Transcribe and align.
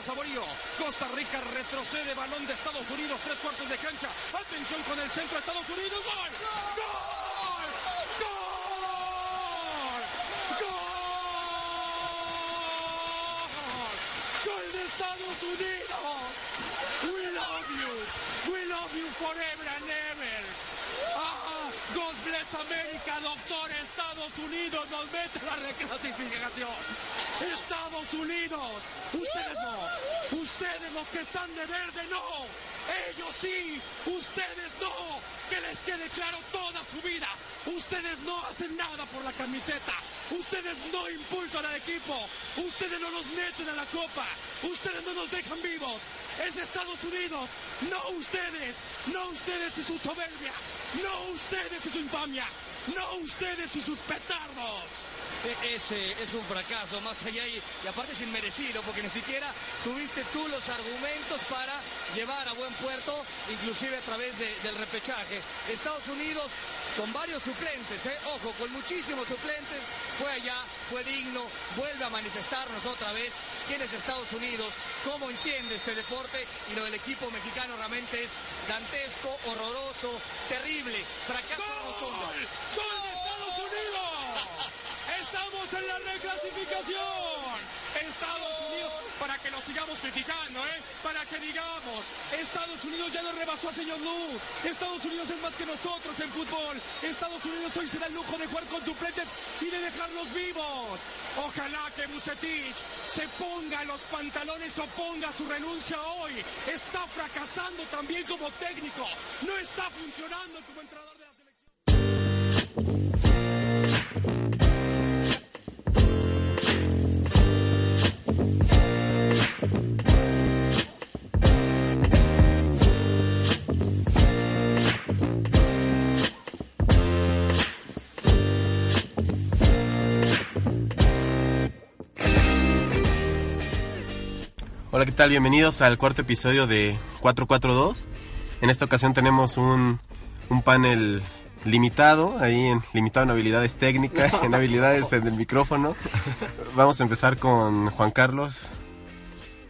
Para 0.00 0.14
Saborío. 0.16 0.40
Costa 0.78 1.06
Rica 1.14 1.42
retrocede 1.52 2.14
balón 2.14 2.46
de 2.46 2.54
Estados 2.54 2.88
Unidos, 2.88 3.20
tres 3.22 3.38
cuartos 3.40 3.68
de 3.68 3.76
cancha. 3.76 4.08
Atención 4.32 4.82
con 4.84 4.98
el 4.98 5.10
centro 5.10 5.38
Estados 5.38 5.68
Unidos. 5.68 5.92
¡Gol! 5.92 6.30
¡Gol! 6.80 7.68
¡Gol! 8.24 8.40
¡Gol! 10.60 10.80
¡Gol 14.46 14.72
de 14.72 14.82
Estados 14.88 15.42
Unidos! 15.42 16.00
We 17.04 17.22
love 17.36 17.68
you. 17.68 17.92
We 18.50 18.64
love 18.72 18.92
you 18.96 19.06
forever 19.20 19.68
and 19.68 19.84
ever. 19.84 20.40
Ah, 21.14 21.59
God 21.94 22.14
bless 22.24 22.54
America, 22.54 23.14
doctor. 23.22 23.66
Estados 23.82 24.32
Unidos 24.38 24.86
nos 24.90 25.06
mete 25.12 25.40
la 25.44 25.56
reclasificación. 25.56 26.68
Estados 27.40 28.14
Unidos. 28.14 28.70
Ustedes 29.12 29.56
no. 29.62 30.38
Ustedes 30.40 30.92
los 30.92 31.08
que 31.08 31.20
están 31.20 31.54
de 31.54 31.66
verde 31.66 32.02
no. 32.10 32.46
Ellos 33.08 33.34
sí. 33.40 33.80
Ustedes 34.06 34.70
no. 34.80 35.20
Que 35.48 35.60
les 35.60 35.78
quede 35.80 36.08
claro 36.08 36.38
toda 36.52 36.80
su 36.90 37.00
vida. 37.02 37.28
Ustedes 37.66 38.18
no 38.20 38.38
hacen 38.46 38.76
nada 38.76 39.04
por 39.06 39.24
la 39.24 39.32
camiseta. 39.32 39.94
Ustedes 40.30 40.78
no 40.92 41.10
impulsan 41.10 41.64
al 41.66 41.76
equipo. 41.76 42.14
Ustedes 42.56 43.00
no 43.00 43.10
nos 43.10 43.26
meten 43.26 43.68
a 43.68 43.74
la 43.74 43.86
copa. 43.86 44.26
Ustedes 44.62 45.02
no 45.04 45.14
nos 45.14 45.30
dejan 45.30 45.60
vivos. 45.62 45.98
Es 46.46 46.56
Estados 46.56 47.02
Unidos. 47.04 47.48
No 47.90 48.08
ustedes. 48.18 48.76
No 49.12 49.28
ustedes 49.28 49.78
y 49.78 49.82
su 49.82 49.98
soberbia. 49.98 50.52
No 51.02 51.20
ustedes 51.34 51.84
y 51.86 51.90
su 51.90 51.98
infamia. 51.98 52.44
No 52.94 53.14
ustedes 53.16 53.76
y 53.76 53.80
sus 53.80 53.98
petardos. 54.00 54.84
E- 55.44 55.74
Ese 55.74 56.12
es 56.22 56.34
un 56.34 56.44
fracaso, 56.46 57.00
más 57.02 57.22
allá 57.24 57.46
y, 57.46 57.62
aparte 57.88 58.12
es 58.12 58.20
inmerecido, 58.22 58.82
porque 58.82 59.02
ni 59.02 59.08
siquiera 59.08 59.52
tuviste 59.84 60.22
tú 60.32 60.46
los 60.48 60.66
argumentos 60.68 61.40
para 61.48 61.72
llevar 62.14 62.46
a 62.48 62.52
buen 62.52 62.72
puerto, 62.74 63.24
inclusive 63.50 63.96
a 63.96 64.00
través 64.02 64.38
de- 64.38 64.54
del 64.62 64.74
repechaje. 64.76 65.40
Estados 65.72 66.08
Unidos 66.08 66.50
con 66.96 67.10
varios 67.12 67.42
suplentes, 67.42 68.04
¿eh? 68.06 68.18
ojo, 68.26 68.52
con 68.58 68.70
muchísimos 68.72 69.28
suplentes, 69.28 69.80
fue 70.18 70.30
allá, 70.32 70.56
fue 70.90 71.04
digno, 71.04 71.40
vuelve 71.76 72.04
a 72.04 72.10
manifestarnos 72.10 72.84
otra 72.84 73.12
vez 73.12 73.32
quién 73.68 73.80
es 73.80 73.92
Estados 73.92 74.32
Unidos, 74.32 74.74
cómo 75.04 75.30
entiende 75.30 75.76
este 75.76 75.94
deporte 75.94 76.44
y 76.72 76.74
lo 76.74 76.84
del 76.84 76.94
equipo 76.94 77.30
mexicano 77.30 77.76
realmente 77.76 78.24
es 78.24 78.32
dantesco, 78.68 79.30
horroroso, 79.46 80.10
terrible, 80.48 80.98
fracaso. 81.28 81.62
¡Gol! 81.62 82.48
¡Gol 82.74 83.02
de 83.02 83.10
Estados 83.14 83.56
Unidos! 83.70 84.10
Estamos 85.22 85.72
en 85.74 85.86
la 85.86 85.98
reclasificación. 86.12 87.54
Estados 88.08 88.49
que 89.42 89.50
lo 89.50 89.60
sigamos 89.60 90.00
criticando, 90.00 90.60
¿eh? 90.60 90.82
Para 91.02 91.24
que 91.24 91.38
digamos, 91.38 92.06
Estados 92.32 92.84
Unidos 92.84 93.12
ya 93.12 93.22
nos 93.22 93.34
rebasó 93.34 93.68
a 93.68 93.72
señor 93.72 93.98
Luz. 94.00 94.42
Estados 94.64 95.04
Unidos 95.04 95.30
es 95.30 95.40
más 95.40 95.56
que 95.56 95.66
nosotros 95.66 96.18
en 96.20 96.30
fútbol. 96.30 96.80
Estados 97.02 97.44
Unidos 97.44 97.76
hoy 97.76 97.86
se 97.86 97.98
da 97.98 98.06
el 98.06 98.14
lujo 98.14 98.36
de 98.38 98.46
jugar 98.46 98.66
con 98.66 98.84
suplentes 98.84 99.26
y 99.60 99.66
de 99.66 99.78
dejarlos 99.78 100.32
vivos. 100.34 101.00
Ojalá 101.38 101.90
que 101.96 102.06
Bucetich 102.06 102.76
se 103.06 103.28
ponga 103.38 103.84
los 103.84 104.00
pantalones 104.02 104.78
o 104.78 104.86
ponga 104.88 105.32
su 105.32 105.46
renuncia 105.48 106.00
hoy. 106.00 106.32
Está 106.72 107.06
fracasando 107.08 107.82
también 107.84 108.24
como 108.24 108.50
técnico. 108.52 109.06
No 109.42 109.56
está 109.56 109.88
funcionando 109.90 110.60
como 110.66 110.80
entrenador 110.80 111.16
de 111.18 111.24
la 111.24 111.32
selección. 111.34 112.99
Hola, 119.60 119.68
¿qué 135.04 135.12
tal? 135.12 135.28
Bienvenidos 135.28 135.82
al 135.82 135.98
cuarto 135.98 136.22
episodio 136.22 136.66
de 136.66 136.96
442. 137.20 138.06
En 138.62 138.70
esta 138.70 138.86
ocasión 138.86 139.12
tenemos 139.12 139.58
un, 139.58 140.00
un 140.48 140.62
panel 140.62 141.20
limitado, 141.66 142.38
ahí 142.38 142.68
en, 142.68 142.80
limitado 142.94 143.24
en 143.24 143.30
habilidades 143.32 143.76
técnicas, 143.76 144.42
en 144.42 144.54
habilidades 144.54 145.12
en 145.12 145.26
el 145.26 145.34
micrófono. 145.34 145.96
Vamos 146.74 146.98
a 147.00 147.02
empezar 147.02 147.36
con 147.36 147.90
Juan 147.90 148.10
Carlos. 148.10 148.70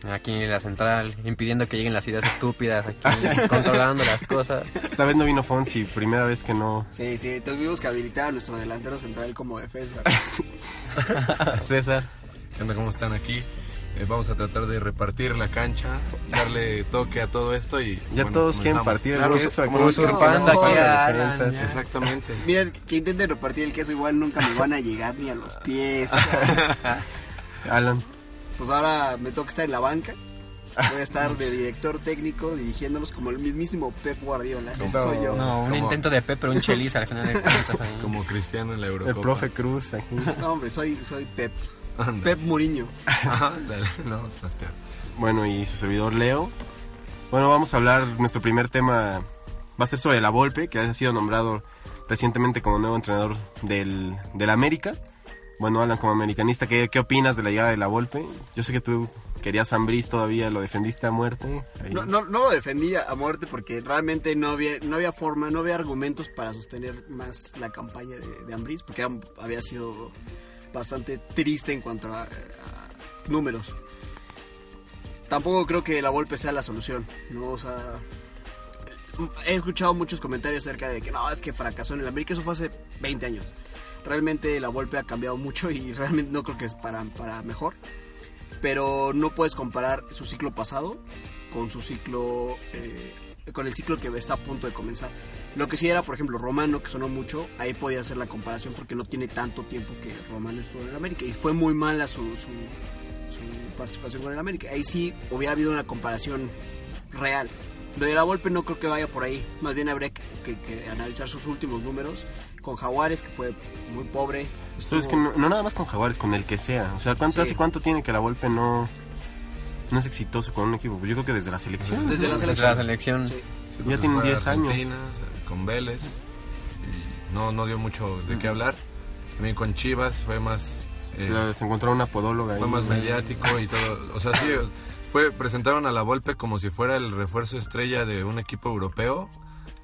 Aquí 0.08 0.32
en 0.32 0.50
la 0.50 0.60
central, 0.60 1.14
impidiendo 1.24 1.68
que 1.68 1.76
lleguen 1.76 1.92
las 1.92 2.08
ideas 2.08 2.24
estúpidas, 2.24 2.86
aquí 2.86 3.26
controlando 3.48 4.02
las 4.04 4.22
cosas. 4.26 4.64
Esta 4.82 5.04
vez 5.04 5.14
no 5.16 5.24
vino 5.24 5.42
Fonsi, 5.42 5.84
primera 5.84 6.24
vez 6.24 6.42
que 6.42 6.54
no. 6.54 6.86
Sí, 6.90 7.18
sí, 7.18 7.40
tuvimos 7.44 7.80
que 7.80 7.86
habilitar 7.86 8.28
a 8.28 8.32
nuestro 8.32 8.56
delantero 8.56 8.98
central 8.98 9.34
como 9.34 9.58
defensa. 9.58 10.02
César. 11.60 12.04
¿Qué 12.56 12.62
onda? 12.62 12.74
¿Cómo 12.74 12.88
están 12.90 13.12
aquí? 13.12 13.42
Eh, 13.96 14.06
vamos 14.08 14.30
a 14.30 14.34
tratar 14.34 14.66
de 14.66 14.80
repartir 14.80 15.36
la 15.36 15.48
cancha, 15.48 15.98
darle 16.30 16.84
toque 16.84 17.20
a 17.20 17.26
todo 17.26 17.54
esto 17.54 17.80
y... 17.82 17.96
Ya 18.14 18.22
bueno, 18.22 18.30
todos 18.30 18.60
quieren 18.60 18.82
partir 18.84 19.14
el 19.14 19.18
Claro, 19.18 19.34
queso 19.34 19.62
aquí. 19.62 19.74
No. 19.74 19.88
Exactamente. 21.62 22.34
Miren, 22.46 22.72
que 22.72 22.96
intenten 22.96 23.28
repartir 23.28 23.64
el 23.64 23.72
queso 23.72 23.92
igual 23.92 24.18
nunca 24.18 24.40
me 24.40 24.54
van 24.54 24.72
a 24.72 24.80
llegar 24.80 25.14
ni 25.16 25.28
a 25.28 25.34
los 25.34 25.56
pies. 25.56 26.10
Alan. 27.68 28.02
Pues 28.60 28.70
ahora 28.70 29.16
me 29.18 29.32
toca 29.32 29.48
estar 29.48 29.64
en 29.64 29.70
la 29.72 29.80
banca. 29.80 30.14
Voy 30.92 31.00
a 31.00 31.02
estar 31.02 31.36
de 31.36 31.50
director 31.50 31.98
técnico 31.98 32.54
dirigiéndonos 32.54 33.10
como 33.10 33.30
el 33.30 33.38
mismísimo 33.40 33.90
Pep 34.04 34.22
Guardiola. 34.22 34.72
Ese 34.72 34.84
No, 34.84 34.90
soy 34.90 35.16
yo. 35.24 35.34
No, 35.34 35.62
un 35.64 35.70
Como- 35.70 35.82
intento 35.82 36.08
de 36.10 36.22
Pep, 36.22 36.38
pero 36.40 36.52
un 36.52 36.60
cheliz 36.60 36.94
al 36.94 37.08
final 37.08 37.26
de 37.26 37.32
cuentas. 37.40 37.80
ahí. 37.80 37.98
Como 38.00 38.22
Cristiano 38.24 38.72
en 38.74 38.80
la 38.80 38.86
Eurocopa. 38.86 39.10
El 39.16 39.20
profe 39.20 39.50
Cruz 39.50 39.94
aquí. 39.94 40.14
No, 40.40 40.52
hombre, 40.52 40.70
soy, 40.70 40.96
soy 41.04 41.24
Pep. 41.24 41.50
Anda. 41.98 42.22
Pep 42.22 42.38
Muriño. 42.38 42.86
Ándale, 43.24 43.86
no, 44.04 44.28
estás 44.28 44.54
peor. 44.54 44.70
Bueno, 45.18 45.44
y 45.44 45.66
su 45.66 45.76
servidor 45.76 46.14
Leo. 46.14 46.48
Bueno, 47.32 47.48
vamos 47.48 47.74
a 47.74 47.78
hablar, 47.78 48.06
nuestro 48.18 48.40
primer 48.40 48.68
tema 48.68 49.20
va 49.80 49.84
a 49.84 49.86
ser 49.86 49.98
sobre 49.98 50.20
la 50.20 50.30
Volpe, 50.30 50.68
que 50.68 50.78
ha 50.78 50.94
sido 50.94 51.12
nombrado 51.12 51.62
recientemente 52.08 52.62
como 52.62 52.78
nuevo 52.78 52.96
entrenador 52.96 53.36
del, 53.62 54.16
del 54.34 54.50
América. 54.50 54.94
Bueno, 55.60 55.82
Alan, 55.82 55.98
como 55.98 56.14
americanista, 56.14 56.66
¿qué, 56.66 56.88
¿qué 56.88 56.98
opinas 56.98 57.36
de 57.36 57.42
la 57.42 57.50
llegada 57.50 57.68
de 57.68 57.76
la 57.76 57.86
Volpe? 57.86 58.24
Yo 58.56 58.62
sé 58.62 58.72
que 58.72 58.80
tú 58.80 59.10
querías 59.42 59.74
a 59.74 59.76
Ambriz 59.76 60.08
todavía, 60.08 60.48
lo 60.48 60.62
defendiste 60.62 61.06
a 61.06 61.10
muerte. 61.10 61.66
No, 61.92 62.06
no, 62.06 62.24
no 62.24 62.44
lo 62.44 62.50
defendía 62.50 63.02
a 63.02 63.14
muerte 63.14 63.46
porque 63.46 63.80
realmente 63.80 64.34
no 64.34 64.48
había, 64.48 64.78
no 64.78 64.96
había 64.96 65.12
forma, 65.12 65.50
no 65.50 65.60
había 65.60 65.74
argumentos 65.74 66.30
para 66.30 66.54
sostener 66.54 67.10
más 67.10 67.52
la 67.58 67.68
campaña 67.68 68.16
de, 68.16 68.56
de 68.56 68.78
porque 68.86 69.06
había 69.38 69.60
sido 69.60 70.10
bastante 70.72 71.18
triste 71.18 71.74
en 71.74 71.82
cuanto 71.82 72.10
a, 72.10 72.26
números. 73.28 73.76
Tampoco 75.28 75.66
creo 75.66 75.84
que 75.84 76.00
la 76.00 76.08
Volpe 76.08 76.38
sea 76.38 76.52
la 76.52 76.62
solución, 76.62 77.06
¿no? 77.28 77.50
O 77.50 77.58
he 79.46 79.56
escuchado 79.56 79.92
muchos 79.92 80.20
comentarios 80.20 80.66
acerca 80.66 80.88
de 80.88 81.02
que 81.02 81.10
no, 81.10 81.30
es 81.30 81.42
que 81.42 81.52
fracasó 81.52 81.92
en 81.92 82.00
el 82.00 82.08
América, 82.08 82.32
eso 82.32 82.40
fue 82.40 82.54
hace 82.54 82.70
20 83.00 83.26
años. 83.26 83.44
Realmente 84.04 84.58
la 84.60 84.68
Volpe 84.68 84.98
ha 84.98 85.02
cambiado 85.04 85.36
mucho 85.36 85.70
y 85.70 85.92
realmente 85.94 86.32
no 86.32 86.42
creo 86.42 86.58
que 86.58 86.64
es 86.66 86.74
para, 86.74 87.04
para 87.04 87.42
mejor. 87.42 87.74
Pero 88.60 89.12
no 89.14 89.34
puedes 89.34 89.54
comparar 89.54 90.04
su 90.12 90.24
ciclo 90.24 90.54
pasado 90.54 90.98
con 91.52 91.70
su 91.70 91.80
ciclo, 91.80 92.56
eh, 92.72 93.12
con 93.52 93.66
el 93.66 93.74
ciclo 93.74 93.96
que 93.98 94.08
está 94.16 94.34
a 94.34 94.36
punto 94.36 94.66
de 94.66 94.72
comenzar. 94.72 95.10
Lo 95.56 95.68
que 95.68 95.76
sí 95.76 95.88
era, 95.88 96.02
por 96.02 96.14
ejemplo, 96.14 96.38
Romano, 96.38 96.82
que 96.82 96.88
sonó 96.88 97.08
mucho, 97.08 97.48
ahí 97.58 97.74
podía 97.74 98.00
hacer 98.00 98.16
la 98.16 98.26
comparación 98.26 98.74
porque 98.74 98.94
no 98.94 99.04
tiene 99.04 99.28
tanto 99.28 99.64
tiempo 99.64 99.92
que 100.02 100.12
Romano 100.30 100.60
estuvo 100.60 100.82
en 100.82 100.88
el 100.88 100.96
América 100.96 101.24
y 101.24 101.32
fue 101.32 101.52
muy 101.52 101.74
mala 101.74 102.06
su, 102.06 102.22
su, 102.36 102.48
participación 103.76 104.22
con 104.22 104.32
el 104.32 104.38
América. 104.38 104.68
Ahí 104.70 104.84
sí 104.84 105.14
hubiera 105.30 105.52
habido 105.52 105.72
una 105.72 105.84
comparación 105.84 106.50
real. 107.12 107.48
Lo 107.98 108.06
de 108.06 108.14
la 108.14 108.22
Volpe 108.22 108.50
no 108.50 108.62
creo 108.64 108.78
que 108.78 108.86
vaya 108.86 109.08
por 109.08 109.24
ahí, 109.24 109.44
más 109.60 109.74
bien 109.74 109.88
habría 109.88 110.10
que 110.10 110.22
que, 110.44 110.58
que 110.60 110.88
analizar 110.88 111.28
sus 111.28 111.46
últimos 111.46 111.82
números. 111.82 112.26
Con 112.62 112.76
Jaguares, 112.76 113.22
que 113.22 113.28
fue 113.30 113.54
muy 113.94 114.04
pobre. 114.04 114.46
Que 115.08 115.16
no, 115.16 115.32
no 115.36 115.48
nada 115.48 115.62
más 115.62 115.72
con 115.74 115.86
Jaguares, 115.86 116.18
con 116.18 116.34
el 116.34 116.44
que 116.44 116.58
sea. 116.58 116.92
O 116.94 117.00
sea, 117.00 117.14
¿cuánto, 117.14 117.36
Sí. 117.36 117.48
¿hace 117.48 117.56
cuánto 117.56 117.80
tiene 117.80 118.02
que 118.02 118.12
la 118.12 118.18
Volpe 118.18 118.48
no, 118.50 118.86
no 119.90 119.98
es 119.98 120.04
exitoso 120.06 120.52
con 120.52 120.68
un 120.68 120.74
equipo? 120.74 120.96
Yo 121.04 121.14
creo 121.14 121.24
que 121.24 121.32
desde 121.32 121.50
la 121.50 121.58
selección. 121.58 122.06
Desde 122.06 122.24
la 122.28 122.34
Desde 122.34 122.40
selección. 122.40 122.70
la 122.70 122.76
selección. 122.76 123.28
Sí. 123.28 123.34
Sí, 123.76 123.82
Ya 123.86 123.96
tienen 123.98 124.20
fue 124.20 124.28
a 124.28 124.32
10 124.32 124.46
años. 124.46 124.74
Con 125.48 125.64
Vélez. 125.66 126.20
Y 127.30 127.34
no, 127.34 127.50
no 127.50 127.64
dio 127.66 127.78
mucho 127.78 128.20
de 128.28 128.38
qué 128.38 128.48
hablar. 128.48 128.74
También 129.36 129.54
con 129.56 129.72
Chivas 129.74 130.22
fue 130.22 130.38
más... 130.38 130.76
eh, 131.16 131.52
Se 131.54 131.64
encontró 131.64 131.92
una 131.92 132.06
podóloga 132.06 132.54
ahí. 132.54 132.58
fue 132.60 132.68
más 132.68 132.84
mediático 132.84 133.58
y 133.58 133.66
todo. 133.66 134.14
O 134.14 134.20
sea, 134.20 134.34
sí, 134.36 134.48
fue, 135.10 135.32
presentaron 135.32 135.86
a 135.86 135.90
la 135.90 136.02
Volpe 136.02 136.36
como 136.36 136.58
si 136.58 136.70
fuera 136.70 136.96
el 136.96 137.10
refuerzo 137.10 137.58
estrella 137.58 138.04
de 138.04 138.22
un 138.22 138.38
equipo 138.38 138.68
europeo 138.68 139.28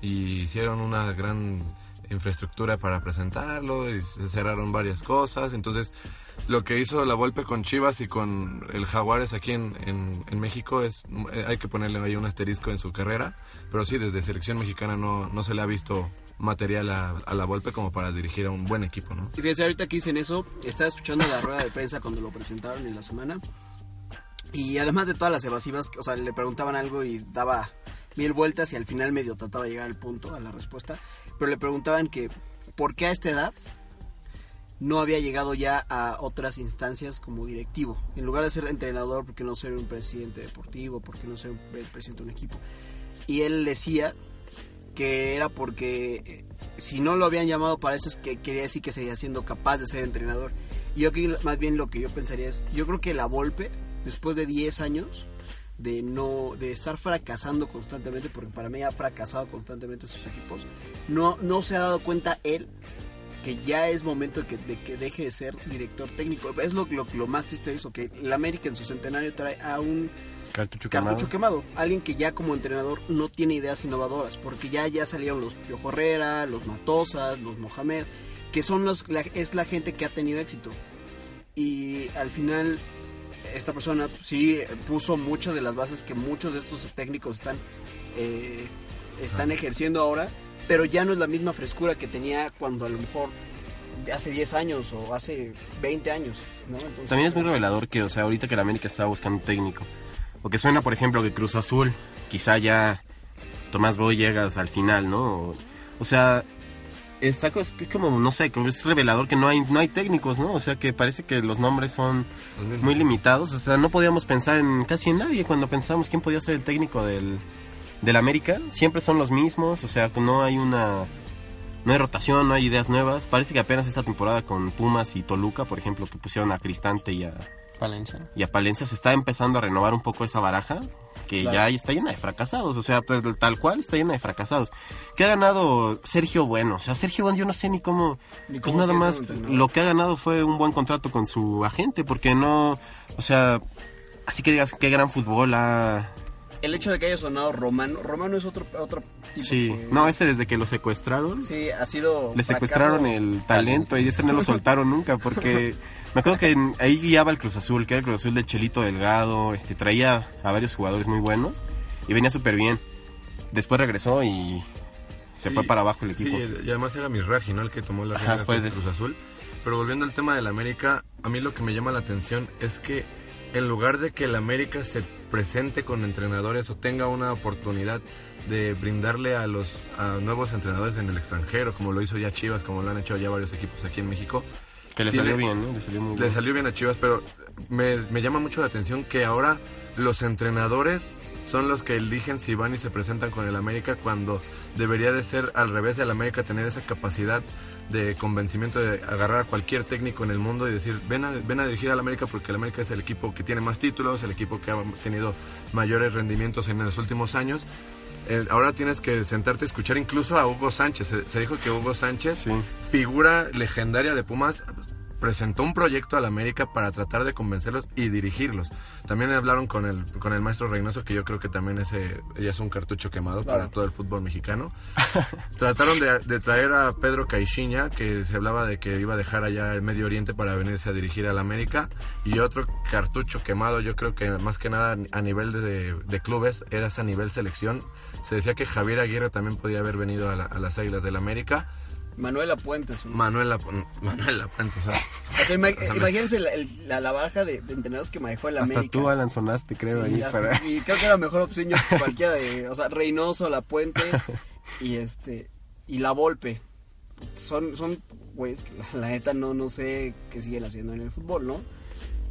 y 0.01 0.41
hicieron 0.41 0.81
una 0.81 1.13
gran 1.13 1.63
infraestructura 2.11 2.77
para 2.77 3.01
presentarlo 3.03 3.91
y 3.91 4.01
cerraron 4.29 4.71
varias 4.71 5.03
cosas. 5.03 5.53
Entonces, 5.53 5.93
lo 6.47 6.63
que 6.63 6.79
hizo 6.79 7.05
la 7.05 7.15
Volpe 7.15 7.43
con 7.43 7.65
Chivas 7.65 8.01
y 8.01 8.07
con 8.07 8.67
el 8.73 8.87
Jaguares 8.87 9.33
aquí 9.33 9.53
en, 9.53 9.77
en, 9.87 10.41
México 10.41 10.83
es, 10.83 11.05
eh, 11.33 11.45
hay 11.47 11.59
que 11.59 11.67
ponerle 11.67 11.99
ahí 11.99 12.15
un 12.15 12.25
asterisco 12.25 12.71
en 12.71 12.79
su 12.79 12.93
carrera, 12.93 13.37
pero 13.73 13.85
sí, 13.85 13.99
desde 13.99 14.23
selección 14.23 14.59
mexicana 14.59 14.97
no, 14.97 15.29
no 15.29 15.43
se 15.43 15.55
le 15.55 15.63
ha 15.63 15.67
visto 15.67 16.09
material 16.39 16.91
a, 16.91 17.35
la 17.35 17.45
Volpe 17.47 17.73
como 17.73 17.91
para 17.91 18.13
dirigir 18.13 18.47
a 18.47 18.51
un 18.51 18.65
buen 18.67 18.85
equipo. 18.85 19.15
Y 19.37 19.41
fíjense, 19.41 19.63
ahorita 19.63 19.89
que 19.89 19.97
dicen 19.97 20.17
eso, 20.17 20.47
estaba 20.65 20.89
escuchando 20.89 21.27
la 21.27 21.41
rueda 21.41 21.65
de 21.65 21.71
prensa 21.71 22.01
cuando 22.01 22.21
lo 22.21 22.31
presentaron 22.31 22.87
en 22.87 22.95
la 22.95 23.03
semana. 23.03 23.41
Y 24.53 24.79
además 24.79 25.07
de 25.07 25.15
todas 25.15 25.33
las 25.33 25.45
evasivas, 25.45 25.91
o 25.99 26.03
sea, 26.03 26.17
le 26.17 26.33
preguntaban 26.33 26.77
algo 26.77 27.05
y 27.05 27.25
daba 27.33 27.71
mil 28.15 28.33
vueltas 28.33 28.73
y 28.73 28.77
al 28.77 28.87
final 28.87 29.13
medio 29.13 29.37
trataba 29.37 29.65
de 29.65 29.71
llegar 29.71 29.87
al 29.87 29.99
punto, 29.99 30.35
a 30.35 30.41
la 30.41 30.53
respuesta. 30.53 30.99
Pero 31.39 31.51
le 31.51 31.59
preguntaban 31.59 32.09
que, 32.09 32.31
¿por 32.75 32.95
qué 32.95 33.07
a 33.07 33.11
esta 33.11 33.31
edad 33.31 33.53
no 34.79 35.01
había 35.01 35.19
llegado 35.19 35.55
ya 35.55 35.85
a 35.89 36.17
otras 36.21 36.59
instancias 36.59 37.21
como 37.21 37.45
directivo? 37.45 38.03
En 38.15 38.25
lugar 38.25 38.45
de 38.45 38.51
ser 38.51 38.67
entrenador, 38.67 39.27
¿por 39.27 39.35
qué 39.35 39.45
no 39.45 39.57
ser 39.57 39.75
un 39.75 39.87
presidente 39.87 40.41
deportivo? 40.41 41.01
¿Por 41.01 41.19
qué 41.19 41.27
no 41.27 41.37
ser 41.37 41.51
un 41.51 41.59
pre- 41.71 41.85
presidente 41.85 42.23
de 42.23 42.31
un 42.31 42.35
equipo? 42.35 42.59
Y 43.27 43.43
él 43.43 43.65
decía 43.65 44.15
que 44.95 45.35
era 45.37 45.51
porque 45.51 46.23
eh, 46.25 46.45
si 46.79 47.01
no 47.01 47.17
lo 47.17 47.27
habían 47.27 47.47
llamado 47.47 47.79
para 47.79 47.97
eso 47.97 48.09
es 48.09 48.17
que 48.17 48.39
quería 48.39 48.63
decir 48.63 48.81
que 48.81 48.93
seguía 48.93 49.17
siendo 49.17 49.45
capaz 49.45 49.77
de 49.77 49.87
ser 49.87 50.05
entrenador. 50.05 50.53
Y 50.95 51.01
yo 51.01 51.11
aquí 51.11 51.29
más 51.43 51.59
bien 51.59 51.77
lo 51.77 51.91
que 51.91 52.01
yo 52.01 52.09
pensaría 52.09 52.49
es, 52.49 52.67
yo 52.73 52.87
creo 52.87 53.01
que 53.01 53.13
la 53.13 53.27
Volpe, 53.27 53.71
después 54.07 54.35
de 54.37 54.47
10 54.47 54.81
años 54.81 55.27
de 55.77 56.03
no 56.03 56.53
de 56.59 56.73
estar 56.73 56.97
fracasando 56.97 57.69
constantemente, 57.69 58.31
porque 58.31 58.49
para 58.51 58.71
mí 58.71 58.83
ha 58.83 58.91
fracasado 58.93 59.47
constantemente 59.49 60.07
sus 60.07 60.27
equipos, 60.27 60.63
no, 61.09 61.37
no 61.43 61.61
se 61.61 61.77
ha 61.77 61.81
dado 61.81 61.99
cuenta 62.01 62.39
él 62.45 62.67
que 63.45 63.59
ya 63.65 63.89
es 63.91 64.03
momento 64.03 64.41
de 64.41 64.47
que, 64.49 64.57
de 64.57 64.77
que 64.81 64.97
deje 64.97 65.25
de 65.25 65.31
ser 65.31 65.55
director 65.67 66.09
técnico. 66.17 66.53
Es 66.61 66.73
lo, 66.73 66.87
lo, 66.91 67.07
lo 67.15 67.27
más 67.29 67.47
triste 67.47 67.71
de 67.71 67.77
eso, 67.77 67.93
que 67.93 68.11
el 68.21 68.33
América 68.33 68.69
en 68.69 68.75
su 68.75 68.85
centenario 68.85 69.35
trae 69.35 69.61
a 69.61 69.79
un 69.79 70.11
Cartucho 70.53 70.89
quemado. 70.89 71.11
Cartucho 71.11 71.29
quemado. 71.29 71.63
Alguien 71.77 72.01
que 72.01 72.15
ya 72.17 72.33
como 72.33 72.55
entrenador 72.55 73.01
no 73.09 73.29
tiene 73.29 73.55
ideas 73.55 73.85
innovadoras, 73.85 74.37
porque 74.39 74.69
ya, 74.71 74.89
ya 74.89 75.07
salieron 75.07 75.41
los 75.43 75.55
Piojo 75.55 75.91
Herrera, 75.91 76.47
los 76.47 76.67
Matosas, 76.67 77.39
los 77.41 77.57
Mohamed, 77.59 78.05
que 78.51 78.63
son 78.65 78.85
los, 78.85 79.07
la- 79.09 79.21
es 79.21 79.55
la 79.55 79.65
gente 79.65 79.93
que 79.93 80.07
ha 80.07 80.09
tenido 80.09 80.41
éxito. 80.41 80.71
Y 81.55 82.09
al 82.17 82.31
final, 82.31 82.79
esta 83.55 83.73
persona 83.73 84.09
sí 84.23 84.61
puso 84.87 85.17
muchas 85.17 85.55
de 85.55 85.61
las 85.61 85.75
bases 85.75 86.05
que 86.05 86.15
muchos 86.15 86.53
de 86.53 86.61
estos 86.61 86.87
técnicos 86.95 87.37
están, 87.37 87.57
eh, 88.17 88.67
están 89.23 89.53
ejerciendo 89.53 90.01
ahora, 90.01 90.29
pero 90.69 90.85
ya 90.85 91.05
no 91.05 91.13
es 91.13 91.19
la 91.19 91.27
misma 91.27 91.53
frescura 91.53 91.95
que 91.95 92.07
tenía 92.07 92.51
cuando 92.59 92.87
a 92.87 92.89
lo 92.89 92.99
mejor 92.99 93.29
hace 94.13 94.31
10 94.31 94.55
años 94.55 94.93
o 94.93 95.15
hace 95.15 95.53
20 95.81 96.11
años. 96.11 96.37
¿no? 96.69 96.77
Entonces, 96.77 97.09
También 97.09 97.29
es 97.29 97.35
muy 97.35 97.45
revelador 97.45 97.89
que, 97.89 98.03
o 98.03 98.09
sea, 98.09 98.25
ahorita 98.25 98.49
que 98.49 98.57
la 98.57 98.63
América 98.63 98.89
está 98.89 99.05
buscando 99.05 99.39
un 99.39 99.45
técnico. 99.45 99.85
O 100.43 100.51
que 100.51 100.59
suena, 100.59 100.83
por 100.83 100.93
ejemplo, 100.93 101.23
que 101.23 101.33
Cruz 101.33 101.57
Azul, 101.57 101.93
quizá 102.31 102.59
ya 102.59 103.03
Tomás 103.73 103.97
Boy 103.97 104.17
llegas 104.17 104.57
al 104.59 104.69
final, 104.69 105.09
¿no? 105.09 105.23
O, 105.25 105.55
o 105.99 106.05
sea, 106.05 106.45
está 107.21 107.49
es 107.57 107.73
como, 107.91 108.19
no 108.19 108.33
sé, 108.33 108.53
es 108.67 108.85
revelador 108.85 109.29
que 109.29 109.37
no 109.37 109.49
hay, 109.49 109.61
no 109.61 109.81
hay 109.81 109.89
técnicos, 109.89 110.39
¿no? 110.39 110.53
O 110.53 110.61
sea, 110.61 110.77
que 110.77 110.93
parece 110.93 111.25
que 111.25 111.43
los 111.43 111.59
nombres 111.59 111.93
son 111.93 112.27
muy 112.83 112.95
limitados. 112.95 113.53
O 113.53 113.59
sea, 113.59 113.77
no 113.77 113.91
podíamos 113.91 114.27
pensar 114.27 114.59
en 114.59 114.85
casi 114.85 115.11
en 115.11 115.19
nadie 115.19 115.45
cuando 115.45 115.69
pensamos 115.69 116.09
quién 116.09 116.23
podía 116.23 116.41
ser 116.41 116.55
el 116.55 116.63
técnico 116.63 117.05
del, 117.05 117.39
del 118.03 118.17
América. 118.17 118.61
Siempre 118.71 119.01
son 119.01 119.19
los 119.19 119.31
mismos, 119.31 119.85
o 119.85 119.89
sea, 119.89 120.11
no 120.17 120.43
hay 120.43 120.59
una... 120.59 121.07
No 121.85 121.93
hay 121.93 121.99
rotación, 121.99 122.49
no 122.49 122.55
hay 122.55 122.67
ideas 122.67 122.89
nuevas. 122.89 123.29
Parece 123.29 123.55
que 123.55 123.61
apenas 123.61 123.87
esta 123.87 124.03
temporada 124.03 124.43
con 124.43 124.73
Pumas 124.73 125.15
y 125.15 125.23
Toluca, 125.23 125.67
por 125.67 125.79
ejemplo, 125.79 126.07
que 126.07 126.19
pusieron 126.19 126.51
a 126.51 126.59
Cristante 126.59 127.13
y 127.13 127.23
a, 127.23 127.35
Valencia. 127.81 128.29
y 128.35 128.43
a 128.43 128.51
Palencia, 128.51 128.87
se 128.87 128.95
está 128.95 129.13
empezando 129.13 129.59
a 129.59 129.63
renovar 129.63 129.95
un 129.95 130.01
poco 130.03 130.25
esa 130.25 130.41
baraja, 130.41 130.81
que 131.27 131.43
Claro. 131.43 131.57
ya 131.59 131.69
está 131.69 131.93
llena 131.93 132.11
de 132.11 132.17
fracasados, 132.17 132.77
o 132.77 132.83
sea, 132.83 133.03
pero 133.03 133.35
tal 133.35 133.59
cual 133.59 133.81
está 133.81 133.97
llena 133.97 134.13
de 134.13 134.19
fracasados. 134.19 134.71
¿Qué 135.17 135.25
ha 135.25 135.29
ganado 135.29 135.99
Sergio 136.05 136.47
Bueno? 136.47 136.77
O 136.77 136.79
sea, 136.79 136.95
Sergio 136.95 137.25
Bueno 137.25 137.39
yo 137.39 137.45
no 137.45 137.53
sé 137.53 137.69
ni 137.69 137.81
cómo... 137.81 138.19
Ni 138.49 138.61
Pues 138.61 138.75
nada 138.75 138.93
más, 138.93 139.21
lo 139.49 139.69
que 139.69 139.81
ha 139.81 139.85
ganado 139.85 140.17
fue 140.17 140.45
un 140.45 140.57
buen 140.59 140.73
contrato 140.73 141.11
con 141.11 141.27
su 141.27 141.65
agente, 141.65 142.05
porque 142.05 142.35
no... 142.35 142.79
O 143.17 143.23
sea, 143.23 143.61
así 144.27 144.43
que 144.43 144.53
digas 144.53 144.75
qué 144.79 144.91
gran 144.91 145.11
fútbol 145.11 145.55
ha... 145.55 146.11
El 146.67 146.75
hecho 146.75 146.91
de 146.91 146.99
que 146.99 147.07
haya 147.07 147.17
sonado 147.17 147.53
Romano, 147.53 148.03
Romano 148.03 148.37
es 148.37 148.45
otro, 148.45 148.67
otro 148.79 149.03
tipo 149.35 149.47
Sí, 149.47 149.69
que- 149.69 149.89
no, 149.91 150.07
ese 150.09 150.27
desde 150.27 150.47
que 150.47 150.57
lo 150.59 150.67
secuestraron... 150.67 151.43
Sí, 151.43 151.71
ha 151.71 151.87
sido. 151.87 152.33
Le 152.37 152.43
fracaso. 152.43 152.53
secuestraron 152.55 153.07
el 153.07 153.45
talento 153.47 153.97
y 153.97 154.09
ese 154.09 154.23
no 154.23 154.33
lo 154.33 154.43
soltaron 154.43 154.91
nunca 154.91 155.17
porque 155.19 155.75
me 156.15 156.21
acuerdo 156.21 156.39
que 156.39 156.57
ahí 156.79 156.99
guiaba 156.99 157.31
el 157.31 157.39
Cruz 157.39 157.57
Azul, 157.57 157.87
que 157.87 157.95
era 157.95 157.99
el 158.01 158.05
Cruz 158.05 158.21
Azul 158.21 158.35
de 158.35 158.45
Chelito 158.45 158.83
Delgado, 158.83 159.55
este 159.55 159.75
traía 159.75 160.29
a 160.43 160.53
varios 160.53 160.75
jugadores 160.75 161.07
muy 161.07 161.21
buenos 161.21 161.63
y 162.09 162.13
venía 162.15 162.31
súper 162.31 162.57
bien. 162.57 162.79
Después 163.53 163.81
regresó 163.81 164.23
y 164.23 164.63
se 165.35 165.49
Sí, 165.51 165.55
fue 165.55 165.65
para 165.65 165.83
abajo 165.83 166.05
el 166.05 166.17
Sí, 166.17 166.25
equipo. 166.29 166.39
y 166.65 166.69
además 166.71 166.97
era 166.97 167.09
Misraji, 167.09 167.53
¿no? 167.53 167.63
El 167.63 167.71
que 167.71 167.83
tomó 167.83 168.05
la 168.05 168.19
riendas 168.19 168.47
del 168.47 168.63
de- 168.63 168.71
Cruz 168.71 168.87
Azul. 168.87 169.17
Pero 169.63 169.77
volviendo 169.77 170.05
al 170.05 170.13
tema 170.13 170.35
del 170.37 170.47
América, 170.47 171.05
a 171.23 171.29
mí 171.29 171.41
lo 171.41 171.53
que 171.53 171.63
me 171.63 171.75
llama 171.75 171.91
la 171.93 171.99
atención 172.01 172.49
es 172.61 172.79
que 172.79 173.05
en 173.55 173.69
lugar 173.69 173.99
de 173.99 174.11
que 174.11 174.25
el 174.25 174.35
América 174.35 174.85
se 174.85 175.03
presente 175.31 175.85
con 175.85 176.05
entrenadores 176.05 176.71
o 176.71 176.77
tenga 176.77 177.09
una 177.09 177.33
oportunidad 177.33 178.01
de 178.49 178.75
brindarle 178.75 179.37
a 179.37 179.47
los 179.47 179.85
a 179.99 180.19
nuevos 180.21 180.53
entrenadores 180.53 180.97
en 180.97 181.09
el 181.09 181.17
extranjero, 181.17 181.73
como 181.73 181.93
lo 181.93 182.01
hizo 182.03 182.17
ya 182.19 182.33
Chivas, 182.33 182.63
como 182.63 182.83
lo 182.83 182.91
han 182.91 182.99
hecho 182.99 183.17
ya 183.17 183.31
varios 183.31 183.53
equipos 183.53 183.85
aquí 183.85 184.01
en 184.01 184.09
México, 184.09 184.45
que 184.95 185.05
le 185.05 185.11
salió 185.11 185.37
bien, 185.37 185.61
¿no? 185.63 185.73
Le 185.73 185.81
salió 185.81 186.01
muy 186.01 186.17
le 186.17 186.23
bien. 186.23 186.35
salió 186.35 186.53
bien 186.55 186.67
a 186.67 186.73
Chivas, 186.75 186.97
pero 186.97 187.23
me, 187.69 187.97
me 187.97 188.23
llama 188.23 188.39
mucho 188.39 188.61
la 188.61 188.67
atención 188.69 189.05
que 189.05 189.25
ahora 189.25 189.59
los 189.97 190.23
entrenadores 190.23 191.17
son 191.45 191.69
los 191.69 191.83
que 191.83 191.97
eligen 191.97 192.39
si 192.39 192.55
van 192.55 192.75
y 192.75 192.79
se 192.79 192.91
presentan 192.91 193.31
con 193.31 193.47
el 193.47 193.57
América 193.57 193.97
cuando 193.97 194.43
debería 194.77 195.13
de 195.13 195.23
ser 195.23 195.53
al 195.55 195.71
revés 195.71 195.99
el 195.99 196.11
América 196.11 196.43
tener 196.43 196.67
esa 196.67 196.81
capacidad 196.83 197.43
de 197.91 198.15
convencimiento 198.17 198.81
de 198.81 199.03
agarrar 199.05 199.41
a 199.41 199.45
cualquier 199.45 199.85
técnico 199.85 200.25
en 200.25 200.31
el 200.31 200.39
mundo 200.39 200.69
y 200.69 200.73
decir 200.73 201.01
ven 201.09 201.25
a, 201.25 201.31
ven 201.31 201.61
a 201.61 201.67
dirigir 201.67 201.91
al 201.91 202.01
América 202.01 202.27
porque 202.27 202.51
el 202.53 202.57
América 202.57 202.83
es 202.83 202.91
el 202.91 203.01
equipo 203.01 203.33
que 203.35 203.43
tiene 203.45 203.61
más 203.61 203.79
títulos, 203.79 204.23
el 204.23 204.31
equipo 204.31 204.61
que 204.61 204.71
ha 204.73 204.77
tenido 205.03 205.35
mayores 205.73 206.13
rendimientos 206.15 206.69
en 206.69 206.79
los 206.85 206.99
últimos 206.99 207.35
años. 207.35 207.63
Eh, 208.29 208.45
ahora 208.51 208.73
tienes 208.73 209.01
que 209.01 209.25
sentarte 209.25 209.65
a 209.65 209.67
escuchar 209.67 209.97
incluso 209.99 210.37
a 210.37 210.47
Hugo 210.49 210.71
Sánchez. 210.73 211.07
Se, 211.07 211.29
se 211.29 211.41
dijo 211.41 211.57
que 211.63 211.71
Hugo 211.71 211.95
Sánchez 211.95 212.39
Sí. 212.39 212.51
figura 212.91 213.47
legendaria 213.53 214.15
de 214.17 214.25
Pumas, 214.25 214.65
presentó 215.21 215.63
un 215.63 215.75
proyecto 215.75 216.17
a 216.17 216.21
la 216.21 216.29
América 216.29 216.73
para 216.73 216.93
tratar 216.93 217.25
de 217.25 217.33
convencerlos 217.35 217.89
y 217.97 218.09
dirigirlos. 218.09 218.71
También 219.07 219.31
hablaron 219.33 219.67
con 219.67 219.87
el, 219.87 220.05
con 220.19 220.33
el 220.33 220.41
maestro 220.41 220.69
Reynoso, 220.69 221.05
que 221.05 221.15
yo 221.15 221.25
creo 221.25 221.39
que 221.39 221.49
también 221.49 221.79
ese, 221.79 222.21
ya 222.39 222.51
es 222.51 222.61
un 222.61 222.69
cartucho 222.71 223.11
quemado 223.11 223.43
para 223.43 223.69
todo 223.69 223.85
el 223.85 223.91
fútbol 223.93 224.23
mexicano. 224.23 224.73
Trataron 225.59 225.99
de, 226.01 226.19
de 226.21 226.41
traer 226.41 226.73
a 226.73 226.93
Pedro 226.95 227.27
Caixinha, 227.27 227.91
que 227.91 228.25
se 228.25 228.37
hablaba 228.37 228.67
de 228.67 228.79
que 228.79 228.99
iba 229.01 229.15
a 229.15 229.17
dejar 229.17 229.45
allá 229.45 229.75
el 229.75 229.83
Medio 229.83 230.07
Oriente 230.07 230.35
para 230.35 230.55
venirse 230.55 230.89
a 230.91 230.93
dirigir 230.93 231.27
a 231.27 231.33
la 231.33 231.41
América. 231.41 231.89
Y 232.25 232.39
otro 232.39 232.67
cartucho 232.91 233.43
quemado, 233.43 233.81
yo 233.81 233.97
creo 233.97 234.15
que 234.15 234.31
más 234.31 234.59
que 234.59 234.71
nada 234.71 234.97
a 235.13 235.23
nivel 235.23 235.53
de, 235.53 235.95
de 235.95 236.21
clubes, 236.21 236.65
era 236.71 236.89
a 236.97 237.03
nivel 237.03 237.31
selección. 237.31 237.83
Se 238.23 238.37
decía 238.37 238.55
que 238.55 238.65
Javier 238.67 239.01
Aguirre 239.01 239.31
también 239.31 239.57
podía 239.57 239.81
haber 239.81 239.97
venido 239.97 240.31
a, 240.31 240.37
la- 240.37 240.45
a 240.45 240.59
las 240.59 240.79
Águilas 240.79 241.03
del 241.03 241.15
la 241.15 241.19
América. 241.19 241.69
Manuela 242.17 242.57
Puentes. 242.57 243.05
¿no? 243.05 243.13
Manuel 243.13 243.51
Lap- 243.51 243.63
Manuel 244.01 244.39
Lapuente, 244.39 244.79
o 244.81 244.83
sea, 244.91 244.93
O 244.93 245.45
sea, 245.47 245.57
ima- 245.57 245.73
O 245.73 245.81
sea, 245.81 245.91
me- 245.93 245.97
imagínense 245.99 246.39
la, 246.41 246.51
el- 246.55 246.89
la, 246.89 247.01
la 247.01 247.13
baja 247.13 247.45
de, 247.45 247.61
de 247.61 247.75
entrenadores 247.75 248.11
que 248.11 248.21
manejó 248.21 248.49
el 248.49 248.59
Hasta 248.59 248.75
América. 248.75 248.93
tú, 248.93 249.09
Alan, 249.09 249.29
sonaste, 249.31 249.77
creo, 249.77 250.05
Sí, 250.07 250.15
ahí 250.15 250.23
hasta- 250.23 250.41
para... 250.41 250.65
Y 250.67 250.81
creo 250.81 250.97
que 250.97 251.07
era 251.07 251.17
mejor 251.17 251.43
opción 251.43 251.69
yo 251.69 251.77
que 251.91 251.99
cualquiera 251.99 252.33
de, 252.33 252.69
o 252.69 252.75
sea, 252.75 252.89
Reynoso, 252.89 253.49
La 253.51 253.61
Puente 253.63 254.01
y 254.81 254.97
este 254.97 255.51
y 255.87 255.99
La 255.99 256.13
Volpe. 256.13 256.61
Son 257.35 257.77
son 257.77 258.03
güeyes 258.35 258.63
que 258.63 258.73
la, 258.79 259.01
la 259.01 259.09
neta 259.09 259.33
no 259.33 259.55
no 259.55 259.69
sé 259.71 260.13
qué 260.31 260.43
siguen 260.43 260.65
haciendo 260.65 260.93
en 260.93 261.01
el 261.03 261.11
fútbol, 261.11 261.47
¿no? 261.47 261.61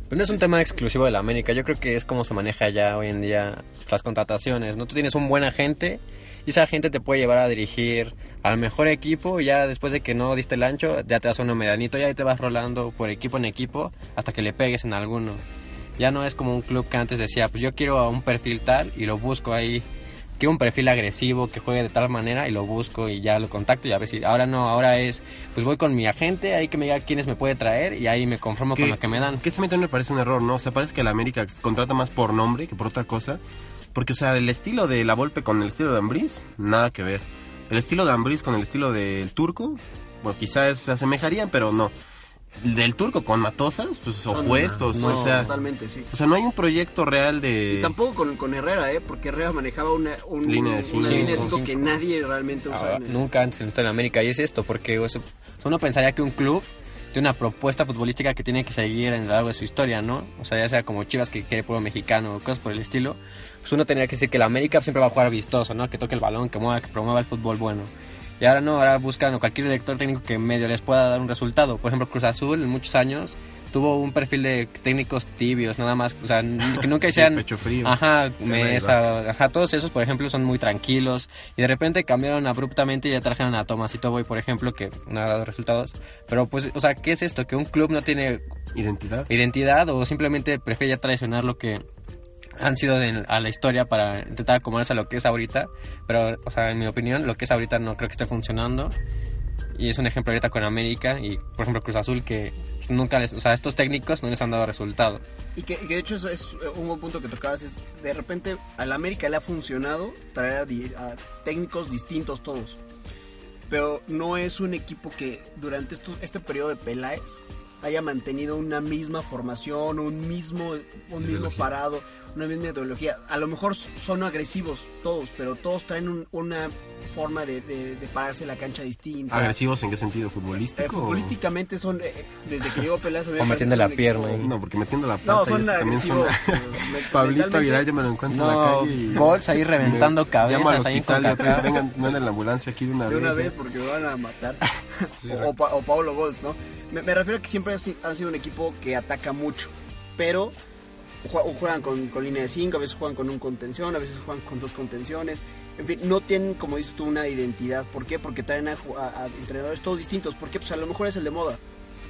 Pues 0.10 0.18
no 0.18 0.24
es 0.24 0.30
un 0.30 0.38
tema 0.38 0.62
exclusivo 0.62 1.06
de 1.06 1.12
la 1.12 1.18
América. 1.20 1.52
Yo 1.54 1.64
creo 1.64 1.80
que 1.80 1.96
es 1.96 2.06
como 2.06 2.24
se 2.24 2.36
maneja 2.36 2.70
ya 2.70 2.96
hoy 2.96 3.08
en 3.08 3.22
día 3.22 3.64
las 3.90 4.04
contrataciones, 4.04 4.78
¿no? 4.78 4.86
Tú 4.86 4.94
tienes 4.94 5.16
un 5.16 5.28
buen 5.28 5.44
agente 5.44 6.00
Y 6.46 6.52
esa 6.52 6.68
gente 6.68 6.90
te 6.90 7.00
puede 7.00 7.22
llevar 7.22 7.40
a 7.40 7.48
dirigir 7.48 8.14
al 8.44 8.58
mejor 8.58 8.88
equipo 8.88 9.40
y 9.40 9.46
ya 9.46 9.66
después 9.66 9.92
de 9.92 10.02
que 10.02 10.14
no 10.14 10.36
diste 10.36 10.54
el 10.54 10.64
ancho, 10.64 10.98
ya 11.08 11.20
te 11.20 11.28
das 11.28 11.40
uno 11.40 11.56
medianito 11.56 11.98
y 11.98 12.04
ahí 12.04 12.14
te 12.14 12.24
vas 12.24 12.40
rolando 12.40 12.92
por 12.92 13.10
equipo 13.10 13.38
en 13.38 13.46
equipo 13.46 13.92
hasta 14.16 14.32
que 14.32 14.44
le 14.44 14.54
pegues 14.54 14.86
en 14.86 14.94
alguno. 14.94 15.34
Ya 15.98 16.12
no 16.12 16.26
es 16.26 16.36
como 16.36 16.54
un 16.54 16.62
club 16.62 16.88
que 16.88 16.98
antes 16.98 17.18
decía, 17.18 17.48
pues 17.48 17.64
yo 17.64 17.74
quiero 17.74 17.98
a 17.98 18.10
un 18.10 18.22
perfil 18.22 18.60
tal 18.60 18.92
y 18.96 19.06
lo 19.06 19.18
busco 19.18 19.54
ahí. 19.54 19.82
Quiero 20.38 20.52
un 20.52 20.58
perfil 20.58 20.90
agresivo 20.90 21.48
que 21.48 21.62
juegue 21.62 21.82
de 21.82 21.90
tal 21.90 22.10
manera 22.10 22.48
y 22.48 22.52
lo 22.52 22.66
busco 22.66 23.08
y 23.08 23.22
ya 23.22 23.40
lo 23.40 23.50
contacto 23.50 23.88
y 23.88 23.94
a 23.94 23.98
ver 23.98 24.10
si... 24.10 24.24
Ahora 24.24 24.46
no, 24.46 24.70
ahora 24.70 25.00
es, 25.00 25.24
pues 25.54 25.66
voy 25.66 25.78
con 25.78 25.96
mi 25.96 26.06
agente 26.06 26.54
ahí 26.54 26.68
que 26.68 26.78
me 26.78 26.86
diga 26.86 27.00
quiénes 27.00 27.26
me 27.26 27.36
puede 27.36 27.56
traer 27.56 27.94
y 27.94 28.08
ahí 28.08 28.28
me 28.28 28.38
conformo 28.38 28.76
con 28.76 28.90
lo 28.90 29.00
que 29.00 29.08
me 29.08 29.20
dan. 29.20 29.40
Que 29.40 29.50
ese 29.50 29.62
me 29.62 29.88
parece 29.88 30.12
un 30.12 30.20
error, 30.20 30.42
¿no? 30.42 30.56
O 30.56 30.60
sea, 30.60 30.74
parece 30.74 30.94
que 30.94 31.04
la 31.04 31.12
América 31.12 31.48
contrata 31.62 31.94
más 31.94 32.12
por 32.12 32.34
nombre 32.34 32.68
que 32.68 32.76
por 32.76 32.88
otra 32.88 33.06
cosa. 33.06 33.40
Porque, 33.96 34.14
o 34.14 34.16
sea, 34.16 34.38
el 34.38 34.48
estilo 34.50 34.86
de 34.88 35.04
la 35.06 35.16
Volpe 35.16 35.42
con 35.42 35.62
el 35.64 35.70
estilo 35.70 35.92
de 35.94 35.98
Ambriz, 35.98 36.40
nada 36.58 36.92
que 36.92 37.02
ver. 37.02 37.22
El 37.72 37.78
estilo 37.80 38.06
de 38.06 38.12
Ambriz 38.12 38.44
con 38.44 38.54
el 38.54 38.62
estilo 38.62 38.92
del 38.92 39.32
turco, 39.32 39.76
bueno, 40.22 40.38
quizás 40.38 40.78
se 40.78 40.92
asemejarían, 40.92 41.50
pero 41.50 41.72
no. 41.72 41.90
El 42.64 42.76
del 42.76 42.96
turco 42.96 43.24
con 43.26 43.40
Matosas, 43.42 43.88
pues 44.04 44.26
opuestos, 44.28 44.98
no, 44.98 45.08
o 45.08 45.24
sea... 45.24 45.42
totalmente, 45.42 45.90
sí. 45.90 46.04
O 46.14 46.16
sea, 46.16 46.28
no 46.28 46.36
hay 46.36 46.44
un 46.44 46.52
proyecto 46.54 47.04
real 47.04 47.42
de... 47.42 47.78
Y 47.80 47.82
tampoco 47.82 48.14
con, 48.16 48.38
con 48.38 48.54
Herrera, 48.54 48.92
¿eh? 48.94 49.02
Porque 49.02 49.30
Herrera 49.30 49.52
manejaba 49.52 49.92
una, 49.94 50.12
un- 50.28 50.46
Línea 50.52 50.76
de 50.78 50.84
cinco. 50.84 51.00
una 51.00 51.10
línea 51.10 51.26
de 51.32 51.38
Sí, 51.38 51.38
cinco 51.44 51.56
con 51.58 51.64
que 51.66 51.74
cinco. 51.74 51.86
nadie 51.86 52.26
realmente 52.26 52.70
usa. 52.70 52.96
Ah, 52.96 53.00
nunca 53.00 53.42
antes 53.42 53.60
en 53.78 53.86
América 53.88 54.22
y 54.24 54.28
es 54.28 54.40
esto 54.40 54.64
porque 54.64 55.00
o 55.00 55.10
sea, 55.10 55.22
uno 55.66 55.80
pensaría 55.80 56.12
que 56.14 56.22
un 56.22 56.32
club 56.32 56.62
tiene 57.16 57.30
una 57.30 57.38
propuesta 57.38 57.86
futbolística 57.86 58.34
que 58.34 58.44
tiene 58.44 58.66
que 58.66 58.74
seguir 58.74 59.14
en 59.14 59.28
lo 59.28 59.32
largo 59.32 59.48
de 59.48 59.54
su 59.54 59.64
historia, 59.64 60.02
¿no? 60.02 60.26
O 60.38 60.44
sea, 60.44 60.58
ya 60.58 60.68
sea 60.68 60.84
como 60.84 61.06
Chivas 61.06 61.30
que 61.30 61.44
quiere 61.44 61.64
pueblo 61.64 61.80
mexicano 61.80 62.36
o 62.36 62.40
cosas 62.42 62.60
por 62.60 62.74
el 62.74 62.80
estilo, 62.80 63.16
pues 63.62 63.72
uno 63.72 63.86
tendría 63.86 64.06
que 64.06 64.18
decir 64.18 64.30
que 64.30 64.38
la 64.38 64.48
América 64.48 64.82
siempre 64.82 65.00
va 65.00 65.08
a 65.08 65.10
jugar 65.10 65.30
vistoso, 65.30 65.74
¿no? 65.74 65.90
Que 65.90 65.98
toque 65.98 66.16
el 66.16 66.20
balón, 66.20 66.50
que 66.50 66.60
mueva, 66.60 66.82
que 66.82 66.90
promueva 66.90 67.20
el 67.20 67.26
fútbol 67.26 67.56
bueno. 67.56 67.84
Y 68.42 68.44
ahora 68.44 68.60
no, 68.60 68.80
ahora 68.80 68.98
buscan 68.98 69.34
a 69.34 69.40
cualquier 69.40 69.68
director 69.68 69.98
técnico 69.98 70.24
que 70.24 70.38
medio 70.38 70.68
les 70.68 70.82
pueda 70.82 71.08
dar 71.08 71.22
un 71.22 71.30
resultado. 71.30 71.78
Por 71.78 71.88
ejemplo, 71.88 72.10
Cruz 72.10 72.26
Azul 72.26 72.62
en 72.62 72.68
muchos 72.68 72.96
años 72.96 73.38
tuvo 73.76 73.98
un 74.00 74.14
perfil 74.14 74.42
de 74.42 74.70
técnicos 74.84 75.28
tibios, 75.28 75.78
nada 75.78 75.96
más, 75.96 76.16
o 76.24 76.28
sea, 76.28 76.40
que 76.80 76.88
nunca 76.88 77.08
Sí, 77.10 77.16
sean 77.16 77.36
pecho 77.36 77.58
frío. 77.58 77.86
Ajá, 77.86 78.32
Mesa, 78.40 79.30
ajá, 79.32 79.50
todos 79.50 79.74
esos, 79.74 79.90
por 79.92 80.02
ejemplo, 80.02 80.30
son 80.30 80.46
muy 80.46 80.58
tranquilos 80.58 81.30
y 81.58 81.62
de 81.62 81.68
repente 81.68 82.06
cambiaron 82.06 82.48
abruptamente 82.48 83.10
y 83.10 83.12
ya 83.12 83.20
trajeron 83.20 83.54
a 83.54 83.66
Tomás 83.66 83.94
y 83.94 83.98
Toboy, 83.98 84.24
por 84.24 84.38
ejemplo, 84.38 84.74
que 84.74 84.92
no 85.08 85.20
ha 85.20 85.26
dado 85.28 85.44
resultados. 85.44 85.92
Pero 86.26 86.48
pues, 86.48 86.72
o 86.74 86.80
sea, 86.80 86.96
¿qué 86.96 87.12
es 87.12 87.22
esto? 87.22 87.46
Que 87.46 87.58
un 87.58 87.66
club 87.66 87.92
no 87.92 88.02
tiene 88.02 88.40
Identidad. 88.76 89.30
identidad 89.30 89.90
o 89.90 90.06
simplemente 90.06 90.58
prefiere 90.58 90.92
ya 90.92 90.98
traicionar 91.02 91.44
lo 91.44 91.58
que 91.58 91.82
han 92.58 92.78
sido 92.78 92.98
de- 92.98 93.26
a 93.28 93.42
la 93.42 93.50
historia 93.50 93.84
para 93.84 94.20
intentar 94.20 94.56
acomodarse 94.56 94.94
a 94.94 94.96
lo 94.96 95.10
que 95.10 95.18
es 95.18 95.26
ahorita. 95.26 95.66
Pero, 96.08 96.38
o 96.46 96.50
sea, 96.50 96.72
en 96.72 96.80
mi 96.80 96.88
opinión, 96.88 97.28
lo 97.28 97.36
que 97.36 97.44
es 97.44 97.52
ahorita 97.52 97.78
no 97.80 97.98
creo 97.98 98.08
que 98.08 98.14
esté 98.14 98.26
funcionando. 98.26 98.90
Y 99.78 99.90
es 99.90 99.98
un 99.98 100.08
ejemplo 100.08 100.32
ahorita 100.32 100.50
con 100.50 100.64
América 100.64 101.20
y, 101.20 101.38
por 101.38 101.64
ejemplo, 101.64 101.82
Cruz 101.84 101.98
Azul, 101.98 102.24
que 102.24 102.54
nunca 102.88 103.20
les, 103.20 103.34
o 103.34 103.40
sea, 103.42 103.54
estos 103.54 103.76
técnicos 103.76 104.24
no 104.24 104.30
les 104.30 104.42
han 104.42 104.52
dado 104.52 104.66
resultado. 104.66 105.20
Y 105.58 105.64
que, 105.64 105.74
y 105.74 105.88
que 105.88 105.96
de 105.96 106.00
hecho 106.00 106.16
eso 106.16 106.30
es 106.30 106.54
un 106.76 106.88
buen 106.88 107.00
punto 107.00 107.22
que 107.22 107.28
tocabas, 107.28 107.62
es 107.62 107.76
de 108.02 108.14
repente 108.14 108.56
al 108.78 108.92
América 108.94 109.28
le 109.28 109.36
ha 109.38 109.42
funcionado 109.42 110.14
traer 110.34 110.58
a, 110.58 110.66
di- 110.66 110.94
a 110.98 111.16
técnicos 111.44 111.92
distintos 111.92 112.42
todos. 112.42 112.78
Pero 113.70 114.02
no 114.08 114.38
es 114.38 114.60
un 114.60 114.74
equipo 114.74 115.10
que 115.10 115.42
durante 115.58 115.96
esto- 115.96 116.16
este 116.22 116.40
periodo 116.40 116.70
de 116.70 116.76
Peláez 116.78 117.22
haya 117.82 118.02
mantenido 118.02 118.56
una 118.56 118.80
misma 118.82 119.22
formación, 119.22 120.00
un 120.00 120.28
mismo, 120.28 120.72
un 120.72 120.80
mismo 121.10 121.20
Ideología. 121.20 121.58
parado, 121.58 122.02
una 122.36 122.46
misma 122.48 122.70
ideología. 122.70 123.18
A 123.28 123.38
lo 123.38 123.48
mejor 123.48 123.76
son 123.76 124.24
agresivos 124.24 124.80
todos, 125.04 125.30
pero 125.38 125.56
todos 125.56 125.84
traen 125.86 126.08
un- 126.08 126.28
una 126.32 126.70
forma 127.06 127.46
de, 127.46 127.62
de- 127.62 127.96
de 127.96 128.08
pararse 128.08 128.44
en 128.44 128.50
la 128.50 128.56
cancha 128.56 128.84
distinta. 128.84 129.36
¿Agresivos 129.38 129.82
en 129.84 129.90
qué 129.92 129.98
sentido? 129.98 130.28
Eh, 130.28 130.32
¿Futbolístico? 130.32 130.90
futbolísticamente 130.92 131.80
son, 131.80 132.02
eh, 132.02 132.14
desde 132.50 132.70
que 132.72 132.82
llegó 132.82 132.98
me 133.32 133.42
O 133.42 133.46
metiendo 133.46 133.76
la 133.76 133.88
pierna 133.90 134.28
equipo-. 134.34 134.48
No, 134.48 134.60
porque 134.60 134.78
metiendo 134.78 135.08
la 135.08 135.18
pata 135.18 135.32
No, 135.34 135.44
y 135.44 135.48
son 135.48 135.62
eso 135.62 135.72
también 135.80 136.00
son- 136.02 136.12
agresivos. 136.22 136.36
eh, 136.50 137.04
Pablito. 137.12 137.58
Aguilar 137.58 137.86
yo 137.86 137.94
me 137.94 138.04
lo 138.04 138.10
encuentro 138.12 138.52
en 138.52 138.58
la 138.58 138.64
calle 138.80 138.92
y... 138.94 139.14
Bolts 139.14 139.50
ahí 139.50 139.64
reventando 139.64 140.26
Me- 140.26 140.30
cabezas 140.32 140.86
ahí 140.86 140.98
en 140.98 141.04
CONCACAF. 141.04 141.64
vengan, 141.64 141.94
manden 141.98 142.24
la 142.24 142.30
ambulancia 142.32 142.72
aquí 142.72 142.86
de 142.86 142.92
una 142.94 143.10
de 143.10 143.16
vez. 143.16 143.24
una 143.24 143.32
¿eh? 143.32 143.36
vez 143.36 143.54
porque 143.54 143.78
me 143.78 143.88
van 143.88 144.06
a 144.06 144.18
matar. 144.18 144.56
o, 145.44 145.50
o 145.50 145.54
Pa- 145.54 145.74
o 145.74 145.82
Paulo 145.82 146.14
Golds, 146.16 146.44
¿no? 146.44 146.56
Me, 146.92 147.02
me 147.02 147.14
refiero 147.16 147.40
a 147.40 147.42
que 147.42 147.48
siempre 147.48 147.74
han 147.74 147.80
si- 147.80 147.98
han 148.04 148.16
sido 148.16 148.30
un 148.30 148.36
equipo 148.36 148.74
que 148.82 148.96
ataca 148.96 149.32
mucho, 149.34 149.70
pero 150.18 150.52
jue- 151.32 151.58
juegan 151.60 151.82
con, 151.82 152.08
con 152.08 152.24
línea 152.24 152.44
de 152.44 152.50
5, 152.50 152.78
a 152.78 152.80
veces 152.80 152.96
juegan 152.96 153.16
con 153.16 153.30
un 153.30 153.40
contención, 153.40 153.96
a 153.96 154.00
veces 154.00 154.22
juegan 154.26 154.44
con 154.46 154.60
dos 154.60 154.72
contenciones. 154.72 155.40
En 155.78 155.86
fin, 155.86 156.00
no 156.04 156.22
tienen, 156.22 156.54
como 156.54 156.78
dices 156.78 156.96
tú, 156.96 157.04
una 157.06 157.28
identidad. 157.28 157.86
¿Por 157.86 158.06
qué? 158.06 158.18
Porque 158.20 158.44
traen 158.44 158.68
a, 158.70 158.74
a- 158.98 159.24
a 159.24 159.26
entrenadores 159.28 159.82
todos 159.82 159.98
distintos. 159.98 160.34
¿Por 160.36 160.50
qué? 160.50 160.60
Pues 160.60 160.72
a 160.72 160.78
lo 160.78 160.88
mejor 160.88 161.08
es 161.08 161.16
el 161.18 161.24
de 161.26 161.32
moda. 161.32 161.60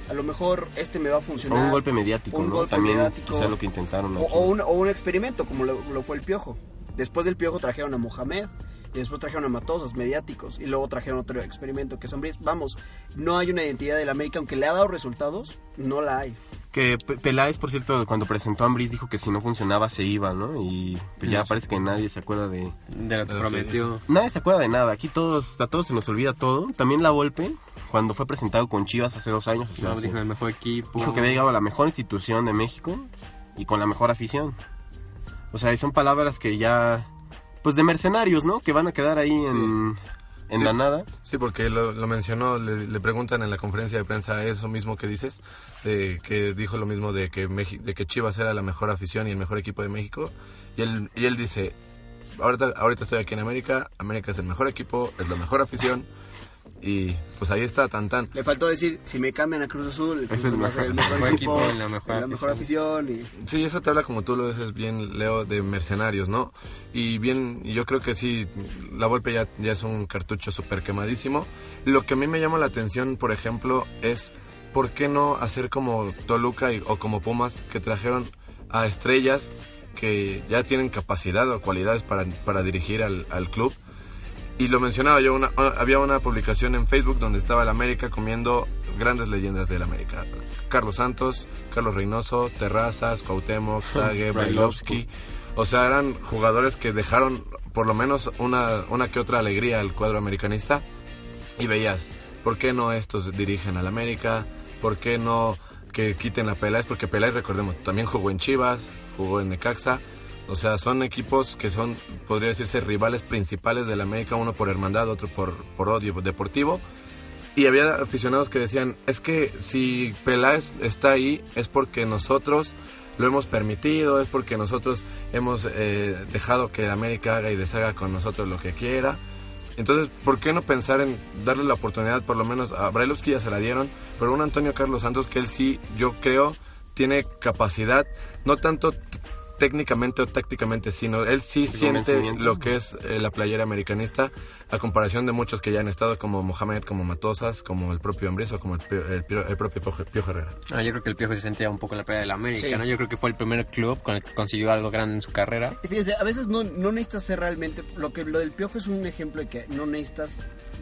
A 0.08 0.14
lo 0.14 0.22
mejor 0.22 0.68
este 0.76 1.00
me 1.00 1.08
va 1.08 1.16
a 1.16 1.18
O 1.18 1.22
funcionar. 1.22 1.64
un 1.64 1.70
golpe 1.72 1.92
mediático, 1.92 2.38
Un 2.38 2.48
¿no? 2.50 2.54
golpe 2.56 2.70
También 2.76 2.96
mediático. 2.98 3.26
quizá 3.34 3.48
lo 3.48 3.58
que 3.58 3.66
intentaron. 3.66 4.16
O, 4.16 4.20
o 4.20 4.46
un, 4.46 4.60
o 4.60 4.68
un 4.70 4.88
experimento, 4.88 5.46
como 5.46 5.64
lo, 5.64 5.80
lo 5.92 6.02
fue 6.02 6.16
el 6.16 6.22
Piojo. 6.22 6.56
Después 6.96 7.26
del 7.26 7.36
Piojo 7.36 7.58
trajeron 7.58 7.92
a 7.92 7.98
Mohamed, 7.98 8.46
y 8.94 8.98
después 9.00 9.20
trajeron 9.20 9.44
a 9.44 9.48
Matosas, 9.48 9.94
mediáticos, 9.94 10.58
y 10.60 10.66
luego 10.66 10.86
trajeron 10.88 11.18
otro 11.18 11.42
experimento 11.42 11.98
que 11.98 12.06
es 12.06 12.12
Ambriz. 12.14 12.36
Vamos, 12.40 12.78
no 13.16 13.36
hay 13.36 13.50
una 13.50 13.64
identidad 13.64 13.96
del 13.98 14.08
América, 14.08 14.38
aunque 14.38 14.54
le 14.56 14.66
ha 14.66 14.72
dado 14.72 14.86
resultados, 14.88 15.58
no 15.76 16.00
la 16.00 16.18
hay. 16.20 16.36
Que 16.76 16.98
Pe- 16.98 17.16
Peláez, 17.16 17.56
por 17.56 17.70
cierto, 17.70 18.04
cuando 18.04 18.26
presentó 18.26 18.64
a 18.64 18.66
Ambris 18.66 18.90
dijo 18.90 19.08
que 19.08 19.16
si 19.16 19.30
no 19.30 19.40
funcionaba 19.40 19.88
se 19.88 20.02
iba, 20.04 20.34
¿no? 20.34 20.60
Y 20.60 20.98
pues 21.18 21.30
ya 21.30 21.42
parece 21.46 21.68
que 21.68 21.80
nadie 21.80 22.10
se 22.10 22.18
acuerda 22.18 22.48
de... 22.48 22.70
De 22.90 23.16
lo 23.16 23.26
que 23.26 23.34
prometió. 23.34 23.98
Nadie 24.08 24.28
se 24.28 24.40
acuerda 24.40 24.60
de 24.60 24.68
nada, 24.68 24.92
aquí 24.92 25.08
todos, 25.08 25.58
a 25.58 25.68
todos 25.68 25.86
se 25.86 25.94
nos 25.94 26.06
olvida 26.10 26.34
todo. 26.34 26.66
También 26.76 27.02
la 27.02 27.10
Volpe, 27.12 27.56
cuando 27.90 28.12
fue 28.12 28.26
presentado 28.26 28.68
con 28.68 28.84
Chivas 28.84 29.16
hace 29.16 29.30
dos 29.30 29.48
años, 29.48 29.70
o 29.70 29.74
sea, 29.74 29.84
No, 29.88 29.94
hace- 29.94 30.08
dijo 30.08 30.18
el 30.18 30.26
mejor 30.26 30.50
equipo. 30.50 30.90
dijo 30.98 31.14
que 31.14 31.20
había 31.20 31.30
llegado 31.32 31.48
a 31.48 31.52
la 31.52 31.62
mejor 31.62 31.86
institución 31.86 32.44
de 32.44 32.52
México 32.52 33.00
y 33.56 33.64
con 33.64 33.80
la 33.80 33.86
mejor 33.86 34.10
afición. 34.10 34.54
O 35.52 35.58
sea, 35.58 35.72
y 35.72 35.78
son 35.78 35.92
palabras 35.92 36.38
que 36.38 36.58
ya... 36.58 37.06
Pues 37.62 37.74
de 37.74 37.84
mercenarios, 37.84 38.44
¿no? 38.44 38.60
Que 38.60 38.72
van 38.72 38.86
a 38.86 38.92
quedar 38.92 39.16
ahí 39.18 39.32
en, 39.32 39.96
en 40.48 40.58
Sí. 40.60 40.64
la 40.64 40.72
nada. 40.72 41.04
Sí, 41.22 41.38
porque 41.38 41.68
lo, 41.70 41.92
lo 41.92 42.06
mencionó, 42.06 42.58
le, 42.58 42.86
le 42.86 43.00
preguntan 43.00 43.42
en 43.42 43.50
la 43.50 43.56
conferencia 43.56 43.98
de 43.98 44.04
prensa 44.04 44.44
eso 44.44 44.68
mismo 44.68 44.96
que 44.96 45.06
dices, 45.06 45.40
de 45.84 46.20
que 46.22 46.54
dijo 46.54 46.76
lo 46.76 46.86
mismo 46.86 47.12
de 47.12 47.30
que, 47.30 47.48
Meji- 47.48 47.80
de 47.80 47.94
que 47.94 48.06
Chivas 48.06 48.38
era 48.38 48.54
la 48.54 48.62
mejor 48.62 48.90
afición 48.90 49.26
y 49.28 49.30
el 49.32 49.36
mejor 49.36 49.58
equipo 49.58 49.82
de 49.82 49.88
México. 49.88 50.30
Y 50.76 50.82
él, 50.82 51.10
y 51.14 51.24
él 51.24 51.36
dice, 51.36 51.72
ahorita, 52.40 52.74
ahorita 52.76 53.04
estoy 53.04 53.18
aquí 53.18 53.34
en 53.34 53.40
América, 53.40 53.90
América 53.98 54.30
es 54.30 54.38
el 54.38 54.44
mejor 54.44 54.68
equipo, 54.68 55.12
es 55.18 55.28
la 55.28 55.36
mejor 55.36 55.60
afición. 55.62 56.04
Y 56.82 57.16
pues 57.38 57.50
ahí 57.50 57.62
está, 57.62 57.88
tan 57.88 58.08
tan. 58.08 58.28
Le 58.34 58.44
faltó 58.44 58.68
decir, 58.68 59.00
si 59.04 59.18
me 59.18 59.32
cambian 59.32 59.62
a 59.62 59.68
Cruz 59.68 59.88
Azul, 59.88 60.26
Cruz 60.28 60.44
Es 60.44 60.44
el 60.44 60.64
a 60.64 60.70
ser 60.70 60.84
el 60.86 60.94
mejor- 60.94 60.94
mejor, 60.94 61.20
mejor 61.20 61.34
equipo, 61.34 61.60
la 61.78 61.88
mejor 61.88 62.20
la 62.20 62.26
mejor 62.26 62.50
afición. 62.50 63.08
y 63.08 63.48
Sí, 63.48 63.64
eso 63.64 63.80
te 63.80 63.90
habla 63.90 64.02
como 64.04 64.22
tú 64.22 64.36
lo 64.36 64.48
dices 64.52 64.72
bien, 64.74 65.18
Leo, 65.18 65.44
de 65.44 65.62
mercenarios, 65.62 66.28
¿no? 66.28 66.52
Y 66.92 67.18
bien, 67.18 67.62
yo 67.64 67.84
creo 67.86 68.00
que 68.00 68.14
sí, 68.14 68.46
la 68.92 69.06
Volpe 69.06 69.32
ya, 69.32 69.48
ya 69.58 69.72
es 69.72 69.82
un 69.82 70.06
cartucho 70.06 70.52
súper 70.52 70.82
quemadísimo. 70.82 71.46
Lo 71.84 72.02
que 72.02 72.14
a 72.14 72.16
mí 72.16 72.26
me 72.26 72.40
llama 72.40 72.58
la 72.58 72.66
atención, 72.66 73.16
por 73.16 73.32
ejemplo, 73.32 73.86
es 74.02 74.32
por 74.72 74.90
qué 74.90 75.08
no 75.08 75.36
hacer 75.36 75.70
como 75.70 76.12
Toluca 76.26 76.72
y- 76.72 76.82
o 76.86 76.96
como 76.98 77.20
Pumas, 77.20 77.54
que 77.72 77.80
trajeron 77.80 78.26
a 78.68 78.86
estrellas 78.86 79.54
que 79.94 80.42
ya 80.50 80.62
tienen 80.62 80.90
capacidad 80.90 81.50
o 81.50 81.62
cualidades 81.62 82.02
para, 82.02 82.26
para 82.44 82.62
dirigir 82.62 83.02
al, 83.02 83.26
al 83.30 83.50
club. 83.50 83.72
Y 84.58 84.68
lo 84.68 84.80
mencionaba 84.80 85.20
yo, 85.20 85.34
una, 85.34 85.50
había 85.76 85.98
una 85.98 86.20
publicación 86.20 86.74
en 86.74 86.86
Facebook 86.86 87.18
donde 87.18 87.38
estaba 87.38 87.62
el 87.62 87.68
América 87.68 88.08
comiendo 88.08 88.66
grandes 88.98 89.28
leyendas 89.28 89.68
del 89.68 89.82
América. 89.82 90.24
Carlos 90.68 90.96
Santos, 90.96 91.46
Carlos 91.74 91.94
Reynoso, 91.94 92.50
Terrazas, 92.58 93.22
Cuauhtémoc, 93.22 93.84
Sague, 93.92 94.30
Brailovsky. 94.30 95.08
O 95.56 95.66
sea, 95.66 95.86
eran 95.86 96.14
jugadores 96.22 96.76
que 96.76 96.92
dejaron 96.92 97.44
por 97.74 97.86
lo 97.86 97.92
menos 97.92 98.30
una, 98.38 98.84
una 98.88 99.08
que 99.08 99.20
otra 99.20 99.38
alegría 99.38 99.80
al 99.80 99.92
cuadro 99.92 100.16
americanista. 100.16 100.82
Y 101.58 101.66
veías, 101.66 102.14
¿por 102.42 102.56
qué 102.56 102.72
no 102.72 102.92
estos 102.92 103.30
dirigen 103.36 103.76
al 103.76 103.86
América? 103.86 104.46
¿Por 104.80 104.96
qué 104.96 105.18
no 105.18 105.56
que 105.92 106.14
quiten 106.14 106.48
a 106.48 106.54
Peláez? 106.54 106.86
Porque 106.86 107.08
Peláez, 107.08 107.34
recordemos, 107.34 107.76
también 107.82 108.06
jugó 108.06 108.30
en 108.30 108.38
Chivas, 108.38 108.80
jugó 109.18 109.40
en 109.42 109.50
Necaxa. 109.50 110.00
O 110.48 110.56
sea, 110.56 110.78
son 110.78 111.02
equipos 111.02 111.56
que 111.56 111.70
son, 111.70 111.96
podría 112.28 112.50
decirse, 112.50 112.80
rivales 112.80 113.22
principales 113.22 113.86
del 113.86 114.00
América, 114.00 114.36
uno 114.36 114.52
por 114.52 114.68
hermandad, 114.68 115.08
otro 115.08 115.28
por, 115.28 115.54
por 115.76 115.88
odio 115.88 116.12
deportivo. 116.14 116.80
Y 117.56 117.66
había 117.66 117.96
aficionados 117.96 118.48
que 118.48 118.58
decían, 118.58 118.96
es 119.06 119.20
que 119.20 119.52
si 119.58 120.14
Peláez 120.24 120.74
está 120.80 121.12
ahí 121.12 121.42
es 121.54 121.68
porque 121.68 122.04
nosotros 122.04 122.74
lo 123.18 123.26
hemos 123.26 123.46
permitido, 123.46 124.20
es 124.20 124.28
porque 124.28 124.58
nosotros 124.58 125.04
hemos 125.32 125.66
eh, 125.66 126.16
dejado 126.32 126.70
que 126.70 126.84
el 126.84 126.90
América 126.90 127.38
haga 127.38 127.50
y 127.50 127.56
deshaga 127.56 127.94
con 127.94 128.12
nosotros 128.12 128.46
lo 128.46 128.58
que 128.58 128.72
quiera. 128.72 129.18
Entonces, 129.76 130.10
¿por 130.24 130.38
qué 130.38 130.52
no 130.52 130.62
pensar 130.62 131.00
en 131.00 131.18
darle 131.44 131.64
la 131.64 131.74
oportunidad, 131.74 132.22
por 132.22 132.36
lo 132.36 132.44
menos 132.44 132.72
a 132.72 132.88
Brailovsky 132.90 133.32
ya 133.32 133.40
se 133.40 133.50
la 133.50 133.58
dieron, 133.58 133.90
pero 134.18 134.32
un 134.32 134.40
Antonio 134.40 134.74
Carlos 134.74 135.02
Santos 135.02 135.26
que 135.26 135.38
él 135.38 135.48
sí, 135.48 135.80
yo 135.96 136.14
creo, 136.20 136.54
tiene 136.94 137.24
capacidad, 137.40 138.06
no 138.44 138.56
tanto 138.56 138.94
técnicamente 139.58 140.22
o 140.22 140.26
tácticamente, 140.26 140.92
sino 140.92 141.24
él 141.24 141.40
sí 141.40 141.68
siente 141.68 142.34
lo 142.34 142.58
que 142.58 142.76
es 142.76 142.96
eh, 143.04 143.18
la 143.20 143.30
playera 143.30 143.62
americanista, 143.62 144.30
a 144.70 144.78
comparación 144.78 145.26
de 145.26 145.32
muchos 145.32 145.60
que 145.60 145.70
ya 145.72 145.80
han 145.80 145.88
estado, 145.88 146.18
como 146.18 146.42
Mohamed, 146.42 146.82
como 146.82 147.04
Matosas, 147.04 147.62
como 147.62 147.92
el 147.92 148.00
propio 148.00 148.28
Ambris 148.28 148.50
o 148.52 148.58
como 148.58 148.74
el, 148.74 148.80
el 148.90 149.24
el 149.48 149.56
propio 149.56 149.80
Pio 149.82 149.92
Pio 150.10 150.24
Herrera. 150.28 150.48
Ah, 150.72 150.82
yo 150.82 150.90
creo 150.92 151.02
que 151.04 151.10
el 151.10 151.16
Piojo 151.16 151.34
se 151.34 151.40
sentía 151.40 151.70
un 151.70 151.78
poco 151.78 151.94
en 151.94 151.98
la 151.98 152.04
playa 152.04 152.20
de 152.22 152.26
la 152.26 152.34
América, 152.34 152.66
Sí. 152.68 152.74
¿no? 152.76 152.84
Yo 152.84 152.96
creo 152.96 153.08
que 153.08 153.16
fue 153.16 153.30
el 153.30 153.36
primer 153.36 153.66
club 153.66 154.02
con 154.02 154.16
el 154.16 154.22
que 154.24 154.34
consiguió 154.34 154.72
algo 154.72 154.90
grande 154.90 155.14
en 155.16 155.22
su 155.22 155.30
carrera. 155.32 155.74
Y 155.84 155.88
Fíjense, 155.88 156.14
a 156.14 156.24
veces 156.24 156.48
no, 156.48 156.64
no 156.64 156.90
necesitas 156.92 157.22
ser 157.24 157.40
realmente. 157.40 157.84
Lo 157.96 158.12
que 158.12 158.24
lo 158.24 158.38
del 158.40 158.50
piojo 158.52 158.78
es 158.78 158.86
un 158.88 159.06
ejemplo 159.06 159.40
de 159.42 159.48
que 159.48 159.66
no 159.68 159.86
necesitas 159.86 160.36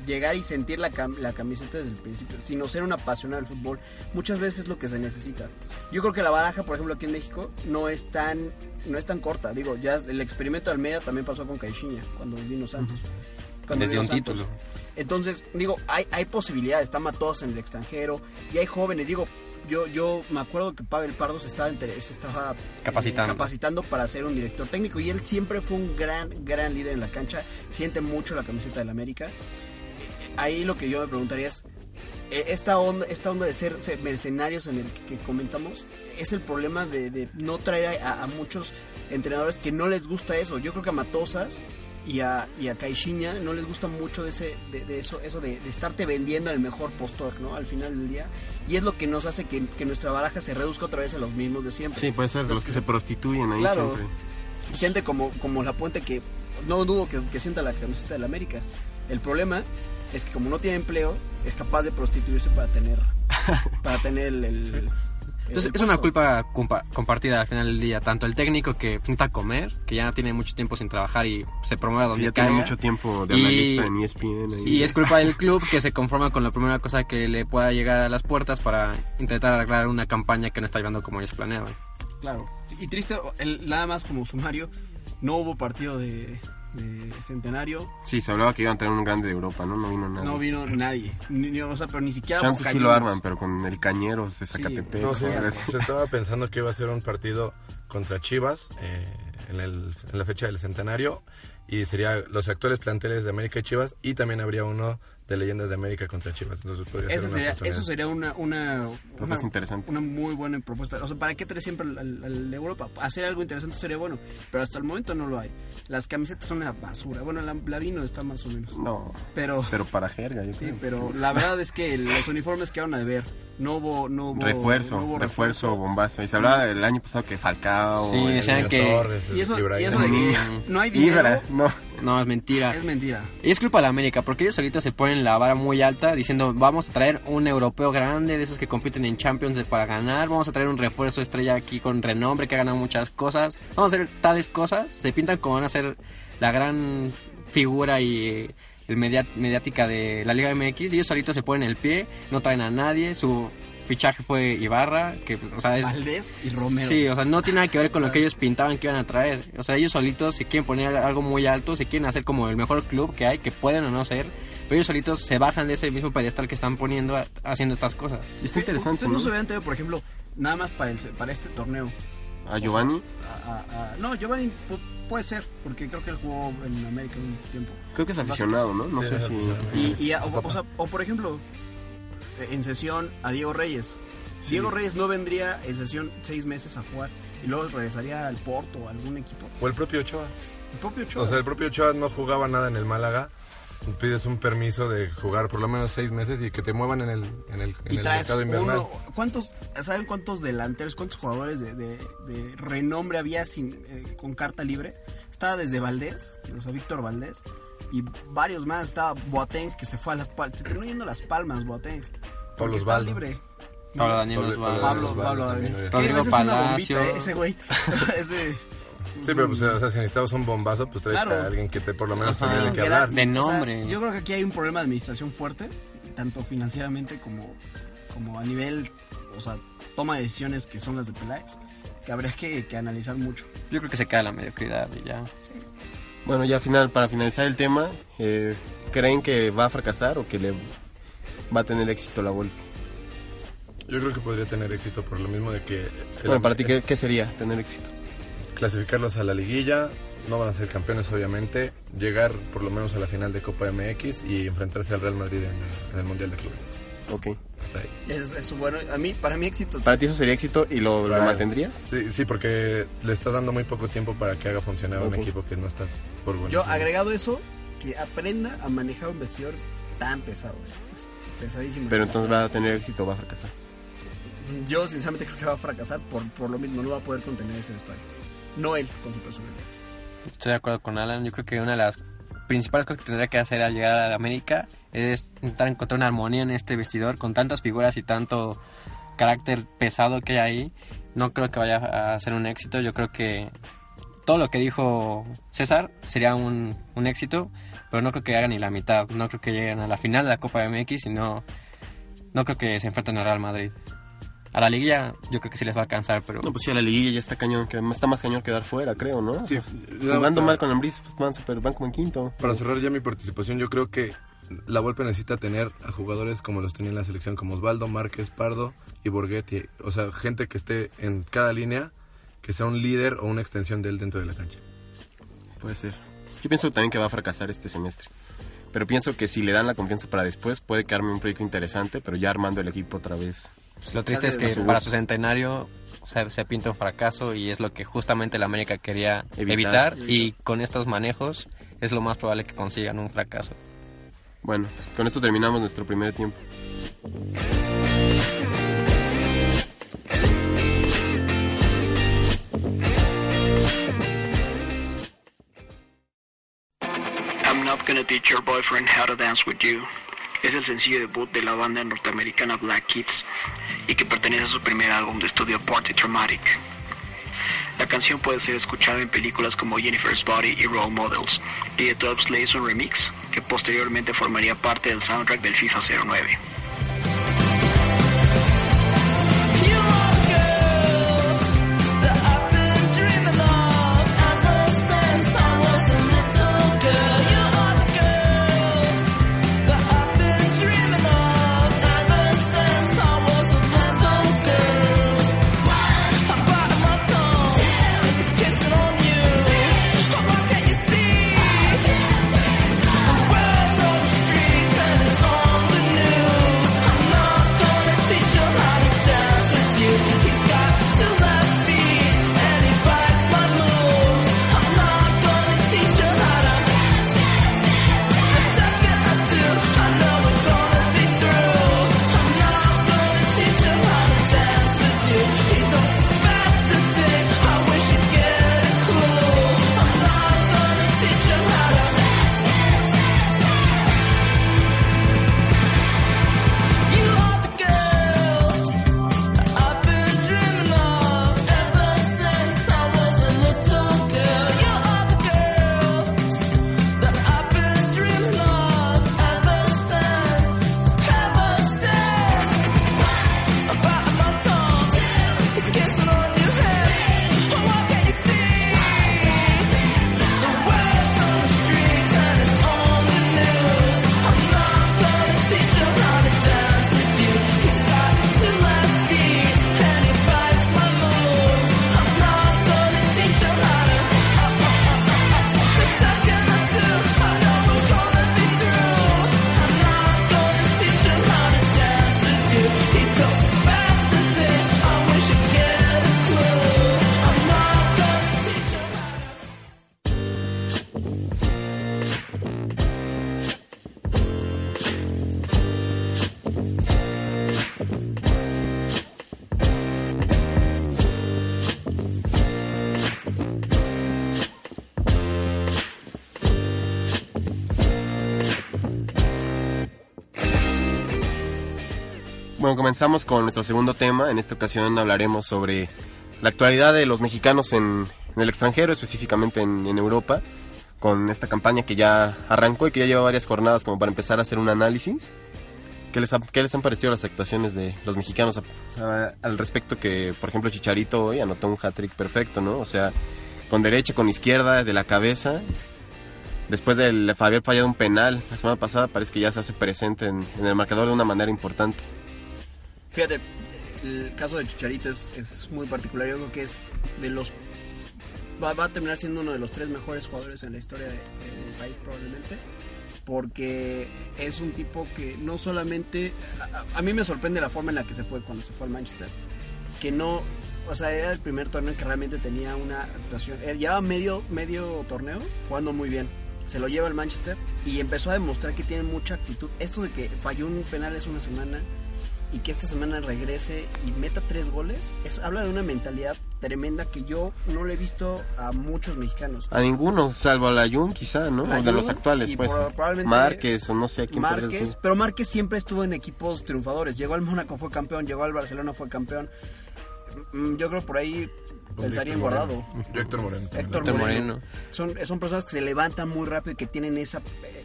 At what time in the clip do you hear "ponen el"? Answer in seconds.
151.43-151.77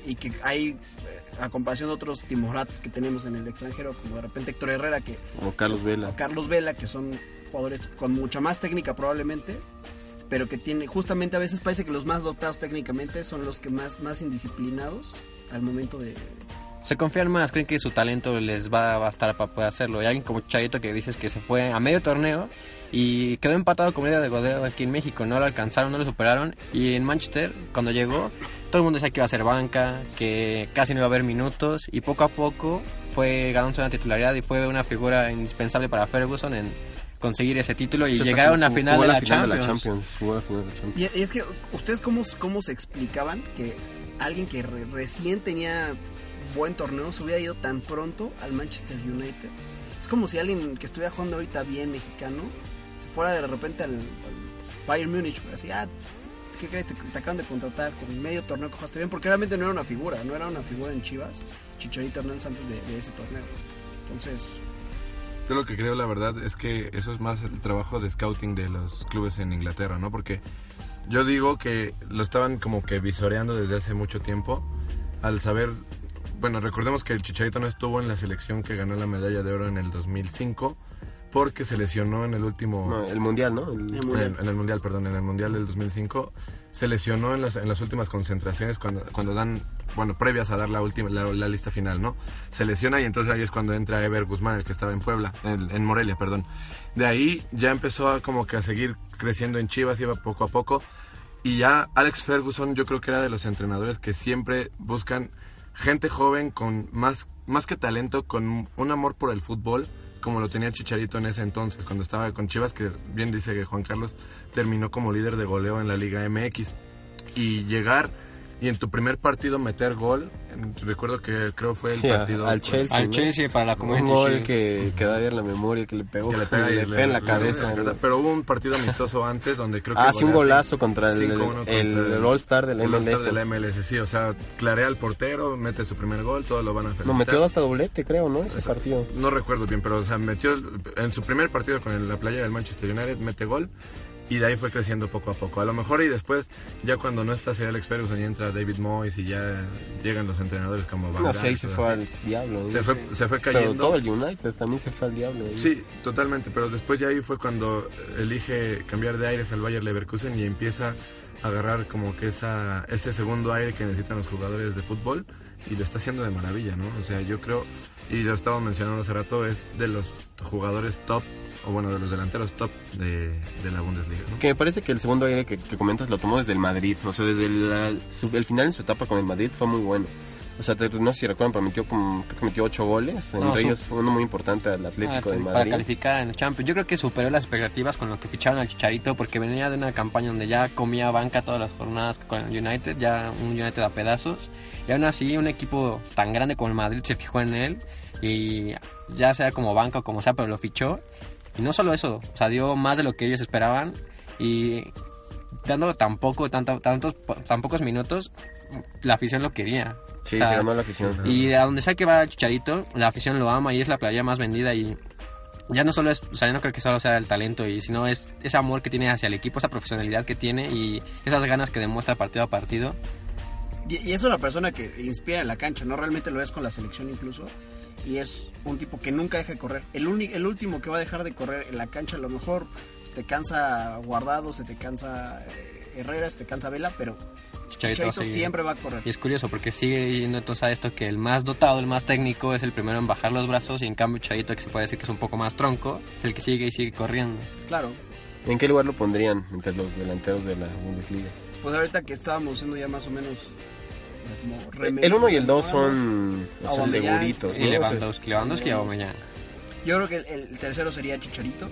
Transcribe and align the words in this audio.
y 0.05 0.15
que 0.15 0.33
hay, 0.43 0.69
eh, 0.69 0.77
a 1.41 1.49
comparación 1.49 1.89
de 1.89 1.95
otros 1.95 2.21
timorates 2.21 2.79
que 2.79 2.89
tenemos 2.89 3.25
en 3.25 3.35
el 3.35 3.47
extranjero, 3.47 3.93
como 4.01 4.15
de 4.15 4.21
repente 4.23 4.51
Héctor 4.51 4.69
Herrera, 4.71 5.01
que 5.01 5.17
O 5.45 5.51
Carlos 5.51 5.83
Vela. 5.83 6.09
o 6.09 6.15
Carlos 6.15 6.47
Vela, 6.47 6.73
que 6.73 6.87
son 6.87 7.11
jugadores 7.51 7.81
con 7.97 8.11
mucha 8.13 8.39
más 8.39 8.59
técnica 8.59 8.95
probablemente, 8.95 9.59
pero 10.29 10.47
que 10.47 10.57
tienen, 10.57 10.87
justamente 10.87 11.35
a 11.35 11.39
veces 11.39 11.59
parece 11.59 11.85
que 11.85 11.91
los 11.91 12.05
más 12.05 12.21
dotados 12.23 12.59
técnicamente 12.59 13.23
son 13.23 13.43
los 13.45 13.59
que 13.59 13.69
más, 13.69 13.99
más 14.01 14.21
indisciplinados 14.21 15.15
al 15.51 15.61
momento 15.61 15.97
de... 15.99 16.13
Se 16.83 16.95
confían 16.95 17.29
más, 17.29 17.51
creen 17.51 17.67
que 17.67 17.77
su 17.77 17.91
talento 17.91 18.39
les 18.39 18.73
va 18.73 18.93
a 18.95 18.97
bastar 18.97 19.35
para 19.37 19.51
poder 19.51 19.67
hacerlo. 19.69 20.01
Y 20.01 20.05
alguien 20.05 20.23
como 20.23 20.39
Chicharito 20.39 20.79
que 20.81 20.91
dices 20.93 21.17
que 21.17 21.29
se 21.29 21.39
fue 21.39 21.71
a 21.71 21.79
medio 21.79 22.01
torneo 22.01 22.49
y 22.91 23.37
quedó 23.37 23.53
empatado 23.53 23.93
con 23.93 24.05
Liga 24.05 24.19
de 24.19 24.29
Godeo 24.29 24.63
aquí 24.65 24.83
en 24.85 24.91
México. 24.91 25.25
No 25.25 25.39
lo 25.39 25.45
alcanzaron, 25.45 25.91
no 25.91 25.97
lo 25.99 26.05
superaron. 26.05 26.55
Y 26.73 26.95
en 26.95 27.03
Manchester, 27.03 27.53
cuando 27.73 27.91
llegó, 27.91 28.31
todo 28.71 28.77
el 28.77 28.83
mundo 28.83 28.97
decía 28.97 29.11
que 29.11 29.19
iba 29.19 29.25
a 29.25 29.29
ser 29.29 29.43
banca, 29.43 30.01
que 30.17 30.69
casi 30.73 30.93
no 30.93 30.99
iba 31.01 31.05
a 31.05 31.09
haber 31.09 31.23
minutos. 31.23 31.87
Y 31.91 32.01
poco 32.01 32.23
a 32.23 32.29
poco 32.29 32.81
fue 33.13 33.51
ganándose 33.51 33.81
una 33.81 33.89
titularidad 33.91 34.33
y 34.33 34.41
fue 34.41 34.65
una 34.65 34.83
figura 34.83 35.31
indispensable 35.31 35.89
para 35.89 36.07
Ferguson 36.07 36.55
en 36.55 36.71
conseguir 37.19 37.57
ese 37.57 37.75
título 37.75 38.07
y 38.07 38.13
Hasta 38.13 38.23
llegar 38.23 38.47
a 38.63 38.71
final 38.71 39.01
de 39.01 39.07
la, 39.07 39.19
final 39.19 39.49
Champions. 39.59 40.17
de 40.19 40.25
la 40.25 40.33
Champions. 40.73 40.95
Y, 40.95 41.19
y 41.19 41.21
es 41.21 41.31
que, 41.31 41.43
¿ustedes 41.73 41.99
cómo, 41.99 42.23
cómo 42.39 42.61
se 42.61 42.71
explicaban 42.71 43.43
que 43.57 43.75
alguien 44.17 44.47
que 44.47 44.63
re- 44.63 44.85
recién 44.85 45.41
tenía 45.41 45.93
buen 46.55 46.75
torneo 46.75 47.11
se 47.11 47.23
hubiera 47.23 47.39
ido 47.39 47.55
tan 47.55 47.81
pronto 47.81 48.31
al 48.41 48.53
Manchester 48.53 48.97
United? 48.97 49.49
Es 49.99 50.07
como 50.07 50.27
si 50.27 50.37
alguien 50.37 50.77
que 50.77 50.85
estuviera 50.85 51.11
jugando 51.11 51.37
ahorita 51.37 51.63
bien 51.63 51.91
mexicano 51.91 52.43
se 52.97 53.07
fuera 53.07 53.31
de 53.31 53.47
repente 53.47 53.83
al, 53.83 53.99
Bayern 54.87 55.11
Múnich, 55.11 55.41
güey, 55.43 55.53
así, 55.53 55.71
ah, 55.71 55.87
¿qué 56.59 56.67
crees? 56.67 56.87
Te, 56.87 56.95
te 56.95 57.17
acaban 57.17 57.37
de 57.37 57.43
contratar 57.43 57.93
con 57.93 58.21
medio 58.21 58.43
torneo 58.43 58.69
que 58.69 58.75
jugaste 58.75 58.99
bien, 58.99 59.09
porque 59.09 59.27
realmente 59.27 59.57
no 59.57 59.65
era 59.65 59.71
una 59.71 59.83
figura, 59.83 60.23
no 60.23 60.35
era 60.35 60.47
una 60.47 60.61
figura 60.61 60.91
en 60.91 61.01
Chivas, 61.01 61.43
Chicharito 61.77 62.21
Hernández 62.21 62.45
antes 62.45 62.67
de, 62.67 62.81
de 62.81 62.97
ese 62.97 63.11
torneo. 63.11 63.43
Entonces, 64.03 64.41
Yo 65.47 65.55
lo 65.55 65.65
que 65.65 65.75
creo, 65.75 65.95
la 65.95 66.05
verdad, 66.05 66.41
es 66.43 66.55
que 66.55 66.89
eso 66.93 67.13
es 67.13 67.19
más 67.19 67.43
el 67.43 67.59
trabajo 67.61 67.99
de 67.99 68.09
scouting 68.09 68.55
de 68.55 68.69
los 68.69 69.05
clubes 69.05 69.37
en 69.39 69.53
Inglaterra, 69.53 69.99
¿no? 69.99 70.09
Porque 70.11 70.41
yo 71.07 71.23
digo 71.23 71.57
que 71.57 71.93
lo 72.09 72.23
estaban 72.23 72.57
como 72.57 72.83
que 72.83 72.99
visoreando 72.99 73.55
desde 73.55 73.77
hace 73.77 73.93
mucho 73.93 74.19
tiempo 74.21 74.63
al 75.21 75.39
saber... 75.39 75.71
Bueno, 76.39 76.59
recordemos 76.61 77.03
que 77.03 77.13
el 77.13 77.21
Chicharito 77.21 77.59
no 77.59 77.67
estuvo 77.67 77.99
en 77.99 78.07
la 78.07 78.15
selección 78.15 78.63
que 78.63 78.75
ganó 78.75 78.95
la 78.95 79.07
medalla 79.07 79.43
de 79.43 79.51
oro 79.53 79.67
en 79.67 79.77
el 79.77 79.91
2005 79.91 80.77
porque 81.31 81.63
se 81.65 81.77
lesionó 81.77 82.25
en 82.25 82.33
el 82.33 82.43
último... 82.43 82.87
No, 82.89 83.05
el 83.05 83.19
Mundial, 83.19 83.53
¿no? 83.53 83.71
El- 83.71 83.93
El 83.95 84.03
Mundial. 84.05 84.35
En, 84.35 84.43
en 84.43 84.49
el 84.49 84.55
mundial, 84.55 84.79
perdón, 84.81 85.05
en 85.07 85.15
el 85.15 85.21
mundial 85.21 85.53
del 85.53 85.67
2005 85.67 86.33
se 86.71 86.87
lesionó 86.87 87.35
en 87.35 87.41
las, 87.41 87.55
en 87.55 87.67
las 87.67 87.81
últimas 87.81 88.09
concentraciones 88.09 88.79
cuando, 88.79 89.03
cuando 89.11 89.33
dan, 89.33 89.61
bueno, 89.95 90.17
previas 90.17 90.49
a 90.49 90.57
dar 90.57 90.69
la 90.69 90.81
última, 90.81 91.09
la, 91.09 91.25
la 91.25 91.47
lista 91.49 91.69
final, 91.71 92.01
¿no? 92.01 92.15
Se 92.51 92.63
lesiona 92.65 92.99
y 93.01 93.03
entonces 93.05 93.33
ahí 93.33 93.41
es 93.41 93.51
cuando 93.51 93.73
entra 93.73 94.03
Ever 94.03 94.25
Guzmán, 94.25 94.57
el 94.57 94.63
que 94.63 94.71
estaba 94.71 94.91
en 94.93 94.99
Puebla, 95.01 95.33
en, 95.43 95.69
en 95.71 95.85
Morelia, 95.85 96.15
perdón. 96.15 96.45
De 96.95 97.05
ahí 97.05 97.43
ya 97.51 97.69
empezó 97.71 98.09
a 98.09 98.21
como 98.21 98.47
que 98.47 98.57
a 98.57 98.61
seguir 98.63 98.95
creciendo 99.17 99.59
en 99.59 99.67
Chivas, 99.67 99.99
iba 99.99 100.15
poco 100.15 100.45
a 100.45 100.47
poco. 100.47 100.81
Y 101.43 101.57
ya 101.57 101.89
Alex 101.95 102.23
Ferguson 102.23 102.75
yo 102.75 102.85
creo 102.85 103.01
que 103.01 103.11
era 103.11 103.21
de 103.21 103.29
los 103.29 103.45
entrenadores 103.45 103.97
que 103.99 104.13
siempre 104.13 104.71
buscan 104.79 105.31
gente 105.79 106.09
joven 106.09 106.51
con 106.51 106.89
más, 106.91 107.27
más 107.47 107.65
que 107.65 107.77
talento, 107.77 108.23
con 108.23 108.67
un 108.75 108.91
amor 108.91 109.15
por 109.15 109.31
el 109.31 109.39
fútbol, 109.39 109.87
como 110.19 110.41
lo 110.41 110.49
tenía 110.49 110.71
Chicharito 110.73 111.17
en 111.17 111.25
ese 111.25 111.41
entonces, 111.41 111.83
cuando 111.85 112.03
estaba 112.03 112.33
con 112.33 112.49
Chivas, 112.49 112.73
que 112.73 112.91
bien 113.13 113.31
dice 113.31 113.53
que 113.53 113.63
Juan 113.63 113.83
Carlos 113.83 114.13
terminó 114.53 114.91
como 114.91 115.13
líder 115.13 115.37
de 115.37 115.45
goleo 115.45 115.79
en 115.79 115.87
la 115.87 115.95
Liga 115.95 116.27
MX. 116.27 116.73
Y 117.35 117.63
llegar 117.63 118.09
y 118.61 118.67
en 118.67 118.77
tu 118.77 118.89
primer 118.89 119.17
partido 119.17 119.57
meter 119.57 119.95
gol, 119.95 120.29
en- 120.53 120.75
recuerdo 120.85 121.21
que 121.21 121.51
creo 121.55 121.75
fue 121.75 121.93
el 121.93 122.01
Sí, 122.01 122.09
a- 122.09 122.17
partido 122.17 122.45
al 122.47 122.59
Chelsea. 122.59 122.97
Al 122.97 123.05
¿no? 123.05 123.11
Chelsea 123.11 123.47
para 123.49 123.65
la 123.65 123.73
Un 123.73 123.79
Community 123.79 124.07
gol 124.11 124.43
que 124.43 124.91
queda 124.97 125.21
en 125.21 125.35
la 125.35 125.43
memoria, 125.43 125.85
que 125.85 125.95
le 125.95 126.03
pegó 126.03 126.29
que 126.31 126.37
le 126.37 126.45
pega 126.45 126.69
y 126.69 126.75
le 126.75 126.81
le- 126.85 126.87
pega 126.91 127.03
en 127.03 127.13
la 127.13 127.19
le- 127.21 127.25
cabeza. 127.25 127.73
Pero 128.01 128.17
hubo 128.17 128.33
un 128.33 128.43
partido 128.43 128.75
amistoso 128.75 129.23
antes 129.25 129.55
donde 129.55 129.81
creo 129.81 129.95
que 129.95 130.01
Ah, 130.01 130.11
sí, 130.11 130.23
un 130.25 130.31
golazo 130.33 130.77
contra 130.77 131.11
el, 131.11 131.19
5-1 131.19 131.55
contra 131.55 131.73
el, 131.73 131.97
el 132.13 132.25
All-Star 132.25 132.65
del 132.65 132.81
el 132.81 132.93
All-Star 132.93 133.13
MLS. 133.19 133.23
del 133.25 133.37
MLS, 133.45 133.83
sí, 133.87 133.97
o 133.97 134.05
sea, 134.05 134.35
clarea 134.57 134.87
al 134.87 134.97
portero, 134.97 135.55
mete 135.55 135.85
su 135.85 135.95
primer 135.95 136.23
gol, 136.23 136.43
todos 136.43 136.65
lo 136.65 136.73
van 136.73 136.85
a 136.87 136.89
felicitar. 136.89 137.07
No, 137.07 137.13
metió 137.13 137.43
hasta 137.43 137.61
doblete, 137.61 138.03
creo, 138.03 138.27
¿no? 138.27 138.39
Ese 138.43 138.57
Exacto. 138.59 138.73
partido. 138.81 139.05
No 139.15 139.29
recuerdo 139.29 139.65
bien, 139.67 139.81
pero 139.81 139.97
o 139.97 140.03
sea, 140.03 140.17
metió 140.17 140.55
en 140.97 141.11
su 141.13 141.21
primer 141.21 141.49
partido 141.49 141.79
con 141.79 141.93
el- 141.93 142.09
la 142.09 142.17
playa 142.17 142.41
del 142.41 142.51
Manchester 142.51 142.89
United, 142.91 143.17
mete 143.19 143.45
gol 143.45 143.69
y 144.29 144.37
de 144.37 144.45
ahí 144.45 144.55
fue 144.55 144.69
creciendo 144.71 145.07
poco 145.09 145.31
a 145.31 145.33
poco. 145.33 145.59
A 145.61 145.65
lo 145.65 145.73
mejor 145.73 146.01
y 146.03 146.07
después, 146.07 146.47
ya 146.83 146.97
cuando 146.97 147.23
no 147.23 147.33
está 147.33 147.53
Sir 147.55 147.67
Alex 147.67 147.87
Ferguson 147.87 148.19
y 148.19 148.23
entra 148.23 148.51
David 148.51 148.77
Moyes 148.77 149.17
y 149.17 149.25
ya 149.25 149.65
llegan 150.03 150.27
los 150.27 150.39
entrenadores 150.39 150.85
como 150.85 151.11
Van 151.11 151.23
No 151.23 151.29
ahí 151.29 151.57
se 151.57 151.67
fue 151.67 151.91
así. 151.91 152.01
al 152.01 152.07
diablo. 152.25 152.69
Se 152.69 152.83
fue, 152.83 152.95
se 153.11 153.27
fue 153.27 153.39
Pero 153.39 153.59
cayendo. 153.59 153.83
todo 153.83 153.95
el 153.95 154.07
United 154.07 154.53
también 154.53 154.79
se 154.79 154.91
fue 154.91 155.07
al 155.07 155.15
diablo. 155.15 155.45
¿no? 155.51 155.57
Sí, 155.57 155.83
totalmente, 156.03 156.51
pero 156.53 156.69
después 156.69 156.99
ya 156.99 157.07
ahí 157.07 157.21
fue 157.21 157.37
cuando 157.37 157.89
elige 158.17 158.83
cambiar 158.87 159.17
de 159.17 159.27
aires 159.27 159.51
al 159.51 159.61
Bayer 159.61 159.83
Leverkusen 159.83 160.37
y 160.39 160.43
empieza 160.43 160.93
a 161.41 161.47
agarrar 161.47 161.87
como 161.87 162.15
que 162.15 162.27
esa, 162.27 162.85
ese 162.89 163.13
segundo 163.13 163.51
aire 163.53 163.73
que 163.73 163.85
necesitan 163.85 164.17
los 164.17 164.27
jugadores 164.27 164.75
de 164.75 164.81
fútbol 164.83 165.25
y 165.69 165.75
lo 165.75 165.83
está 165.83 165.97
haciendo 165.97 166.23
de 166.23 166.29
maravilla, 166.31 166.75
¿no? 166.75 166.85
O 166.99 167.03
sea, 167.03 167.21
yo 167.21 167.39
creo, 167.41 167.65
y 168.09 168.17
lo 168.17 168.33
estaba 168.33 168.59
mencionando 168.59 169.01
hace 169.01 169.13
rato, 169.13 169.45
es 169.45 169.65
de 169.77 169.87
los 169.87 170.13
jugadores 170.43 170.99
top, 171.05 171.23
o 171.65 171.71
bueno, 171.71 171.91
de 171.91 171.99
los 171.99 172.09
delanteros 172.11 172.53
top 172.53 172.71
de, 172.97 173.29
de 173.63 173.71
la 173.71 173.81
Bundesliga, 173.81 174.21
¿no? 174.31 174.39
Que 174.39 174.47
me 174.47 174.55
parece 174.55 174.81
que 174.81 174.91
el 174.91 174.99
segundo 174.99 175.25
aire 175.25 175.45
que, 175.45 175.57
que 175.57 175.77
comentas 175.77 176.09
lo 176.09 176.17
tomó 176.17 176.37
desde 176.37 176.53
el 176.53 176.59
Madrid. 176.59 176.97
O 177.05 177.13
sea, 177.13 177.25
desde 177.25 177.45
el, 177.45 178.01
su- 178.09 178.35
el 178.35 178.45
final 178.45 178.67
en 178.67 178.71
su 178.71 178.81
etapa 178.83 179.05
con 179.05 179.17
el 179.19 179.25
Madrid 179.25 179.51
fue 179.51 179.67
muy 179.67 179.81
bueno. 179.81 180.05
O 180.59 180.61
sea, 180.61 180.75
no 180.75 181.13
sé 181.13 181.19
si 181.21 181.27
recuerdan, 181.27 181.53
pero 181.53 181.61
metió, 181.63 181.87
como, 181.87 182.23
creo 182.25 182.39
que 182.39 182.45
metió 182.45 182.63
ocho 182.65 182.85
goles. 182.85 183.33
No, 183.33 183.47
entre 183.47 183.61
ellos 183.61 183.87
uno 183.91 184.11
muy 184.11 184.21
importante 184.23 184.67
al 184.69 184.85
Atlético 184.85 185.29
Ah, 185.29 185.31
de 185.33 185.39
para 185.39 185.53
Madrid. 185.59 185.71
calificar 185.71 186.21
en 186.21 186.29
el 186.29 186.35
Champions. 186.35 186.67
Yo 186.67 186.73
creo 186.73 186.85
que 186.85 186.97
superó 186.97 187.29
las 187.29 187.43
expectativas 187.45 187.95
con 187.95 188.09
lo 188.09 188.19
que 188.19 188.27
ficharon 188.27 188.59
al 188.59 188.67
Chicharito 188.67 189.15
porque 189.15 189.39
venía 189.39 189.69
de 189.69 189.77
una 189.77 189.93
campaña 189.93 190.27
donde 190.27 190.47
ya 190.47 190.67
comía 190.69 191.11
banca 191.11 191.41
todas 191.41 191.61
las 191.61 191.71
jornadas 191.71 192.19
con 192.27 192.41
el 192.53 192.65
United, 192.67 192.97
ya 192.97 193.31
un 193.41 193.51
United 193.51 193.81
a 193.81 193.89
pedazos. 193.89 194.37
Y 194.87 194.91
aún 194.91 195.05
así 195.05 195.37
un 195.37 195.47
equipo 195.47 196.01
tan 196.13 196.33
grande 196.33 196.55
como 196.57 196.67
el 196.67 196.75
Madrid 196.75 197.01
se 197.03 197.15
fijó 197.15 197.39
en 197.39 197.53
él 197.53 197.77
y 198.21 198.73
ya 199.15 199.33
sea 199.33 199.51
como 199.53 199.73
banca 199.73 199.99
o 199.99 200.03
como 200.03 200.21
sea, 200.21 200.33
pero 200.33 200.49
lo 200.49 200.57
fichó. 200.57 200.99
Y 201.57 201.61
no 201.61 201.71
solo 201.71 201.93
eso, 201.93 202.19
o 202.33 202.37
sea, 202.37 202.49
dio 202.49 202.75
más 202.75 202.97
de 202.97 203.03
lo 203.03 203.13
que 203.13 203.25
ellos 203.27 203.39
esperaban 203.39 203.93
y 204.39 204.83
dándolo 205.65 205.93
tan 205.95 206.17
poco, 206.17 206.49
tanto, 206.49 206.79
tantos, 206.81 207.15
tan 207.47 207.61
pocos 207.61 207.81
minutos, 207.81 208.31
la 209.03 209.13
afición 209.15 209.41
lo 209.41 209.51
quería. 209.51 209.95
Sí, 210.23 210.35
O 210.35 210.39
sea, 210.39 210.49
se 210.49 210.55
ganó 210.55 210.73
la 210.73 210.81
afición. 210.81 211.11
y 211.25 211.53
a 211.53 211.63
donde 211.65 211.81
sea 211.81 211.95
que 211.95 212.05
va 212.05 212.27
Chicharito, 212.27 212.85
la 212.93 213.07
afición 213.07 213.39
lo 213.39 213.49
ama 213.49 213.73
y 213.73 213.81
es 213.81 213.87
la 213.87 213.97
playa 213.97 214.21
más 214.23 214.37
vendida 214.37 214.73
y 214.73 214.97
ya 215.69 215.83
no 215.83 215.93
solo 215.93 216.09
es, 216.11 216.21
o 216.23 216.35
sea, 216.35 216.47
yo 216.47 216.53
no 216.53 216.61
creo 216.61 216.73
que 216.73 216.81
solo 216.81 216.99
sea 216.99 217.17
el 217.17 217.25
talento 217.25 217.65
y 217.67 217.79
sino 217.81 218.07
es 218.07 218.27
ese 218.43 218.57
amor 218.57 218.81
que 218.81 218.89
tiene 218.89 219.09
hacia 219.09 219.27
el 219.27 219.33
equipo, 219.33 219.59
esa 219.59 219.69
profesionalidad 219.69 220.25
que 220.25 220.35
tiene 220.35 220.69
y 220.71 221.01
esas 221.25 221.45
ganas 221.45 221.69
que 221.71 221.79
demuestra 221.79 222.15
partido 222.15 222.43
a 222.43 222.47
partido. 222.47 222.95
Y, 223.87 223.97
y 223.97 224.13
es 224.13 224.23
una 224.23 224.37
persona 224.37 224.71
que 224.71 224.93
inspira 224.99 225.41
en 225.41 225.47
la 225.47 225.55
cancha, 225.57 225.85
¿no? 225.85 225.95
Realmente 225.95 226.31
lo 226.31 226.41
es 226.41 226.51
con 226.51 226.63
la 226.63 226.71
selección 226.71 227.09
incluso. 227.09 227.45
Y 228.05 228.17
es 228.17 228.43
un 228.65 228.77
tipo 228.77 228.99
que 228.99 229.11
nunca 229.11 229.37
deja 229.39 229.53
de 229.53 229.59
correr. 229.59 229.83
El, 229.93 230.07
uni- 230.07 230.31
el 230.33 230.45
último 230.45 230.79
que 230.81 230.89
va 230.89 230.97
a 230.97 230.99
dejar 230.99 231.23
de 231.23 231.33
correr 231.33 231.67
en 231.69 231.77
la 231.77 231.87
cancha, 231.87 232.17
a 232.17 232.19
lo 232.19 232.29
mejor 232.29 232.67
se 233.03 233.13
te 233.13 233.23
cansa 233.25 233.97
Guardado, 234.03 234.53
se 234.53 234.63
te 234.63 234.75
cansa 234.77 235.43
eh, 235.49 235.93
Herrera, 235.97 236.29
se 236.29 236.39
te 236.39 236.45
cansa 236.45 236.69
Vela, 236.69 236.93
pero 236.97 237.17
Chicharito, 237.69 237.95
Chicharito 238.03 238.21
sigue. 238.23 238.33
siempre 238.33 238.61
va 238.63 238.71
a 238.71 238.75
correr. 238.75 239.01
Y 239.05 239.09
es 239.09 239.17
curioso 239.17 239.47
porque 239.47 239.71
sigue 239.71 240.19
yendo 240.19 240.37
entonces 240.39 240.63
a 240.63 240.71
esto 240.71 240.93
que 240.93 241.07
el 241.07 241.17
más 241.17 241.45
dotado, 241.45 241.79
el 241.79 241.85
más 241.87 242.03
técnico 242.05 242.53
es 242.53 242.63
el 242.63 242.71
primero 242.71 242.99
en 242.99 243.07
bajar 243.07 243.31
los 243.31 243.47
brazos 243.47 243.81
y 243.81 243.85
en 243.85 243.95
cambio 243.95 244.19
Chicharito 244.19 244.55
que 244.55 244.61
se 244.61 244.69
puede 244.69 244.85
decir 244.85 244.97
que 244.99 245.03
es 245.03 245.09
un 245.09 245.17
poco 245.17 245.37
más 245.37 245.55
tronco, 245.55 246.01
es 246.17 246.25
el 246.25 246.33
que 246.33 246.41
sigue 246.41 246.65
y 246.67 246.71
sigue 246.71 246.91
corriendo. 246.91 247.39
Claro. 247.67 247.91
¿En 248.47 248.57
qué 248.57 248.67
lugar 248.67 248.85
lo 248.85 248.93
pondrían 248.93 249.45
entre 249.51 249.73
los 249.73 249.95
delanteros 249.95 250.43
de 250.45 250.55
la 250.55 250.67
Bundesliga? 250.83 251.29
Pues 251.61 251.75
ahorita 251.75 252.01
que 252.01 252.13
estábamos 252.13 252.55
haciendo 252.57 252.77
ya 252.77 252.87
más 252.87 253.05
o 253.07 253.11
menos 253.11 253.33
eh, 253.33 254.37
como 254.41 254.71
remedio- 254.71 255.05
El 255.05 255.13
1 255.13 255.29
y 255.29 255.35
el 255.35 255.45
2 255.45 255.65
son 255.65 256.47
o 256.65 256.75
sea, 256.75 256.83
seguritos. 256.85 257.59
Y 257.59 257.63
¿no? 257.63 257.69
O 257.69 257.71
sea, 257.71 257.79
Lewandowski, 257.91 258.29
Lewandowski 258.29 258.69
y 258.69 258.71
Aubameyang. 258.71 259.13
Yo 259.85 259.95
creo 259.97 260.07
que 260.07 260.15
el, 260.17 260.25
el 260.49 260.57
tercero 260.59 260.91
sería 260.91 261.19
Chicharito. 261.19 261.69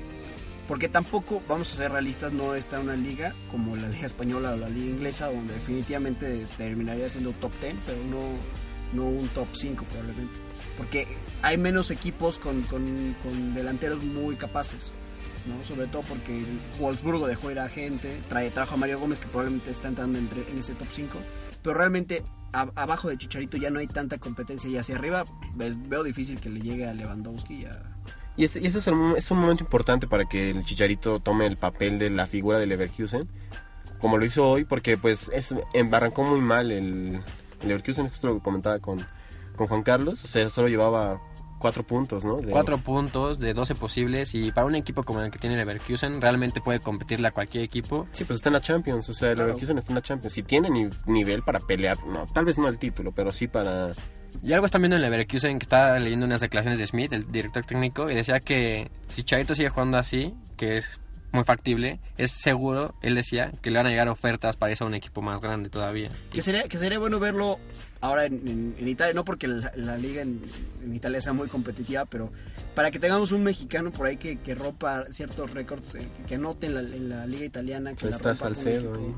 Porque 0.68 0.90
tampoco, 0.90 1.42
vamos 1.48 1.74
a 1.74 1.78
ser 1.78 1.92
realistas, 1.92 2.34
no 2.34 2.54
está 2.54 2.80
una 2.80 2.96
liga 2.96 3.34
como 3.50 3.76
la 3.78 3.88
liga 3.88 4.06
española 4.06 4.52
o 4.52 4.58
la 4.58 4.68
liga 4.70 4.88
inglesa, 4.90 5.28
donde 5.28 5.54
definitivamente 5.54 6.46
terminaría 6.58 7.10
siendo 7.10 7.32
top 7.34 7.52
10, 7.62 7.76
pero 7.86 7.98
no, 8.04 8.20
no 8.94 9.08
un 9.10 9.28
top 9.30 9.48
5 9.54 9.86
probablemente. 9.86 10.40
Porque 10.78 11.08
hay 11.42 11.58
menos 11.58 11.90
equipos 11.90 12.38
con, 12.38 12.64
con- 12.64 13.16
con 13.24 13.54
delanteros 13.54 14.04
muy 14.04 14.36
capaces. 14.36 14.92
¿no? 15.48 15.64
Sobre 15.64 15.88
todo 15.88 16.02
porque 16.02 16.44
Wolfsburgo 16.78 17.26
dejó 17.28 17.50
ir 17.52 17.60
a 17.60 17.70
gente, 17.70 18.20
trae, 18.28 18.52
trajo 18.52 18.74
a 18.74 18.78
Mario 18.78 19.00
Gómez 19.00 19.22
que 19.22 19.28
probablemente 19.28 19.72
está 19.72 19.88
entrando 19.88 20.20
entre- 20.20 20.50
en 20.52 20.58
ese 20.58 20.74
top 20.74 20.88
5. 20.92 21.18
Pero 21.64 21.78
realmente 21.78 22.24
a- 22.52 22.70
abajo 22.76 23.08
de 23.08 23.18
Chicharito 23.18 23.56
ya 23.56 23.70
no 23.70 23.80
hay 23.80 23.88
tanta 23.88 24.18
competencia 24.18 24.70
y 24.70 24.76
hacia 24.76 24.96
arriba 24.98 25.24
ves- 25.56 25.80
veo 25.88 26.04
difícil 26.04 26.42
que 26.42 26.50
le 26.50 26.60
llegue 26.60 26.86
a 26.86 26.94
Lewandowski 26.94 27.62
y 27.62 27.66
a... 27.66 27.82
Y 28.38 28.44
ese, 28.46 28.60
y 28.62 28.68
ese 28.68 28.78
es, 28.78 28.88
el 28.88 28.96
es 29.18 29.32
un 29.32 29.40
momento 29.40 29.64
importante 29.64 30.06
para 30.08 30.26
que 30.26 30.52
el 30.52 30.64
Chicharito 30.64 31.20
tome 31.20 31.46
el 31.48 31.58
papel 31.58 31.98
de 32.00 32.10
la 32.12 32.28
figura 32.28 32.60
de 32.60 32.68
Leverkusen, 32.68 33.28
como 34.00 34.18
lo 34.18 34.26
hizo 34.26 34.48
hoy, 34.48 34.64
porque 34.64 34.96
pues 34.98 35.30
es, 35.34 35.54
em- 35.74 35.94
arrancó 35.94 36.24
muy 36.24 36.40
mal 36.40 36.72
el, 36.72 37.22
el 37.62 37.68
Leverkusen, 37.68 38.10
justo 38.10 38.28
lo 38.28 38.36
que 38.36 38.42
comentaba 38.44 38.78
con, 38.80 39.00
con 39.56 39.66
Juan 39.68 39.82
Carlos, 39.82 40.24
o 40.24 40.28
sea, 40.28 40.50
solo 40.52 40.68
llevaba 40.68 41.20
cuatro 41.58 41.82
puntos, 41.82 42.24
¿no? 42.24 42.38
De- 42.38 42.52
Cuatro 42.52 42.78
puntos 42.78 43.40
de 43.40 43.56
12 43.56 43.74
posibles 43.74 44.36
y 44.36 44.52
para 44.52 44.68
un 44.68 44.76
equipo 44.76 45.02
como 45.02 45.22
el 45.24 45.32
que 45.32 45.40
tiene 45.40 45.56
Leverkusen 45.58 46.22
realmente 46.22 46.62
puede 46.62 46.80
competirle 46.80 47.30
a 47.30 47.32
cualquier 47.32 47.64
equipo. 47.64 48.06
Sí, 48.12 48.24
pues 48.24 48.36
está 48.36 48.50
en 48.50 48.54
la 48.54 48.62
Champions, 48.62 49.10
o 49.10 49.16
sea, 49.16 49.30
el 49.30 49.36
Claro. 49.38 49.48
Leverkusen 49.48 49.80
está 49.80 49.92
en 49.92 49.96
la 49.96 50.02
Champions 50.04 50.38
y 50.38 50.44
tiene 50.44 50.70
ni- 50.70 50.90
nivel 51.08 51.42
para 51.42 51.60
pelear, 51.60 51.98
no, 52.06 52.28
tal 52.28 52.46
vez 52.46 52.60
no 52.60 52.68
el 52.68 52.78
título, 52.78 53.12
pero 53.14 53.32
sí 53.32 53.48
para... 53.48 53.94
Y 54.44 54.54
algo 54.54 54.66
están 54.66 54.82
viendo 54.82 54.96
en 54.96 55.02
Leverkusen 55.02 55.60
que 55.60 55.64
está 55.64 55.98
leyendo 56.00 56.26
unas 56.26 56.42
declaraciones 56.42 56.80
de 56.80 56.88
Smith, 56.88 57.12
el 57.14 57.32
director 57.32 57.66
técnico, 57.66 58.10
y 58.10 58.16
decía 58.16 58.40
que 58.40 58.90
si 59.08 59.24
Charito 59.24 59.56
sigue 59.56 59.70
jugando 59.70 59.98
así, 59.98 60.34
que 60.56 60.78
es 60.78 61.00
muy 61.32 61.44
factible, 61.44 62.00
es 62.18 62.32
seguro, 62.32 62.96
él 63.02 63.16
decía, 63.16 63.52
que 63.62 63.72
le 63.72 63.78
van 63.78 63.88
a 63.88 63.90
llegar 63.90 64.08
ofertas 64.10 64.56
para 64.56 64.72
irse 64.72 64.84
a 64.84 64.88
un 64.88 64.96
equipo 64.96 65.22
más 65.22 65.42
grande 65.42 65.70
todavía. 65.70 66.10
Que 66.32 66.42
sería, 66.42 66.64
que 66.64 66.78
sería 66.78 67.00
bueno 67.00 67.20
verlo 67.20 67.60
ahora 68.02 68.26
en, 68.26 68.34
en- 68.48 68.76
en 68.80 68.88
Italia, 68.88 69.14
no 69.14 69.24
porque 69.26 69.48
la, 69.48 69.72
la 69.76 69.98
liga 69.98 70.22
en, 70.22 70.42
en 70.84 70.96
Italia 70.96 71.22
sea 71.22 71.34
muy 71.34 71.48
competitiva, 71.48 72.06
pero 72.06 72.32
para 72.76 72.92
que 72.92 73.00
tengamos 73.00 73.32
un 73.32 73.44
mexicano 73.44 73.92
por 73.92 74.06
ahí 74.08 74.18
que, 74.18 74.38
que 74.40 74.54
rompa 74.56 75.06
ciertos 75.12 75.52
récords, 75.52 75.96
eh, 75.96 76.08
que, 76.18 76.24
que 76.24 76.36
anote 76.36 76.68
en 76.68 76.74
la, 76.76 76.80
en 76.82 77.10
la 77.10 77.26
liga 77.26 77.46
italiana. 77.46 77.94
Que 77.96 78.06
Ahí 78.06 78.12
la 78.12 78.18
está 78.18 78.30
rompa 78.34 78.46
Salcedo 78.46 78.94
ahí. 78.94 79.16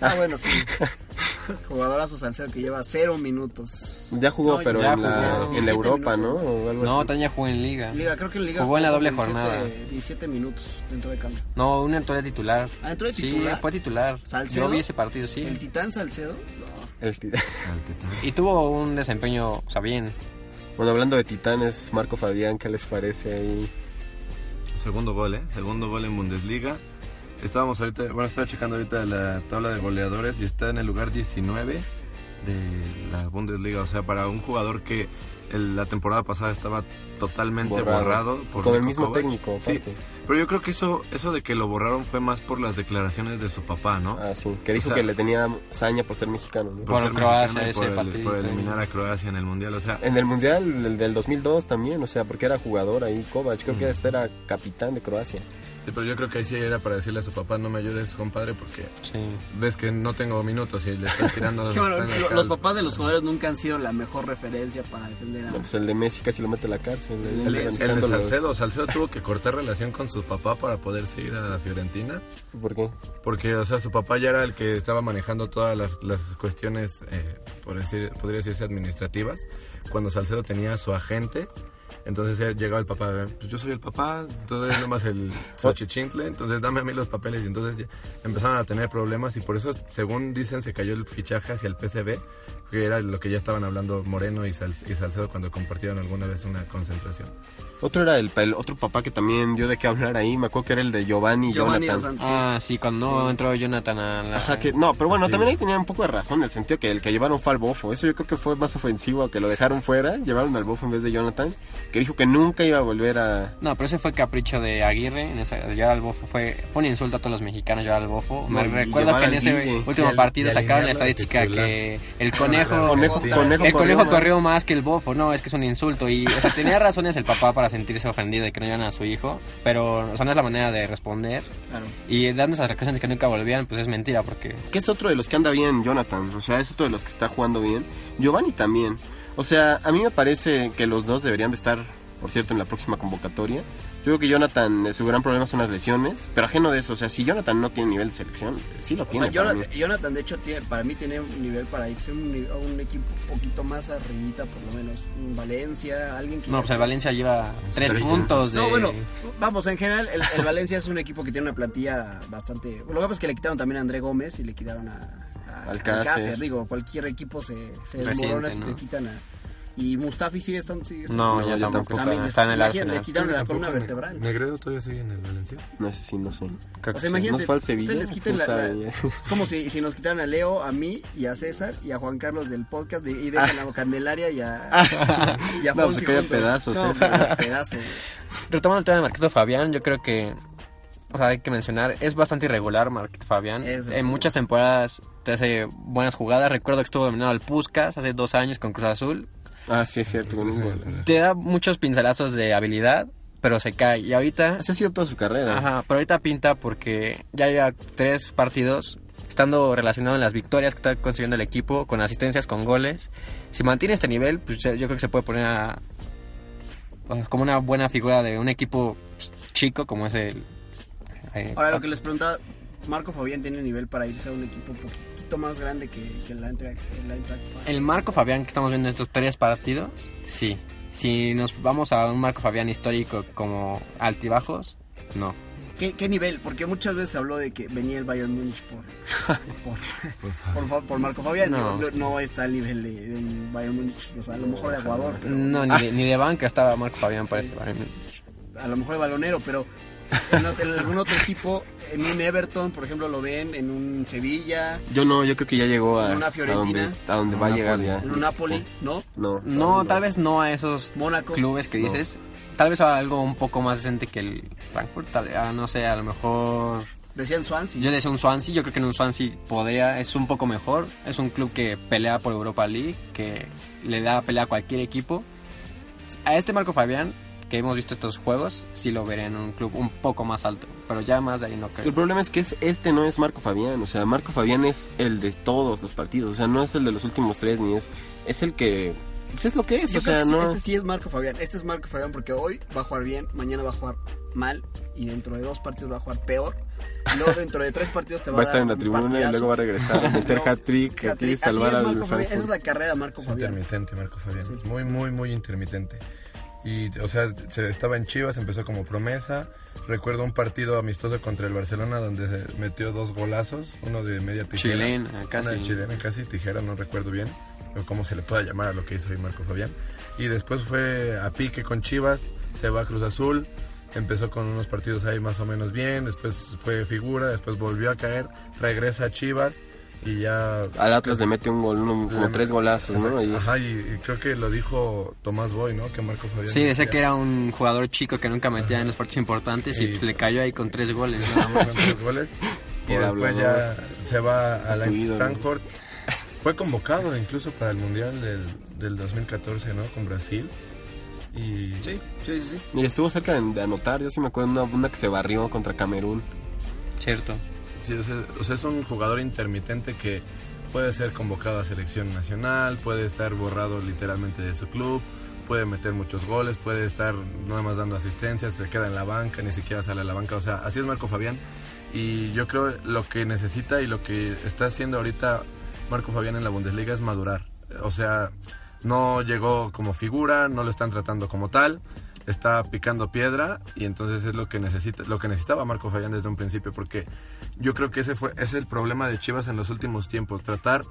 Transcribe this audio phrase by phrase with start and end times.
[0.00, 0.48] Ah, bueno, sí.
[1.68, 4.06] Jugadorazo Salcedo que lleva cero minutos.
[4.12, 5.44] Ya jugó, No, pero ya en, la, jugó.
[5.46, 6.38] en 17 la Europa, ¿no?
[6.38, 6.44] minutos.
[6.66, 7.04] O algo No.
[7.06, 7.92] Tania jugó en Liga.
[7.92, 9.64] Liga, creo que en Liga Jugó en la doble 17 jornada.
[9.90, 11.38] 17 minutos dentro de campo.
[11.56, 12.68] No, una entró de titular.
[12.82, 13.60] Ah, entró de Sí, titular.
[13.60, 14.18] fue titular.
[14.22, 14.66] ¿Salcedo?
[14.66, 15.42] Yo vi ese partido, sí.
[15.42, 16.32] El Titán Salcedo.
[16.32, 16.72] no.
[17.06, 17.30] El ti-
[18.22, 20.12] Y tuvo un desempeño, o sea, bien.
[20.76, 23.70] Bueno, hablando de titanes, Marco Fabián, ¿qué les parece ahí?
[24.76, 25.42] Segundo gol, ¿eh?
[25.50, 26.76] Segundo gol en Bundesliga.
[27.42, 31.10] Estábamos ahorita, bueno, estaba checando ahorita la tabla de goleadores y está en el lugar
[31.10, 33.80] 19 de la Bundesliga.
[33.80, 35.08] O sea, para un jugador que
[35.52, 36.82] el- la temporada pasada estaba
[37.18, 38.02] totalmente Borrado.
[38.02, 38.42] borrado.
[38.52, 39.20] por Con el mismo Kovac.
[39.20, 39.80] técnico, Sí,
[40.26, 43.40] pero yo creo que eso, eso de que lo borraron fue más por las declaraciones
[43.40, 44.18] de su papá, ¿no?
[44.20, 46.84] Ah, sí, que dijo O sea- que le tenía saña por ser mexicano, ¿no?
[46.84, 49.74] Por ser Croacia, mexicano ese por, el- por eliminar a Croacia en el Mundial.
[49.74, 53.24] O sea, En el Mundial el del 2002 también, o sea, porque era jugador ahí,
[53.32, 53.88] Kovac, creo que Mm.
[53.90, 55.40] este era capitán de Croacia.
[55.84, 57.80] sí, pero yo creo que ahí sí era para decirle a su papá, no me
[57.80, 59.18] ayudes, compadre, porque Sí.
[59.58, 61.64] ves que no tengo minutos y le estás tirando...
[61.74, 61.96] Bueno,
[62.34, 65.41] los papás de los jugadores nunca han sido la mejor referencia para defender.
[65.46, 67.18] No, pues el de Messi casi lo mete a la cárcel.
[67.26, 71.20] ahí, El, el de Salcedo, Salcedo tuvo que cortar relación con su papá para poderse
[71.20, 72.20] ir a la Fiorentina,
[72.60, 72.90] ¿Por qué?
[73.22, 77.04] porque, o sea, su papá ya era el que estaba manejando todas las, las cuestiones,
[77.10, 79.40] eh, por decir, podría decirse, administrativas,
[79.90, 81.48] cuando Salcedo tenía a su agente,
[82.04, 86.80] entonces llegaba el papá, pues yo soy el papá, entonces nomás el Xochichintle, entonces dame
[86.80, 87.86] a mí los papeles, y entonces ya
[88.24, 91.76] empezaron a tener problemas, y por eso, según dicen, se cayó el fichaje hacia el
[91.76, 92.18] PCB,
[92.72, 96.26] que era lo que ya estaban hablando Moreno y, Sal- y Salcedo cuando compartieron alguna
[96.26, 97.28] vez una concentración.
[97.82, 100.66] Otro era el, el otro papá que también dio de qué hablar ahí, me acuerdo
[100.68, 102.16] que era el de Giovanni, Giovanni Jonathan.
[102.18, 102.26] Santos.
[102.30, 104.36] Ah, sí, cuando no entró Jonathan a la...
[104.36, 105.32] Ajá, que, no, pero bueno, Sí.
[105.32, 107.52] también ahí tenía un poco de razón, en el sentido que el que llevaron fue
[107.52, 107.92] al bofo.
[107.92, 110.92] Eso yo creo que fue más ofensivo, que lo dejaron fuera, llevaron al bofo en
[110.92, 111.52] vez de Jonathan,
[111.92, 113.54] que dijo que nunca iba a volver a...
[113.60, 115.22] No, pero ese fue capricho de Aguirre.
[115.32, 118.08] En esa, llevar al bofo fue, fue un insulto a todos los mexicanos llevar al
[118.08, 118.46] bofo.
[118.48, 122.30] Me No, y recuerdo que en ese último al- partido sacaron la estadística que el
[122.30, 125.14] conejo, Conejo, Conejo conejo, el conejo corrió más que el bofo.
[125.14, 126.08] No, es que es un insulto.
[126.08, 128.90] Y, o sea, tenía razones el papá para sentirse ofendido de que no llevan a
[128.90, 129.40] su hijo.
[129.64, 131.42] Pero, o sea, no es la manera de responder.
[131.70, 131.86] Claro.
[132.08, 134.54] Y dando esas declaraciones de que nunca volvían, pues es mentira porque...
[134.70, 136.30] Que es otro de los que anda bien, Jonathan.
[136.34, 137.84] O sea, es otro de los que está jugando bien.
[138.18, 138.96] Giovanni también.
[139.36, 141.78] O sea, a mí me parece que los dos deberían de estar,
[142.22, 143.58] por cierto, en la próxima convocatoria.
[143.58, 146.30] Yo creo que Jonathan, eh, su gran problema son las lesiones.
[146.34, 149.02] Pero ajeno de eso, o sea, si Jonathan no tiene nivel de selección, sí lo
[149.02, 149.30] O tiene.
[149.30, 149.60] sea, para mí.
[149.60, 152.46] Jonathan, Jonathan, de hecho, tiene, para mí tiene un nivel para irse a un, ni-
[152.48, 155.04] a un equipo un poquito más arribita, por lo menos.
[155.18, 156.50] Un Valencia, alguien que...
[156.50, 158.60] No, pues el Valencia lleva tres tres puntos de...
[158.60, 158.92] No, bueno,
[159.38, 162.78] vamos, en general, el, el Valencia es un equipo que tiene una plantilla bastante...
[162.78, 165.28] Lo que pasa es que le quitaron también a André Gómez y le quitaron a,
[165.66, 165.98] Alcácer.
[166.08, 166.38] Alcácer.
[166.38, 167.54] Digo, cualquier equipo se,
[167.92, 168.66] desmorona si ¿no?
[168.66, 169.12] te quitan a...
[169.74, 170.84] Y Mustafi sigue estando...
[170.84, 172.94] Sigue estando- No, ya tampoco También está en el Arsenal.
[172.96, 174.20] Le quitaron la columna vertebral.
[174.20, 175.56] Negredo todavía sigue en el Valencia.
[175.78, 176.46] No sé si, no sé.
[176.82, 177.84] Creo O sea, ¿No fue al Sevilla?
[177.92, 178.92] ustedes les quiten ¿Quién la, la-
[179.30, 182.18] como si, si nos quitaran a Leo, a mí y a César y a Juan
[182.18, 184.70] Carlos del podcast de, y dejan a Candelaria y a,
[185.62, 186.38] y a No, Fonsi se cae a juntos.
[186.38, 187.78] pedazos, No, se cae a pedazos.
[188.50, 190.34] Retomando el tema de Marquito Fabián, yo creo que,
[191.12, 193.62] o sea, hay que mencionar, es bastante irregular Marquito Fabián.
[193.64, 196.50] En muchas temporadas te hace buenas jugadas.
[196.52, 199.28] Recuerdo que estuvo dominado al Puskas hace dos años con Cruz Azul.
[199.68, 200.36] Ah, sí, es cierto.
[200.36, 200.84] con un gol.
[201.04, 203.06] Te da muchos pincelazos de habilidad,
[203.40, 204.00] pero se cae.
[204.00, 205.58] Y ahorita, Así ha sido toda su carrera.
[205.58, 208.98] ajá, pero ahorita pinta porque ya lleva tres partidos
[209.28, 213.10] estando relacionado en las victorias que está consiguiendo el equipo, con asistencias, con goles.
[213.50, 215.78] Si mantiene este nivel, pues yo creo que se puede poner a,
[217.28, 218.96] como una buena figura de un equipo
[219.52, 220.42] chico como es el...
[221.34, 222.38] eh, Ahora lo que les preguntaba,
[222.88, 226.32] Marco Fabián tiene nivel para irse a un equipo un poquitito más grande que, que
[226.32, 226.78] el Eintracht.
[227.04, 227.42] El, Eintracht.
[227.66, 229.90] El Marco Fabián que estamos viendo en estos tres partidos,
[230.22, 230.56] sí.
[230.90, 234.76] Si nos vamos a un Marco Fabián histórico como altibajos,
[235.14, 235.34] no.
[235.78, 236.38] ¿Qué, qué nivel?
[236.40, 238.84] Porque muchas veces se habló de que venía el Bayern Múnich por,
[239.64, 239.78] por,
[240.54, 241.50] por, fa- por Marco Fabián.
[241.50, 241.78] No.
[241.78, 244.72] No, no está al nivel de, de un Bayern Múnich, o sea, a lo mejor
[244.72, 247.78] de Ecuador, pero- No, ni, de, ni de banca estaba Marco Fabián para este Bayern
[247.78, 248.22] Múnich.
[248.60, 249.66] a lo mejor de balonero, pero
[250.32, 250.46] en,
[250.78, 255.24] algún otro equipo, en un Everton, por ejemplo, lo ven, en un Sevilla, Yo no,
[255.24, 256.82] yo creo que ya llegó a, En una a Fiorentina.
[256.84, 257.98] donde, a donde va a llegar ya.
[257.98, 259.02] en un Napoli, ¿no?
[259.16, 261.32] No, No, tal vez no a esos Mónaco.
[261.34, 261.84] clubes que No.
[261.84, 262.18] dices.
[262.56, 265.08] Tal vez a algo un poco más decente que el Frankfurt.
[265.10, 266.84] Tal, ah, no sé, a lo mejor...
[267.14, 267.80] Decían Swansea.
[267.80, 270.86] Yo decía un Swansea, yo creo que en un Swansea podría, es un poco mejor.
[271.06, 273.46] Es un club que pelea por Europa League, que
[273.84, 275.22] le da pelea a cualquier equipo.
[276.24, 277.12] A este Marco Fabián,
[277.52, 280.66] que hemos visto estos juegos, sí lo veré en un club un poco más alto.
[280.88, 281.94] Pero ya más de ahí no El creo.
[281.94, 285.20] problema es que es, este no es Marco Fabián, o sea, Marco Fabián es el
[285.20, 287.90] de todos los partidos, o sea, no es el de los últimos tres, ni es,
[288.26, 288.94] es el que,
[289.32, 290.42] pues es lo que es, Yo o creo sea, no...
[290.44, 291.36] este sí es Marco Fabián.
[291.40, 293.96] Este es Marco Fabián porque hoy va a jugar bien, mañana va a jugar
[294.34, 294.62] mal
[294.96, 296.56] y dentro de dos partidos va a jugar peor.
[297.14, 299.22] Y luego dentro de tres partidos te va, Va a estar en la tribuna y
[299.22, 299.30] partidazo.
[299.32, 301.36] luego va a regresar a meter No, hat-trick, hat-trick.
[301.36, 302.32] salvar es al Marco Fabián.
[302.32, 303.50] Esa es la carrera de Marco Es Fabián.
[303.52, 304.44] intermitente Marco Fabián.
[304.46, 304.66] Sí, sí.
[304.68, 305.98] Muy, muy, muy intermitente.
[306.64, 309.48] Y, o sea, se estaba en Chivas, empezó como promesa.
[309.88, 314.44] Recuerdo un partido amistoso contra el Barcelona donde se metió dos golazos, uno de media
[314.44, 314.74] tijera.
[314.74, 315.50] Chilena, Una casi.
[315.50, 317.28] de chilena casi, tijera, no recuerdo bien.
[317.74, 319.70] O cómo se le pueda llamar a lo que hizo hoy Marco Fabián.
[320.18, 323.46] Y después fue a pique con Chivas, se va a Cruz Azul.
[323.94, 327.96] Empezó con unos partidos ahí más o menos bien, después fue figura, después volvió a
[327.96, 328.26] caer,
[328.60, 329.56] regresa a Chivas
[330.04, 333.22] y ya Al Atlas le mete un gol, uno- como tres golazos, ¿no?
[333.22, 333.62] Y- Ajá, y,
[333.94, 335.90] y creo que lo dijo Tomás Boy, ¿no?
[335.92, 336.52] Que Marco Fabián.
[336.52, 339.84] Sí, decía que era un jugador chico que nunca metía en los partidos importantes y
[339.84, 341.20] Y- pues, le cayó ahí con tres goles.
[341.52, 342.28] Con tres goles.
[342.88, 343.76] Y después hablador.
[343.76, 344.86] ya se va a la.
[344.86, 345.62] Frankfurt.
[346.42, 348.40] Fue convocado incluso para el Mundial del,
[348.76, 349.84] del 2014, ¿no?
[349.94, 350.48] Con Brasil.
[351.34, 352.40] Y Sí, sí, sí.
[352.40, 352.60] sí.
[352.74, 355.48] Y estuvo cerca de, de anotar, yo sí me acuerdo una, una que se barrió
[355.48, 356.22] contra Camerún.
[356.98, 357.34] Cierto.
[358.40, 360.22] O sea, es un jugador intermitente que
[360.72, 365.02] puede ser convocado a selección nacional, puede estar borrado literalmente de su club,
[365.46, 369.42] puede meter muchos goles, puede estar nada más dando asistencias, se queda en la banca,
[369.42, 370.36] ni siquiera sale a la banca.
[370.36, 371.38] O sea, así es Marco Fabián.
[371.92, 375.42] Y yo creo lo que necesita y lo que está haciendo ahorita
[375.90, 377.44] Marco Fabián en la Bundesliga es madurar.
[377.82, 378.30] O sea,
[378.82, 381.80] no llegó como figura, no lo están tratando como tal,
[382.26, 386.28] está picando piedra y entonces es lo que necesita, lo que necesitaba Marco Fabián desde
[386.28, 387.06] un principio, porque
[387.58, 390.42] yo creo que ese fue, ese es el problema de Chivas en los últimos tiempos,
[390.42, 390.84] tratar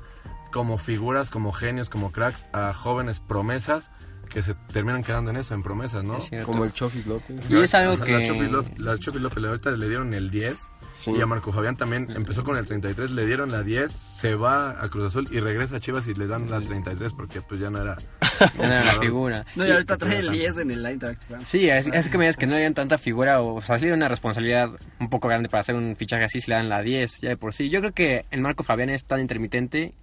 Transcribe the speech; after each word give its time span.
como 0.52 0.78
figuras, 0.78 1.30
como 1.30 1.52
genios, 1.52 1.90
como 1.90 2.12
cracks 2.12 2.46
a 2.54 2.74
jóvenes 2.74 3.20
promesas 3.20 3.90
que 4.30 4.42
se 4.42 4.54
terminan 4.72 5.04
quedando 5.04 5.32
en 5.32 5.38
eso, 5.38 5.54
en 5.54 5.62
promesas, 5.62 6.04
¿no? 6.04 6.18
Como 6.46 6.64
el 6.64 6.72
Chofis 6.72 7.06
López. 7.06 7.50
Y 7.50 7.58
es 7.58 7.74
algo 7.74 7.98
La 7.98 8.06
que... 8.06 8.26
Chofi 8.26 8.48
López, 8.48 8.80
la 8.80 8.96
López 8.96 9.44
ahorita 9.44 9.72
le 9.72 9.90
dieron 9.90 10.14
el 10.14 10.32
10 10.32 10.58
Sí. 10.94 11.12
y 11.12 11.22
a 11.22 11.26
Marco 11.26 11.52
Fabián 11.52 11.78
también 11.78 12.08
empezó 12.16 12.44
con 12.44 12.58
el 12.58 12.66
33, 12.66 13.12
le 13.12 13.26
dieron 13.26 13.52
la 13.52 13.64
10, 13.64 13.92
se 13.92 14.36
va 14.36 14.84
a 14.84 14.90
Cruz 14.90 15.08
Azul 15.08 15.28
y 15.32 15.40
regresa 15.40 15.78
a 15.78 15.80
Chivas 15.80 16.06
y 16.08 16.14
le 16.14 16.28
dan 16.28 16.50
la 16.50 16.60
33 16.60 17.14
porque 17.14 17.42
pues 17.42 17.60
ya 17.62 17.70
no 17.70 17.82
era... 17.82 17.98
Era 18.60 18.84
la 18.84 18.92
figura. 18.94 19.46
No, 19.56 19.66
y 19.68 19.72
ahorita 19.72 19.98
trae 19.98 20.20
el 20.20 20.32
10 20.32 20.60
en 20.60 20.72
el 20.72 20.86
Eintracht. 20.86 21.22
Sí, 21.46 21.70
es, 21.70 21.88
es 21.88 22.10
que 22.10 22.18
me 22.18 22.24
digas 22.26 22.38
que 22.38 22.48
no 22.48 22.56
le 22.56 22.64
dan 22.64 22.74
tanta 22.74 22.98
figura 22.98 23.42
o, 23.42 23.56
o 23.56 23.62
sea, 23.62 23.78
sí 23.78 23.86
le 23.86 23.92
dan 23.92 24.00
una 24.00 24.08
responsabilidad 24.08 24.72
un 25.00 25.10
poco 25.10 25.28
grande 25.28 25.48
para 25.48 25.62
hacer 25.62 25.76
un 25.76 25.96
fichaje 25.96 26.24
así, 26.24 26.42
si 26.42 26.50
le 26.50 26.56
dan 26.56 26.70
la 26.70 26.82
10 26.82 27.22
ya 27.22 27.30
de 27.30 27.38
por 27.38 27.54
sí. 27.54 27.70
Yo 27.70 27.80
creo 27.80 27.94
que 27.94 28.26
el 28.32 28.42
Marco 28.42 28.64
Fabián 28.64 28.90
es 28.90 29.06
tan 29.06 29.20
intermitente 29.20 29.94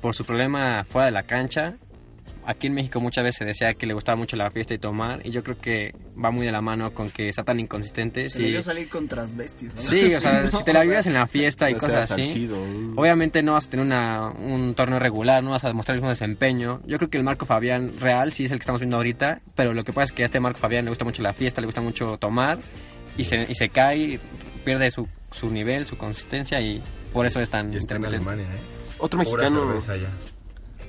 por 0.00 0.14
su 0.14 0.24
problema 0.24 0.84
fuera 0.84 1.06
de 1.06 1.12
la 1.12 1.22
cancha. 1.22 1.74
Aquí 2.44 2.66
en 2.66 2.74
México 2.74 3.00
muchas 3.00 3.22
veces 3.22 3.38
se 3.38 3.44
decía 3.44 3.74
que 3.74 3.86
le 3.86 3.94
gustaba 3.94 4.16
mucho 4.16 4.36
la 4.36 4.50
fiesta 4.50 4.74
y 4.74 4.78
tomar 4.78 5.24
y 5.24 5.30
yo 5.30 5.44
creo 5.44 5.58
que 5.58 5.94
va 6.22 6.30
muy 6.32 6.44
de 6.44 6.50
la 6.50 6.60
mano 6.60 6.92
con 6.92 7.10
que 7.10 7.32
sea 7.32 7.44
tan 7.44 7.60
inconsistente. 7.60 8.28
Se 8.30 8.62
salir 8.62 8.88
con 8.88 9.06
transvestis. 9.06 9.74
¿no? 9.74 9.80
sí 9.80 10.14
o 10.14 10.20
sea, 10.20 10.42
¿no? 10.44 10.50
si 10.50 10.64
te 10.64 10.72
la 10.72 10.82
vives 10.82 11.06
en 11.06 11.14
la 11.14 11.26
fiesta 11.28 11.70
y 11.70 11.74
cosas 11.74 12.10
así, 12.10 12.48
¿no? 12.48 13.00
Obviamente 13.00 13.42
no 13.42 13.52
vas 13.52 13.66
a 13.66 13.70
tener 13.70 13.86
una, 13.86 14.30
un 14.30 14.74
torneo 14.74 14.98
regular, 14.98 15.42
no 15.42 15.50
vas 15.50 15.62
a 15.64 15.68
demostrar 15.68 15.94
el 15.94 16.00
mismo 16.00 16.10
desempeño. 16.10 16.80
Yo 16.84 16.98
creo 16.98 17.10
que 17.10 17.18
el 17.18 17.24
Marco 17.24 17.46
Fabián 17.46 17.92
real 18.00 18.32
sí 18.32 18.44
es 18.44 18.50
el 18.50 18.58
que 18.58 18.62
estamos 18.62 18.80
viendo 18.80 18.96
ahorita, 18.96 19.40
pero 19.54 19.72
lo 19.72 19.84
que 19.84 19.92
pasa 19.92 20.04
es 20.04 20.12
que 20.12 20.22
a 20.22 20.26
este 20.26 20.40
Marco 20.40 20.58
Fabián 20.58 20.84
le 20.84 20.90
gusta 20.90 21.04
mucho 21.04 21.22
la 21.22 21.32
fiesta, 21.32 21.60
le 21.60 21.66
gusta 21.66 21.80
mucho 21.80 22.18
tomar 22.18 22.58
y 23.16 23.24
se, 23.24 23.46
y 23.48 23.54
se 23.54 23.68
cae, 23.68 24.18
pierde 24.64 24.90
su, 24.90 25.08
su 25.30 25.48
nivel, 25.48 25.86
su 25.86 25.96
consistencia 25.96 26.60
y 26.60 26.82
por 27.12 27.26
eso 27.26 27.40
es 27.40 27.50
tan 27.50 27.72
Y 27.72 27.76
está 27.76 27.94
en 27.94 28.02
intermitente. 28.02 28.30
Alemania, 28.32 28.56
¿eh? 28.56 28.82
Otro 28.98 29.22
Pura 29.22 29.50
mexicano, 29.50 29.80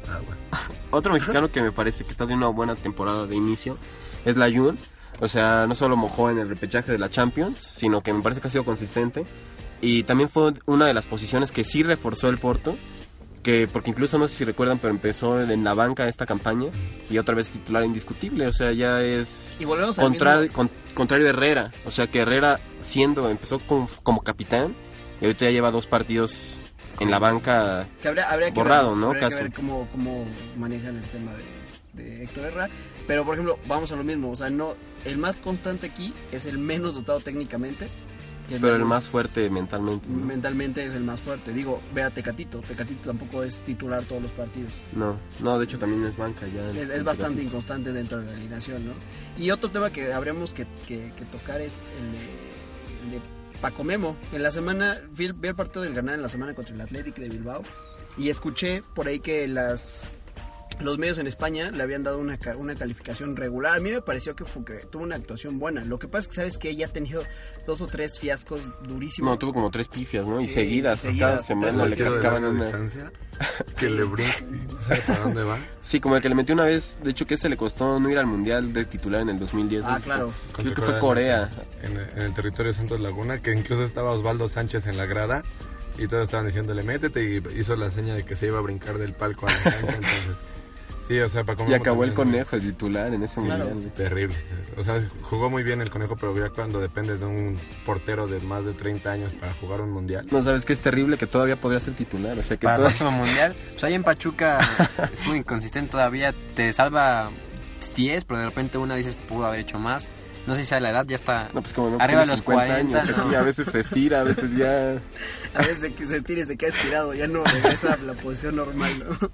Ah, 0.09 0.19
bueno. 0.25 0.41
otro 0.91 1.13
mexicano 1.13 1.51
que 1.51 1.61
me 1.61 1.71
parece 1.71 2.03
que 2.03 2.11
está 2.11 2.25
de 2.25 2.33
una 2.33 2.47
buena 2.47 2.75
temporada 2.75 3.25
de 3.27 3.35
inicio 3.35 3.77
es 4.25 4.37
la 4.37 4.51
Jun. 4.51 4.77
O 5.19 5.27
sea, 5.27 5.65
no 5.67 5.75
solo 5.75 5.95
mojó 5.95 6.29
en 6.31 6.39
el 6.39 6.49
repechaje 6.49 6.91
de 6.91 6.97
la 6.97 7.09
Champions, 7.09 7.59
sino 7.59 8.01
que 8.01 8.11
me 8.13 8.21
parece 8.21 8.41
que 8.41 8.47
ha 8.47 8.51
sido 8.51 8.65
consistente. 8.65 9.25
Y 9.81 10.03
también 10.03 10.29
fue 10.29 10.53
una 10.65 10.85
de 10.87 10.93
las 10.93 11.05
posiciones 11.05 11.51
que 11.51 11.63
sí 11.63 11.83
reforzó 11.83 12.29
el 12.29 12.37
Porto. 12.39 12.75
Que, 13.43 13.67
porque 13.67 13.89
incluso 13.89 14.17
no 14.17 14.27
sé 14.29 14.35
si 14.35 14.45
recuerdan, 14.45 14.79
pero 14.79 14.93
empezó 14.93 15.41
en 15.41 15.65
la 15.65 15.73
banca 15.73 16.07
esta 16.07 16.25
campaña 16.25 16.69
y 17.09 17.17
otra 17.17 17.35
vez 17.35 17.49
titular 17.49 17.83
indiscutible. 17.83 18.47
O 18.47 18.53
sea, 18.53 18.71
ya 18.71 19.01
es 19.03 19.53
Y 19.59 19.65
volvemos 19.65 19.99
al 19.99 20.05
contrario, 20.05 20.41
mismo- 20.43 20.55
con- 20.55 20.69
contrario 20.93 21.25
de 21.25 21.31
Herrera. 21.31 21.71
O 21.85 21.91
sea, 21.91 22.07
que 22.07 22.19
Herrera 22.19 22.61
siendo, 22.79 23.29
empezó 23.29 23.59
como, 23.59 23.89
como 24.03 24.21
capitán 24.21 24.73
y 25.19 25.25
ahorita 25.25 25.43
ya 25.45 25.51
lleva 25.51 25.71
dos 25.71 25.87
partidos 25.87 26.57
en 26.99 27.11
la 27.11 27.19
banca. 27.19 27.87
Que 28.01 28.07
habría, 28.07 28.29
habría 28.29 28.47
que 28.47 28.53
Borrado, 28.59 28.89
ver, 28.91 28.97
¿no? 28.97 29.07
Habría 29.07 29.21
Casi. 29.21 29.37
que 29.37 29.43
ver 29.43 29.53
cómo, 29.53 29.87
cómo 29.91 30.25
manejan 30.57 30.97
el 30.97 31.03
tema 31.09 31.31
de, 31.33 32.03
de 32.03 32.23
Héctor 32.23 32.45
Herrera. 32.45 32.69
Pero, 33.07 33.25
por 33.25 33.35
ejemplo, 33.35 33.59
vamos 33.67 33.91
a 33.91 33.95
lo 33.95 34.03
mismo. 34.03 34.31
O 34.31 34.35
sea, 34.35 34.49
no 34.49 34.75
el 35.05 35.17
más 35.17 35.35
constante 35.37 35.87
aquí 35.87 36.13
es 36.31 36.45
el 36.45 36.57
menos 36.57 36.95
dotado 36.95 37.19
técnicamente. 37.19 37.87
que 38.47 38.59
Pero 38.59 38.75
el 38.77 38.85
más 38.85 39.09
fuerte 39.09 39.49
mentalmente. 39.49 40.07
¿no? 40.07 40.25
Mentalmente 40.25 40.85
es 40.85 40.93
el 40.93 41.03
más 41.03 41.19
fuerte. 41.19 41.51
Digo, 41.51 41.81
ve 41.93 42.03
a 42.03 42.09
Tecatito. 42.09 42.59
Tecatito 42.59 43.09
tampoco 43.09 43.43
es 43.43 43.61
titular 43.61 44.03
todos 44.03 44.21
los 44.21 44.31
partidos. 44.31 44.71
No, 44.93 45.17
no, 45.41 45.59
de 45.59 45.65
hecho 45.65 45.77
también 45.79 46.05
es 46.05 46.15
banca 46.15 46.45
ya. 46.47 46.69
Es, 46.79 46.89
es 46.89 47.03
bastante 47.03 47.41
inconstante 47.43 47.91
dentro 47.91 48.19
de 48.19 48.25
la 48.27 48.31
alineación, 48.37 48.85
¿no? 48.85 48.93
Y 49.37 49.51
otro 49.51 49.69
tema 49.69 49.89
que 49.91 50.13
habríamos 50.13 50.53
que, 50.53 50.65
que- 50.87 51.11
que 51.17 51.25
tocar 51.25 51.59
es 51.61 51.87
el 51.99 52.11
de, 52.11 53.05
el 53.05 53.11
de 53.11 53.42
Paco 53.63 53.85
Memo. 53.85 54.17
En 54.33 54.43
la 54.43 54.51
semana, 54.51 55.01
vi, 55.11 55.23
el- 55.27 55.55
partido 55.55 55.83
del 55.83 55.93
ganar 55.93 56.15
en 56.15 56.21
la 56.21 56.27
semana 56.27 56.53
contra 56.53 56.75
el 56.75 56.81
Athletic 56.81 57.15
de 57.15 57.29
Bilbao 57.29 57.63
y 58.17 58.29
escuché 58.29 58.83
por 58.93 59.07
ahí 59.07 59.21
que 59.21 59.47
las 59.47 60.11
los 60.79 60.97
medios 60.97 61.17
en 61.17 61.27
España 61.27 61.71
le 61.71 61.81
habían 61.83 62.03
dado 62.03 62.17
una, 62.17 62.37
ca- 62.37 62.55
una 62.57 62.75
calificación 62.75 63.35
regular. 63.35 63.77
A 63.77 63.79
mí 63.79 63.91
me 63.91 64.01
pareció 64.01 64.35
que, 64.35 64.45
fue, 64.45 64.63
que 64.65 64.73
tuvo 64.89 65.03
una 65.03 65.15
actuación 65.15 65.59
buena. 65.59 65.83
Lo 65.85 65.99
que 65.99 66.07
pasa 66.07 66.21
es 66.21 66.27
que 66.27 66.35
sabes 66.35 66.57
que 66.57 66.69
ella 66.69 66.87
ha 66.87 66.89
tenido 66.89 67.23
dos 67.67 67.81
o 67.81 67.87
tres 67.87 68.19
fiascos 68.19 68.61
durísimos. 68.87 69.29
No, 69.31 69.37
tuvo 69.37 69.53
como 69.53 69.69
tres 69.71 69.87
pifias, 69.87 70.25
¿no? 70.25 70.41
y 70.41 70.47
seguidas, 70.47 71.01
seguidas. 71.01 71.29
cada 71.31 71.41
semana 71.41 71.85
le 71.85 71.95
cascaban 71.95 72.43
una. 72.45 72.63
distancia, 72.63 73.11
que 73.77 73.89
le 73.89 74.03
brinca 74.03 74.33
y 74.39 74.71
no 74.73 74.81
sabe 74.81 75.01
para 75.07 75.19
dónde 75.19 75.43
va. 75.43 75.57
Sí, 75.81 75.99
como 75.99 76.15
el 76.15 76.21
que 76.21 76.29
le 76.29 76.35
metió 76.35 76.53
una 76.55 76.65
vez, 76.65 76.97
de 77.03 77.11
hecho 77.11 77.25
que 77.25 77.37
se 77.37 77.49
le 77.49 77.57
costó 77.57 77.99
no 77.99 78.09
ir 78.09 78.17
al 78.17 78.25
Mundial 78.27 78.73
de 78.73 78.85
titular 78.85 79.21
en 79.21 79.29
el 79.29 79.39
2010. 79.39 79.83
Ah, 79.85 79.97
¿no? 79.99 80.03
claro. 80.03 80.33
Creo 80.53 80.73
que 80.73 80.81
fue 80.81 80.99
Corea. 80.99 81.49
En, 81.81 81.97
en 81.97 82.21
el 82.21 82.33
territorio 82.33 82.71
de 82.71 82.77
Santos 82.77 82.99
Laguna, 82.99 83.41
que 83.41 83.51
incluso 83.53 83.83
estaba 83.83 84.11
Osvaldo 84.11 84.47
Sánchez 84.47 84.87
en 84.87 84.97
la 84.97 85.05
grada 85.05 85.43
y 85.97 86.07
todos 86.07 86.23
estaban 86.23 86.45
diciéndole, 86.47 86.81
métete, 86.81 87.23
y 87.23 87.59
hizo 87.59 87.75
la 87.75 87.91
seña 87.91 88.15
de 88.15 88.23
que 88.23 88.35
se 88.35 88.47
iba 88.47 88.57
a 88.57 88.61
brincar 88.61 88.97
del 88.97 89.13
palco 89.13 89.45
a 89.47 89.51
la 89.51 89.61
cancha, 89.63 89.79
entonces... 89.79 90.27
Sí, 91.07 91.19
o 91.19 91.27
sea, 91.27 91.43
para 91.43 91.69
Y 91.69 91.73
acabó 91.73 92.03
el 92.03 92.13
conejo 92.13 92.55
de 92.55 92.61
titular 92.61 93.13
en 93.13 93.23
ese 93.23 93.41
Mundial. 93.41 93.91
Terrible. 93.93 94.35
O 94.77 94.83
sea, 94.83 95.03
jugó 95.21 95.49
muy 95.49 95.63
bien 95.63 95.81
el 95.81 95.89
conejo, 95.89 96.15
pero 96.15 96.35
ya 96.37 96.49
cuando 96.49 96.79
dependes 96.79 97.19
de 97.19 97.25
un 97.25 97.59
portero 97.85 98.27
de 98.27 98.39
más 98.39 98.65
de 98.65 98.73
30 98.73 99.11
años 99.11 99.33
para 99.33 99.53
jugar 99.53 99.81
un 99.81 99.91
mundial. 99.91 100.25
No, 100.31 100.41
sabes 100.41 100.65
que 100.65 100.73
es 100.73 100.79
terrible 100.79 101.17
que 101.17 101.27
todavía 101.27 101.57
podría 101.57 101.79
ser 101.81 101.93
titular. 101.93 102.37
O 102.37 102.43
sea, 102.43 102.57
que 102.57 102.65
Para 102.65 102.77
el 102.77 102.83
próximo 102.83 103.11
mundial, 103.11 103.55
pues 103.71 103.83
ahí 103.83 103.93
en 103.95 104.03
Pachuca 104.03 104.59
es 105.13 105.27
muy 105.27 105.39
inconsistente 105.39 105.91
todavía. 105.91 106.33
Te 106.55 106.71
salva 106.71 107.29
10, 107.95 108.25
pero 108.25 108.39
de 108.39 108.45
repente 108.45 108.77
una 108.77 108.95
dices 108.95 109.15
pudo 109.15 109.45
haber 109.45 109.59
hecho 109.59 109.79
más. 109.79 110.09
No 110.45 110.55
sé 110.55 110.61
si 110.61 110.67
sea 110.67 110.79
la 110.79 110.89
edad, 110.89 111.05
ya 111.05 111.15
está 111.15 111.49
No, 111.53 111.61
pues 111.61 111.73
como 111.73 111.91
no 111.91 111.97
arriba 111.99 112.21
de 112.21 112.27
los 112.27 112.39
50 112.39 112.65
40. 112.65 112.99
años, 112.99 113.17
no. 113.17 113.31
y 113.31 113.35
a 113.35 113.41
veces 113.41 113.67
se 113.67 113.79
estira, 113.79 114.21
a 114.21 114.23
veces 114.23 114.55
ya... 114.57 115.01
A 115.53 115.59
veces 115.59 115.93
que 115.93 116.05
se 116.07 116.17
estire 116.17 116.41
y 116.41 116.45
se 116.45 116.57
queda 116.57 116.69
estirado. 116.69 117.13
Ya 117.13 117.27
no 117.27 117.43
regresa 117.43 117.93
a 117.93 117.97
la 117.97 118.13
posición 118.13 118.57
normal, 118.57 118.91
¿no? 118.99 119.29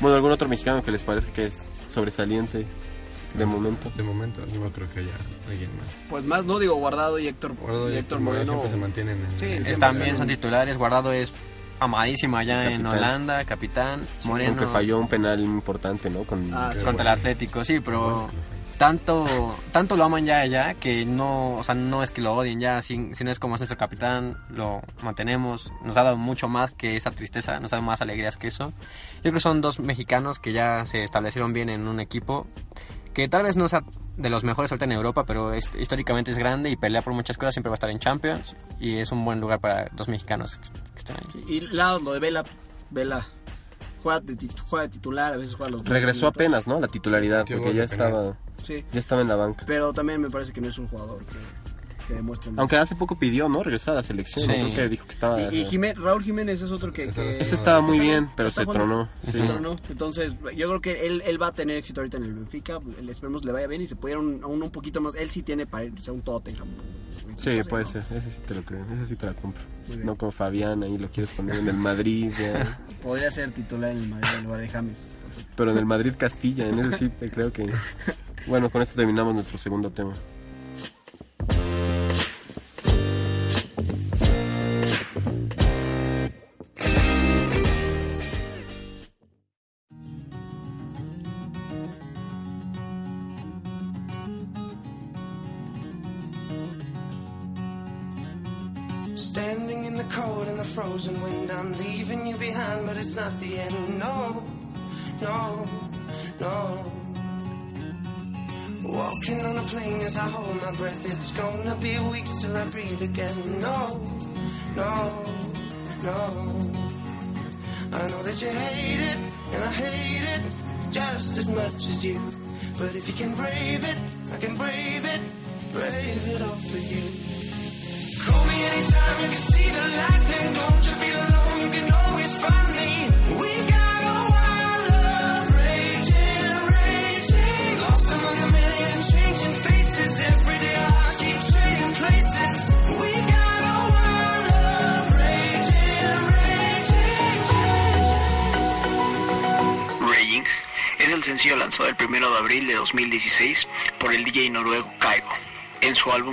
Bueno, 0.00 0.16
algún 0.16 0.30
otro 0.30 0.48
mexicano 0.48 0.82
que 0.82 0.90
les 0.90 1.04
parezca 1.04 1.32
que 1.32 1.46
es 1.46 1.64
sobresaliente 1.88 2.66
de 3.34 3.46
momento. 3.46 3.90
De 3.96 4.02
momento, 4.02 4.40
no 4.60 4.70
creo 4.70 4.88
que 4.92 5.00
haya 5.00 5.12
alguien 5.48 5.70
más. 5.76 5.86
Pues 6.08 6.24
más, 6.24 6.44
no 6.44 6.58
digo 6.58 6.76
Guardado 6.76 7.18
y 7.18 7.26
Héctor, 7.26 7.54
Guardado 7.54 7.92
y 7.92 7.96
Héctor 7.96 8.20
Moreno 8.20 8.44
siempre 8.44 8.70
se 8.70 8.76
mantienen 8.76 9.18
en... 9.24 9.38
Sí, 9.38 9.70
están 9.70 9.98
bien, 9.98 10.16
son 10.16 10.28
titulares. 10.28 10.76
Guardado 10.76 11.12
es 11.12 11.32
amadísimo 11.80 12.36
allá 12.36 12.70
en. 12.70 12.86
Holanda, 12.86 13.44
capitán. 13.44 14.02
Moreno 14.24 14.50
Aunque 14.50 14.66
falló 14.66 14.98
un 14.98 15.08
penal 15.08 15.40
importante, 15.40 16.10
¿no? 16.10 16.22
Con... 16.24 16.52
Ah, 16.54 16.72
sí. 16.74 16.84
contra 16.84 17.02
el 17.02 17.18
Atlético, 17.18 17.64
sí, 17.64 17.80
pero 17.80 18.30
tanto 18.78 19.54
tanto 19.72 19.96
lo 19.96 20.04
aman 20.04 20.26
ya 20.26 20.40
allá 20.40 20.74
que 20.74 21.04
no, 21.06 21.54
o 21.56 21.64
sea, 21.64 21.74
no 21.74 22.02
es 22.02 22.10
que 22.10 22.20
lo 22.20 22.34
odien 22.34 22.60
ya, 22.60 22.82
si, 22.82 23.14
si 23.14 23.24
no 23.24 23.30
es 23.30 23.38
como 23.38 23.54
es 23.54 23.60
nuestro 23.60 23.78
capitán, 23.78 24.36
lo 24.50 24.82
mantenemos, 25.02 25.72
nos 25.84 25.96
ha 25.96 26.02
dado 26.02 26.16
mucho 26.16 26.48
más 26.48 26.72
que 26.72 26.96
esa 26.96 27.10
tristeza, 27.10 27.60
nos 27.60 27.72
ha 27.72 27.76
dado 27.76 27.86
más 27.86 28.00
alegrías 28.00 28.36
que 28.36 28.48
eso. 28.48 28.72
Yo 29.16 29.22
creo 29.22 29.34
que 29.34 29.40
son 29.40 29.60
dos 29.60 29.78
mexicanos 29.80 30.38
que 30.38 30.52
ya 30.52 30.84
se 30.86 31.04
establecieron 31.04 31.52
bien 31.52 31.68
en 31.70 31.86
un 31.88 32.00
equipo 32.00 32.46
que 33.12 33.28
tal 33.28 33.44
vez 33.44 33.56
no 33.56 33.68
sea 33.68 33.84
de 34.16 34.28
los 34.30 34.42
mejores 34.44 34.70
ahorita 34.72 34.84
en 34.84 34.92
Europa, 34.92 35.24
pero 35.24 35.52
es- 35.52 35.70
históricamente 35.78 36.30
es 36.32 36.38
grande 36.38 36.70
y 36.70 36.76
pelea 36.76 37.02
por 37.02 37.12
muchas 37.14 37.38
cosas, 37.38 37.54
siempre 37.54 37.70
va 37.70 37.74
a 37.74 37.76
estar 37.76 37.90
en 37.90 37.98
Champions 38.00 38.56
y 38.80 38.96
es 38.98 39.10
un 39.12 39.24
buen 39.24 39.40
lugar 39.40 39.60
para 39.60 39.88
dos 39.92 40.08
mexicanos 40.08 40.56
que 40.92 40.98
estén 40.98 41.16
ahí. 41.16 41.44
Y 41.48 41.60
lado, 41.60 42.00
lo 42.00 42.12
de 42.12 42.18
Vela, 42.20 42.44
Vela 42.90 43.26
juega 44.02 44.20
de, 44.20 44.34
tit- 44.36 44.58
juega 44.68 44.82
de 44.86 44.88
titular, 44.90 45.32
a 45.34 45.36
veces 45.36 45.54
juega 45.54 45.70
los 45.70 45.84
Regresó 45.84 46.26
apenas, 46.26 46.66
¿no? 46.66 46.78
La 46.80 46.88
titularidad, 46.88 47.46
porque 47.48 47.72
ya 47.74 47.84
estaba, 47.84 48.36
Sí, 48.64 48.84
ya 48.92 49.00
estaba 49.00 49.22
en 49.22 49.28
la 49.28 49.36
banca. 49.36 49.64
pero 49.66 49.92
también 49.92 50.20
me 50.20 50.30
parece 50.30 50.52
que 50.52 50.60
no 50.60 50.68
es 50.68 50.78
un 50.78 50.88
jugador 50.88 51.24
que, 51.24 52.06
que 52.08 52.14
demuestre. 52.14 52.52
Aunque 52.56 52.76
hace 52.76 52.94
poco 52.96 53.16
pidió, 53.18 53.48
¿no? 53.48 53.62
Regresar 53.62 53.92
a 53.94 53.96
la 53.98 54.02
selección. 54.02 54.44
Sí. 54.44 54.52
Creo 54.52 54.74
que 54.74 54.88
dijo 54.88 55.06
que 55.06 55.12
estaba... 55.12 55.42
Y, 55.52 55.60
y 55.60 55.64
Jimé- 55.64 55.94
Raúl 55.94 56.22
Jiménez 56.22 56.60
es 56.60 56.70
otro 56.70 56.92
que... 56.92 57.04
Ese 57.04 57.14
que- 57.22 57.30
está- 57.30 57.42
Ese 57.44 57.54
estaba 57.54 57.80
muy 57.80 57.96
está- 57.96 58.02
bien, 58.04 58.28
pero 58.36 58.50
se 58.50 58.66
tronó. 58.66 59.08
Se 59.24 59.32
Sí. 59.32 59.38
tronó. 59.46 59.76
Entonces, 59.88 60.34
yo 60.56 60.68
creo 60.68 60.80
que 60.80 61.06
él, 61.06 61.22
él 61.26 61.40
va 61.40 61.46
a 61.48 61.52
tener 61.54 61.76
éxito 61.78 62.00
ahorita 62.00 62.16
en 62.18 62.24
el 62.24 62.34
Benfica. 62.34 62.78
Le 63.02 63.10
esperemos 63.10 63.44
le 63.44 63.52
vaya 63.52 63.66
bien 63.66 63.80
y 63.82 63.86
se 63.86 63.96
puede 63.96 64.14
ir 64.14 64.18
un, 64.18 64.42
aún 64.44 64.62
un 64.62 64.70
poquito 64.70 65.00
más. 65.00 65.14
Él 65.14 65.30
sí 65.30 65.42
tiene 65.42 65.66
para 65.66 65.84
ir, 65.84 65.94
o 65.98 66.02
sea, 66.02 66.12
un 66.12 66.20
Tottenham. 66.22 66.68
un- 66.68 67.38
Sí, 67.38 67.62
puede 67.68 67.84
¿no? 67.84 67.90
ser. 67.90 68.04
Ese 68.10 68.30
sí 68.30 68.40
te 68.46 68.54
lo 68.54 68.62
creo. 68.64 68.84
Ese 68.92 69.06
sí 69.06 69.16
te 69.16 69.26
la 69.26 69.32
compro. 69.34 69.62
Muy 69.88 69.96
bien. 69.96 70.06
No 70.06 70.16
como 70.16 70.30
Fabián, 70.30 70.82
ahí 70.82 70.98
lo 70.98 71.08
quieres 71.10 71.30
poner 71.32 71.56
en 71.56 71.68
el 71.68 71.76
Madrid. 71.76 72.30
ya. 72.38 72.78
Podría 73.02 73.30
ser 73.30 73.50
titular 73.52 73.90
en 73.92 73.98
el 73.98 74.08
Madrid 74.10 74.28
en 74.38 74.44
lugar 74.44 74.60
de 74.60 74.68
James. 74.68 75.06
Pero 75.56 75.70
en 75.72 75.78
el 75.78 75.86
Madrid 75.86 76.12
Castilla, 76.16 76.68
en 76.68 76.78
ese 76.80 76.98
sí 76.98 77.08
te 77.08 77.30
creo 77.30 77.52
que... 77.52 77.72
Bueno, 78.46 78.70
con 78.70 78.82
esto 78.82 78.96
terminamos 78.96 79.34
nuestro 79.34 79.56
segundo 79.56 79.90
tema. 79.90 80.12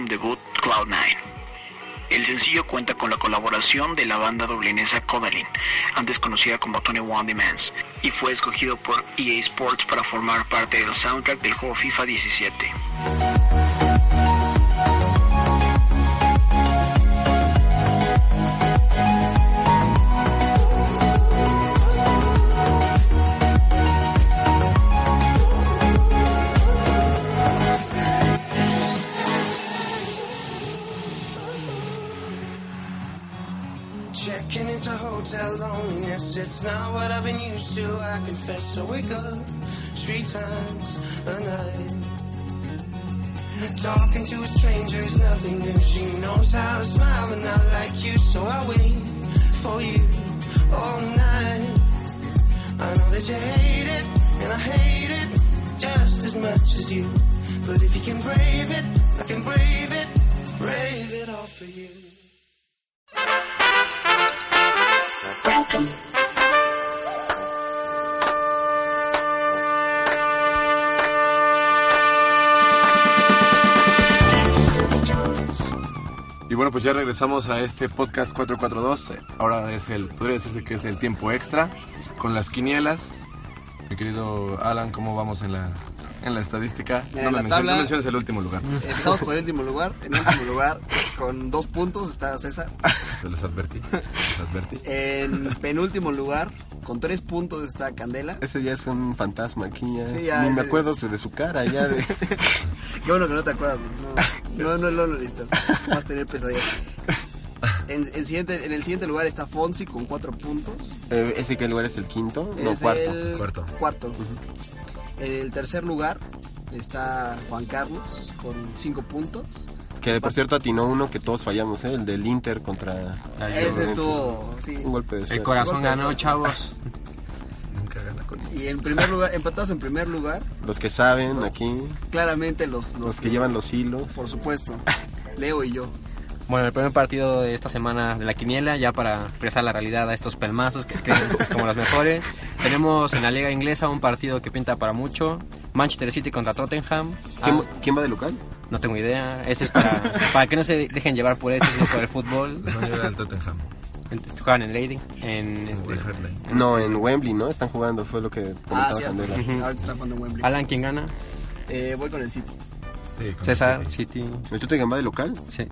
Debut 0.06 0.40
Cloud9. 0.62 1.18
El 2.10 2.26
sencillo 2.26 2.66
cuenta 2.66 2.94
con 2.94 3.10
la 3.10 3.18
colaboración 3.18 3.96
de 3.96 4.06
la 4.06 4.18
banda 4.18 4.46
dublinesa 4.46 5.02
Kodalin, 5.06 5.48
antes 5.96 6.20
conocida 6.20 6.58
como 6.58 6.82
Tony 6.82 7.00
One 7.00 7.34
y 8.02 8.12
fue 8.12 8.34
escogido 8.34 8.76
por 8.78 9.04
EA 9.18 9.40
Sports 9.40 9.86
para 9.86 10.04
formar 10.04 10.48
parte 10.50 10.84
del 10.84 10.94
soundtrack 10.94 11.40
del 11.42 11.54
juego 11.54 11.76
FIFA 11.76 12.06
17. 12.06 12.74
Confess. 38.26 38.78
I 38.78 38.84
wake 38.84 39.12
up 39.12 39.46
three 40.04 40.24
times 40.24 40.98
a 41.26 41.40
night. 41.40 41.92
Talking 43.78 44.26
to 44.26 44.44
a 44.44 44.48
stranger 44.48 45.00
is 45.00 45.20
nothing 45.20 45.60
new. 45.60 45.80
She 45.80 46.06
knows 46.20 46.52
how 46.52 46.80
to 46.80 46.86
smile, 46.86 47.30
but 47.30 47.40
not 47.44 47.66
like 47.68 48.04
you, 48.04 48.18
so 48.18 48.44
I 48.44 48.68
wait 48.68 49.08
for 49.62 49.82
you 49.82 50.02
all 50.74 51.02
night. 51.02 51.80
I 52.80 52.96
know 52.96 53.10
that 53.12 53.28
you 53.28 53.36
hate 53.36 53.88
it, 53.88 54.06
and 54.42 54.54
I 54.54 54.58
hate 54.58 55.12
it 55.22 55.40
just 55.80 56.24
as 56.24 56.36
much 56.36 56.76
as 56.76 56.92
you. 56.92 57.10
But 57.66 57.84
if 57.84 57.96
you 57.96 58.02
can 58.02 58.22
brave 58.22 58.72
it, 58.72 58.86
I 59.20 59.24
can 59.24 59.44
brave 59.44 59.92
it, 59.92 60.08
brave 60.58 61.14
it 61.14 61.30
all 61.30 61.46
for 61.46 61.66
you. 61.66 62.11
Bueno, 76.72 76.84
pues 76.84 76.84
ya 76.86 76.94
regresamos 76.94 77.50
a 77.50 77.60
este 77.60 77.90
podcast 77.90 78.32
442. 78.34 79.12
Ahora 79.38 79.72
es 79.74 79.90
el, 79.90 80.06
podría 80.08 80.36
decirse 80.38 80.64
que 80.64 80.76
es 80.76 80.84
el 80.86 80.98
tiempo 80.98 81.32
extra, 81.32 81.70
con 82.18 82.34
las 82.34 82.50
quinielas. 82.50 83.20
Mi 83.90 83.98
querido 83.98 84.58
Alan, 84.64 84.90
¿cómo 84.92 85.14
vamos 85.18 85.42
en 85.42 85.52
la, 85.52 85.70
en 86.24 86.34
la 86.34 86.40
estadística? 86.40 87.04
Mira, 87.14 87.24
no, 87.24 87.28
en 87.30 87.32
me 87.32 87.32
la 87.32 87.42
menciones, 87.44 87.50
tabla- 87.52 87.72
no 87.74 87.78
menciones 87.80 88.06
el 88.06 88.16
último 88.16 88.40
lugar. 88.42 88.62
Empezamos 88.64 89.20
por 89.20 89.34
el 89.34 89.40
último 89.42 89.64
lugar. 89.64 89.92
En 90.06 90.14
el 90.16 90.22
último 90.22 90.44
lugar, 90.46 90.80
con 91.18 91.52
dos 91.52 91.68
puntos, 91.68 92.10
está 92.10 92.40
César. 92.40 92.70
Se 93.22 93.28
los 93.28 93.44
advertí. 93.44 93.82
Se 93.92 93.98
los 94.42 94.50
advertí. 94.50 94.80
En 94.86 95.54
penúltimo 95.56 96.14
lugar, 96.14 96.50
con 96.86 97.02
tres 97.02 97.20
puntos, 97.20 97.68
está 97.68 97.92
Candela. 97.92 98.38
Ese 98.40 98.64
ya 98.64 98.72
es 98.72 98.88
un 98.88 99.14
fantasma 99.18 99.66
aquí. 99.66 99.86
Ya. 99.98 100.06
Sí, 100.06 100.24
ya, 100.24 100.44
Ni 100.44 100.52
me 100.52 100.62
acuerdo 100.62 100.94
de 100.96 101.18
su 101.18 101.32
cara 101.32 101.66
ya. 101.66 101.86
De... 101.90 101.98
Qué 103.06 103.12
bueno 103.12 103.28
que 103.28 103.34
no 103.34 103.44
te 103.44 103.50
acuerdas. 103.52 103.78
No, 103.80 104.41
no, 104.58 104.78
no, 104.78 104.92
no 104.92 105.08
lo 105.08 105.08
necesitas. 105.18 105.48
Vas 105.88 105.98
a 105.98 106.08
tener 106.08 106.26
pesadillas. 106.26 106.64
En, 107.88 108.10
en 108.16 108.26
siguiente, 108.26 108.66
en 108.66 108.72
el 108.72 108.82
siguiente 108.84 109.06
lugar 109.06 109.28
está 109.28 109.46
Fonsi 109.46 109.86
con 109.86 110.06
cuatro 110.06 110.32
puntos. 110.32 110.74
Eh, 111.12 111.36
¿Ese 111.38 111.58
qué 111.58 111.68
lugar 111.68 111.86
es 111.86 111.96
el 111.98 112.06
quinto? 112.06 112.56
No, 112.60 112.72
Es 112.72 112.80
cuarto. 112.80 113.02
el 113.12 113.38
Cuarto. 113.38 113.66
cuarto. 113.78 114.12
En 115.20 115.32
el 115.34 115.52
tercer 115.52 115.84
lugar 115.84 116.18
está 116.72 117.38
Juan 117.50 117.66
Carlos 117.66 118.32
con 118.42 118.56
cinco 118.76 119.04
puntos. 119.04 119.44
Que 120.00 120.20
por 120.20 120.34
cierto 120.34 120.56
atinó 120.56 120.88
uno 120.88 121.12
que 121.12 121.20
todos 121.20 121.44
fallamos, 121.44 121.84
¿eh? 121.84 121.94
El 121.94 122.06
del 122.06 122.26
Inter 122.26 122.64
contra... 122.64 123.16
Ese 123.56 123.84
estuvo, 123.84 124.56
sí. 124.64 124.78
Un 124.84 124.94
golpe 124.94 125.18
de 125.18 125.22
El 125.22 125.28
suerte. 125.28 125.44
corazón 125.44 125.84
ganó, 125.84 126.12
chavos. 126.16 126.74
Y 128.62 128.68
en 128.68 128.80
primer 128.80 129.10
lugar, 129.10 129.34
empatados 129.34 129.70
en 129.72 129.80
primer 129.80 130.08
lugar, 130.08 130.42
Los 130.66 130.78
que 130.80 130.90
saben 130.90 131.44
aquí, 131.44 131.72
claramente 132.12 132.68
los, 132.68 132.92
los, 132.94 133.02
los 133.02 133.22
que 133.22 133.30
llevan 133.30 133.54
los 133.54 133.74
hilos. 133.74 134.04
por 134.14 134.28
supuesto, 134.30 134.74
Leo 135.38 135.64
y 135.64 135.72
yo. 135.72 135.88
Bueno, 136.48 136.68
el 136.68 136.74
primer 136.74 136.92
partido 136.92 137.42
de 137.42 137.54
esta 137.54 137.70
semana 137.70 138.18
de 138.18 138.26
la 138.26 138.34
quiniela, 138.34 138.76
ya 138.76 138.92
para 138.92 139.28
expresar 139.28 139.64
la 139.64 139.72
realidad 139.72 140.10
a 140.10 140.14
estos 140.14 140.36
pelmazos 140.36 140.86
que 140.86 140.96
se 140.96 141.02
creen 141.02 141.22
como 141.54 141.66
los 141.66 141.78
mejores. 141.78 142.26
Tenemos 142.62 143.14
en 143.14 143.24
la 143.24 143.32
liga 143.32 143.50
inglesa 143.52 143.88
un 143.88 144.02
partido 144.02 144.42
que 144.42 144.52
pinta 144.52 144.76
para 144.76 144.92
mucho. 144.92 145.38
Manchester 145.74 146.12
City 146.12 146.30
contra 146.30 146.54
Tottenham. 146.54 147.14
¿Quién, 147.44 147.56
Ah, 147.56 147.64
quién 147.82 147.98
va 147.98 148.02
de 148.02 148.10
local? 148.10 148.34
no 148.70 148.80
tengo 148.80 148.96
idea. 148.98 149.44
Ese 149.48 149.66
es 149.66 149.72
para, 149.72 150.02
para 150.34 150.48
que 150.48 150.56
no 150.58 150.64
se 150.64 150.88
dejen 150.90 151.16
llevar 151.16 151.38
por 151.38 151.52
esto, 151.54 151.68
sino 151.74 151.86
por 151.88 152.00
el 152.02 152.08
fútbol. 152.10 152.62
No 152.64 153.04
al 153.04 153.16
Tottenham. 153.16 153.58
Juegan 154.42 154.62
en 154.64 154.74
Reading, 154.74 155.00
en 155.22 155.68
este... 155.68 155.98
No, 156.54 156.78
en 156.80 156.96
Wembley, 156.96 157.34
¿no? 157.34 157.48
Están 157.50 157.70
jugando, 157.70 158.04
fue 158.06 158.22
lo 158.22 158.30
que 158.30 158.42
Ah, 158.70 158.92
comentaba 158.94 158.96
sí, 158.98 159.04
Candela. 159.04 159.36
ahorita 159.66 159.82
está 159.82 159.94
jugando 159.94 160.16
en 160.16 160.22
Wembley. 160.22 160.46
Alan, 160.46 160.66
¿quién 160.66 160.82
gana? 160.82 161.06
Eh, 161.70 161.96
voy 161.98 162.10
con 162.10 162.22
el 162.22 162.30
City. 162.32 162.52
Sí, 163.20 163.32
con 163.34 163.46
César, 163.46 163.90
City. 163.90 164.22
City. 164.22 164.30
¿El 164.52 164.60
Tottenham 164.60 164.92
va 164.92 164.98
de 164.98 165.04
local? 165.04 165.34
Sí, 165.48 165.66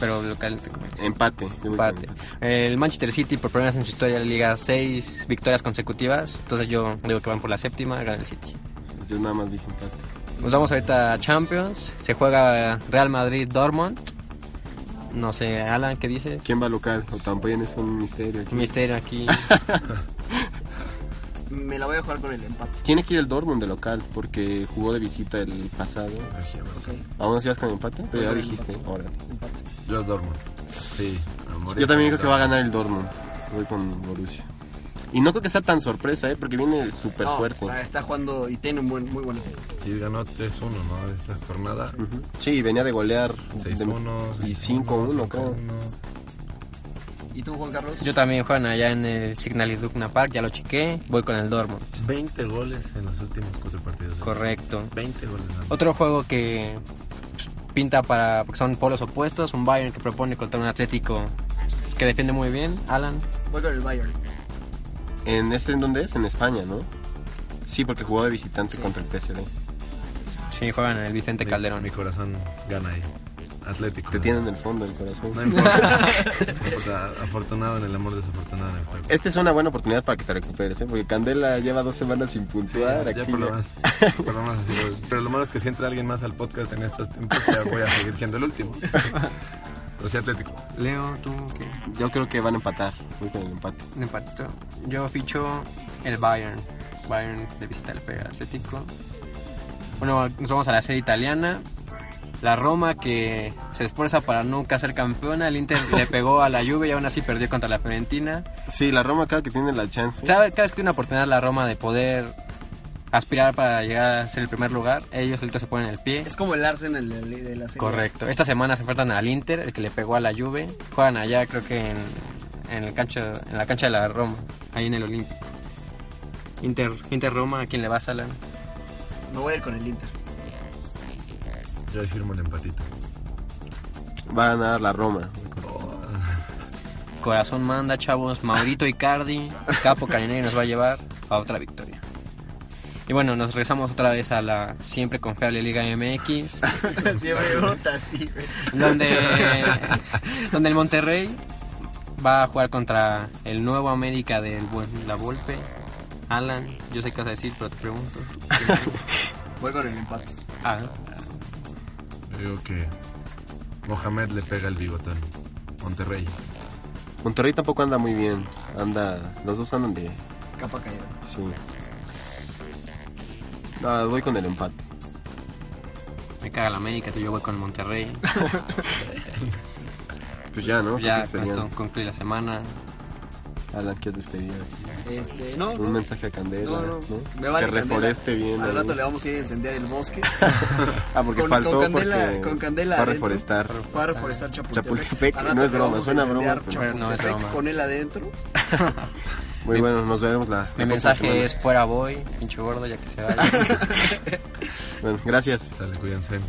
pero 0.00 0.22
local 0.22 0.58
te 0.58 0.70
comento. 0.70 1.02
Empate. 1.02 1.48
Empate. 1.64 2.08
El 2.40 2.76
Manchester 2.78 3.12
City 3.12 3.36
por 3.36 3.50
primera 3.50 3.68
vez 3.70 3.76
en 3.76 3.84
su 3.84 3.90
historia 3.90 4.14
de 4.14 4.20
la 4.24 4.26
liga 4.26 4.56
seis 4.56 5.24
victorias 5.28 5.62
consecutivas. 5.62 6.40
Entonces 6.42 6.66
yo 6.68 6.96
digo 7.04 7.20
que 7.20 7.30
van 7.30 7.40
por 7.40 7.50
la 7.50 7.58
séptima, 7.58 7.96
gana 8.02 8.14
el 8.18 8.26
City. 8.26 8.54
Yo 9.08 9.18
nada 9.18 9.34
más 9.34 9.50
dije 9.52 9.64
empate. 9.66 9.92
Nos 10.40 10.50
vamos 10.52 10.72
ahorita 10.72 11.12
a 11.12 11.18
Champions. 11.18 11.92
Se 12.00 12.14
juega 12.14 12.78
Real 12.90 13.08
Madrid 13.10 13.48
Dortmund. 13.48 13.98
No 15.14 15.32
sé, 15.32 15.62
Alan, 15.62 15.96
¿qué 15.96 16.08
dices? 16.08 16.42
¿Quién 16.44 16.60
va 16.60 16.68
local? 16.68 17.04
O 17.12 17.16
también 17.18 17.62
es 17.62 17.74
un 17.76 17.98
misterio. 17.98 18.40
aquí. 18.42 18.52
Un 18.52 18.58
misterio 18.58 18.96
aquí. 18.96 19.26
Me 21.50 21.78
la 21.78 21.86
voy 21.86 21.96
a 21.96 22.02
jugar 22.02 22.20
con 22.20 22.32
el 22.32 22.42
empate. 22.42 22.72
Tiene 22.82 23.04
que 23.04 23.14
ir 23.14 23.20
el 23.20 23.28
Dortmund 23.28 23.60
de 23.60 23.68
local 23.68 24.02
porque 24.12 24.66
jugó 24.74 24.92
de 24.92 24.98
visita 24.98 25.38
el 25.38 25.52
pasado. 25.76 26.10
¿Aún 27.18 27.38
así 27.38 27.48
vas 27.48 27.58
con 27.58 27.70
empate? 27.70 28.04
Pero 28.10 28.22
ya 28.24 28.30
Voy 28.32 28.40
con 28.40 28.50
dijiste. 28.50 28.72
empate. 28.72 28.90
Ahora. 28.90 29.04
Empate. 29.30 29.52
Yo 29.88 30.02
Dortmund. 30.02 30.36
Sí. 30.96 31.18
a 31.48 31.78
Yo 31.78 31.86
también 31.86 32.10
creo 32.10 32.20
que 32.20 32.26
va 32.26 32.36
a 32.36 32.40
ganar 32.40 32.58
el 32.60 32.70
Dortmund. 32.72 33.06
Voy 33.54 33.64
con 33.66 34.02
Borussia. 34.02 34.44
Y 35.14 35.20
no 35.20 35.30
creo 35.30 35.40
que 35.42 35.48
sea 35.48 35.62
tan 35.62 35.80
sorpresa, 35.80 36.28
¿eh? 36.30 36.36
Porque 36.36 36.56
viene 36.56 36.90
súper 36.90 37.26
No, 37.26 37.38
fuerte. 37.38 37.64
Está, 37.64 37.80
está 37.80 38.02
jugando 38.02 38.48
y 38.48 38.56
tiene 38.56 38.80
un 38.80 38.88
buen, 38.88 39.10
muy 39.10 39.24
buen 39.24 39.36
equipo. 39.38 39.58
Sí, 39.78 39.96
ganó 39.98 40.24
3-1, 40.24 40.60
¿no? 40.60 41.14
Esta 41.14 41.36
jornada. 41.46 41.92
Ujú. 41.96 42.20
Sí, 42.40 42.60
venía 42.62 42.82
de 42.84 42.90
golear. 42.90 43.32
6-1. 43.56 44.34
de- 44.40 44.48
y 44.50 44.54
5-1, 44.54 45.28
creo. 45.28 45.54
¿Y 47.32 47.42
tú, 47.42 47.54
Juan 47.54 47.72
Carlos? 47.72 48.00
Yo 48.02 48.14
también 48.14 48.44
juegan 48.44 48.66
allá 48.66 48.90
en 48.92 49.04
el 49.04 49.36
Signal 49.36 49.70
Iduna 49.72 50.08
Park, 50.08 50.32
ya 50.32 50.42
lo 50.42 50.50
chequé. 50.50 51.00
Voy 51.08 51.22
con 51.22 51.34
el 51.36 51.50
Dortmund. 51.50 51.80
20 52.06 52.44
goles 52.44 52.80
en 52.96 53.06
los 53.06 53.20
últimos 53.20 53.48
cuatro 53.60 53.80
partidos. 53.80 54.14
Correcto. 54.18 54.82
20 54.94 55.26
goles. 55.26 55.46
más. 55.46 55.66
Otro 55.68 55.94
juego 55.94 56.24
que 56.28 56.76
pues, 57.32 57.48
pinta 57.72 58.02
para. 58.02 58.44
porque 58.44 58.58
son 58.58 58.76
polos 58.76 59.00
opuestos. 59.00 59.52
Un 59.52 59.64
Bayern 59.64 59.92
que 59.92 59.98
propone 60.00 60.36
contra 60.36 60.60
un 60.60 60.66
Atlético 60.66 61.24
que 61.98 62.04
defiende 62.04 62.32
muy 62.32 62.50
bien. 62.50 62.72
Alan. 62.88 63.20
Voy 63.50 63.62
con 63.62 63.72
el 63.72 63.80
Bayern. 63.80 64.12
¿En 65.26 65.52
este 65.52 65.72
en 65.72 65.80
dónde 65.80 66.02
es? 66.02 66.14
En 66.16 66.24
España, 66.24 66.62
¿no? 66.66 66.82
Sí, 67.66 67.84
porque 67.84 68.04
jugó 68.04 68.24
de 68.24 68.30
visitante 68.30 68.78
contra 68.78 69.02
el 69.02 69.08
PSV. 69.08 69.38
Sí, 70.58 70.70
juegan 70.70 70.98
en 70.98 71.04
el 71.04 71.12
Vicente 71.12 71.44
Calderón. 71.46 71.82
Mi 71.82 71.90
corazón 71.90 72.36
gana 72.68 72.90
ahí. 72.90 73.02
Atlético. 73.66 74.10
Te 74.10 74.20
tienen 74.20 74.42
en 74.42 74.48
el 74.50 74.56
fondo 74.56 74.84
del 74.86 74.94
corazón. 74.94 75.32
No 75.34 75.42
importa. 75.42 75.98
No 76.46 76.68
importa. 76.68 77.06
Afortunado 77.22 77.78
en 77.78 77.84
el 77.84 77.94
amor, 77.94 78.14
desafortunado 78.14 78.68
en 78.70 78.76
el 78.76 78.84
juego. 78.84 79.06
Esta 79.08 79.28
es 79.30 79.36
una 79.36 79.52
buena 79.52 79.70
oportunidad 79.70 80.04
para 80.04 80.16
que 80.18 80.24
te 80.24 80.34
recuperes, 80.34 80.78
¿eh? 80.82 80.86
Porque 80.86 81.06
Candela 81.06 81.58
lleva 81.58 81.82
dos 81.82 81.96
semanas 81.96 82.30
sin 82.32 82.44
puntuar. 82.46 83.04
ya, 83.04 83.10
aquí 83.10 83.20
ya 83.20 83.26
por 83.26 83.40
lo 83.40 83.48
por 84.22 84.34
lo- 84.34 84.54
Pero 85.08 85.20
lo 85.22 85.30
malo 85.30 85.44
es 85.44 85.50
que 85.50 85.60
si 85.60 85.68
entra 85.68 85.86
alguien 85.88 86.06
más 86.06 86.22
al 86.22 86.34
podcast 86.34 86.72
en 86.74 86.82
estos 86.82 87.08
tiempos, 87.10 87.38
ya 87.46 87.62
voy 87.64 87.80
a 87.80 87.86
seguir 87.88 88.14
siendo 88.18 88.36
el 88.36 88.44
último. 88.44 88.72
Pero 90.04 90.12
sí, 90.12 90.18
Atlético. 90.18 90.54
Leo, 90.76 91.16
tú, 91.22 91.30
¿qué? 91.56 91.66
Yo 91.98 92.10
creo 92.10 92.28
que 92.28 92.38
van 92.38 92.52
a 92.52 92.56
empatar. 92.58 92.92
Voy 93.20 93.30
con 93.30 93.40
el 93.40 93.52
empate. 93.52 93.82
Un 93.96 94.02
empatito. 94.02 94.46
Yo 94.86 95.08
ficho 95.08 95.62
el 96.04 96.18
Bayern. 96.18 96.60
Bayern 97.08 97.48
de 97.58 97.66
visita 97.66 97.92
al 97.92 98.26
Atlético. 98.26 98.84
Bueno, 99.98 100.28
nos 100.28 100.50
vamos 100.50 100.68
a 100.68 100.72
la 100.72 100.82
serie 100.82 100.98
italiana. 100.98 101.62
La 102.42 102.54
Roma 102.54 102.96
que 102.96 103.54
se 103.72 103.84
esfuerza 103.84 104.20
para 104.20 104.42
nunca 104.42 104.78
ser 104.78 104.92
campeona. 104.92 105.48
El 105.48 105.56
Inter 105.56 105.78
le 105.96 106.04
pegó 106.04 106.42
a 106.42 106.50
la 106.50 106.62
Juve 106.62 106.88
y 106.88 106.90
aún 106.90 107.06
así 107.06 107.22
perdió 107.22 107.48
contra 107.48 107.70
la 107.70 107.78
Fiorentina. 107.78 108.44
Sí, 108.68 108.92
la 108.92 109.02
Roma 109.02 109.26
cada 109.26 109.40
que 109.40 109.50
tiene 109.50 109.72
la 109.72 109.88
chance. 109.88 110.20
Cada, 110.26 110.50
cada 110.50 110.64
vez 110.64 110.72
que 110.72 110.76
tiene 110.76 110.88
una 110.88 110.92
oportunidad 110.92 111.26
la 111.26 111.40
Roma 111.40 111.66
de 111.66 111.76
poder 111.76 112.26
aspirar 113.16 113.54
para 113.54 113.82
llegar 113.82 114.22
a 114.22 114.28
ser 114.28 114.42
el 114.42 114.48
primer 114.48 114.72
lugar, 114.72 115.02
ellos 115.12 115.40
solitos 115.40 115.60
se 115.60 115.66
ponen 115.66 115.88
el 115.88 115.98
pie. 115.98 116.20
Es 116.20 116.36
como 116.36 116.54
el 116.54 116.64
Arsenal 116.64 117.08
de, 117.08 117.20
la- 117.20 117.26
de 117.48 117.56
la 117.56 117.66
serie. 117.68 117.78
Correcto. 117.80 118.26
Esta 118.26 118.44
semana 118.44 118.76
se 118.76 118.82
enfrentan 118.82 119.10
al 119.10 119.26
Inter, 119.28 119.60
el 119.60 119.72
que 119.72 119.80
le 119.80 119.90
pegó 119.90 120.16
a 120.16 120.20
la 120.20 120.32
Juve. 120.34 120.68
Juegan 120.94 121.16
allá, 121.16 121.46
creo 121.46 121.64
que 121.64 121.90
en, 121.90 121.96
en 122.70 122.84
el 122.84 122.94
cancho, 122.94 123.20
en 123.20 123.56
la 123.56 123.66
cancha 123.66 123.86
de 123.86 123.90
la 123.92 124.08
Roma, 124.08 124.34
ahí 124.74 124.86
en 124.86 124.94
el 124.94 125.02
Olímpico. 125.04 125.34
Inter, 126.62 126.92
Inter 127.10 127.32
Roma, 127.32 127.60
¿a 127.60 127.66
quién 127.66 127.82
le 127.82 127.88
vas, 127.88 128.08
Alan? 128.08 128.28
Me 129.32 129.38
voy 129.38 129.52
a 129.52 129.56
ir 129.56 129.62
con 129.62 129.74
el 129.74 129.86
Inter. 129.86 130.08
Yo 131.92 132.00
ahí 132.00 132.06
firmo 132.08 132.32
el 132.32 132.40
empatito. 132.40 132.82
Va 134.36 134.46
a 134.46 134.56
ganar 134.56 134.80
la 134.80 134.92
Roma. 134.92 135.28
Corazón 137.22 137.62
manda, 137.62 137.96
chavos. 137.96 138.42
Maurito 138.44 138.86
Icardi, 138.86 139.50
Capo 139.82 140.06
Carinelli 140.06 140.42
nos 140.42 140.56
va 140.56 140.62
a 140.62 140.64
llevar 140.66 140.98
a 141.30 141.38
otra 141.38 141.58
victoria. 141.58 141.93
Y 143.06 143.12
bueno, 143.12 143.36
nos 143.36 143.50
regresamos 143.50 143.90
otra 143.90 144.10
vez 144.10 144.32
a 144.32 144.40
la 144.40 144.76
siempre 144.82 145.20
confiable 145.20 145.62
Liga 145.62 145.82
MX, 145.82 146.50
Siempre 147.20 147.56
vota 147.60 147.90
güey. 148.10 148.46
donde, 148.72 149.08
donde 150.50 150.68
el 150.70 150.74
Monterrey 150.74 151.36
va 152.24 152.44
a 152.44 152.46
jugar 152.46 152.70
contra 152.70 153.28
el 153.44 153.62
nuevo 153.62 153.90
América 153.90 154.40
del 154.40 154.64
buen 154.66 154.88
La 155.06 155.16
Volpe. 155.16 155.58
Alan, 156.30 156.66
yo 156.94 157.02
sé 157.02 157.12
qué 157.12 157.18
vas 157.18 157.26
a 157.26 157.30
decir, 157.30 157.52
pero 157.58 157.68
te 157.68 157.76
pregunto. 157.76 158.18
Voy 159.60 159.72
con 159.72 159.86
el 159.86 159.98
empate. 159.98 160.32
Ah, 160.64 160.78
Yo 162.32 162.38
digo 162.38 162.62
que 162.62 162.86
Mohamed 163.86 164.30
le 164.30 164.40
pega 164.42 164.68
el 164.68 164.74
bigotón. 164.76 165.18
Monterrey. 165.82 166.24
Monterrey 167.22 167.52
tampoco 167.52 167.82
anda 167.82 167.98
muy 167.98 168.14
bien. 168.14 168.46
Anda. 168.78 169.18
Los 169.44 169.58
dos 169.58 169.72
andan 169.74 169.92
de. 169.92 170.10
Capa 170.58 170.80
caída. 170.80 171.02
Sí. 171.26 171.42
No, 173.80 174.08
voy 174.08 174.22
con 174.22 174.36
el 174.36 174.44
empate. 174.44 174.74
me 176.42 176.50
caga 176.50 176.70
la 176.70 176.76
América, 176.76 177.06
entonces 177.08 177.24
yo 177.24 177.30
voy 177.30 177.40
con 177.40 177.54
el 177.54 177.60
Monterrey. 177.60 178.12
Pues 180.54 180.66
ya, 180.66 180.82
¿no? 180.82 181.00
Ya 181.00 181.26
con 181.26 181.42
esto 181.42 181.68
concluye 181.74 182.06
la 182.06 182.12
semana. 182.12 182.60
Alan, 183.76 183.96
¿quieres 183.96 184.22
despedir? 184.24 184.52
Este, 185.10 185.56
no. 185.56 185.72
Un 185.72 185.90
mensaje 185.92 186.28
a 186.28 186.30
Candela. 186.30 186.70
No, 186.70 186.80
no. 186.82 187.00
¿no? 187.08 187.40
Me 187.40 187.48
vale 187.48 187.66
que 187.66 187.72
Candela. 187.72 187.80
reforeste 187.96 188.34
bien. 188.36 188.60
Al 188.62 188.70
ahí. 188.70 188.76
rato 188.76 188.94
le 188.94 189.02
vamos 189.02 189.24
a 189.24 189.28
ir 189.30 189.34
a 189.34 189.38
encender 189.40 189.74
el 189.74 189.86
bosque. 189.86 190.20
Ah, 191.14 191.24
porque 191.24 191.40
con- 191.40 191.50
faltó 191.50 191.72
con 191.72 191.92
Candela- 191.92 192.24
porque 192.26 192.40
con 192.40 192.58
Candela 192.58 192.94
va 192.94 193.00
a 193.00 193.04
adentro. 193.04 193.28
reforestar. 193.28 193.72
Fue 193.92 194.02
a 194.02 194.06
reforestar 194.06 194.50
Chapultepec. 194.52 194.84
Chapultepec, 194.84 195.54
no 195.54 195.64
es 195.64 195.72
broma, 195.72 196.00
suena 196.02 196.22
incendiar 196.22 196.60
broma, 196.60 196.62
pero- 196.70 196.82
No, 196.98 197.12
es 197.12 197.18
Chapultepec 197.18 197.32
broma. 197.40 197.48
Con 197.48 197.66
él 197.68 197.80
adentro. 197.80 198.30
Muy 199.64 199.80
bueno, 199.80 200.04
nos 200.04 200.20
veremos 200.20 200.48
la, 200.48 200.68
Mi 200.76 200.84
mensaje 200.84 201.20
semana. 201.26 201.44
es 201.44 201.56
fuera 201.56 201.84
voy, 201.84 202.18
pinche 202.38 202.60
gordo, 202.60 202.86
ya 202.86 202.96
que 202.96 203.08
se 203.10 203.22
vaya. 203.22 203.42
Bueno, 205.02 205.18
gracias. 205.24 205.62
Sale, 205.76 205.96
cuídense. 205.98 206.40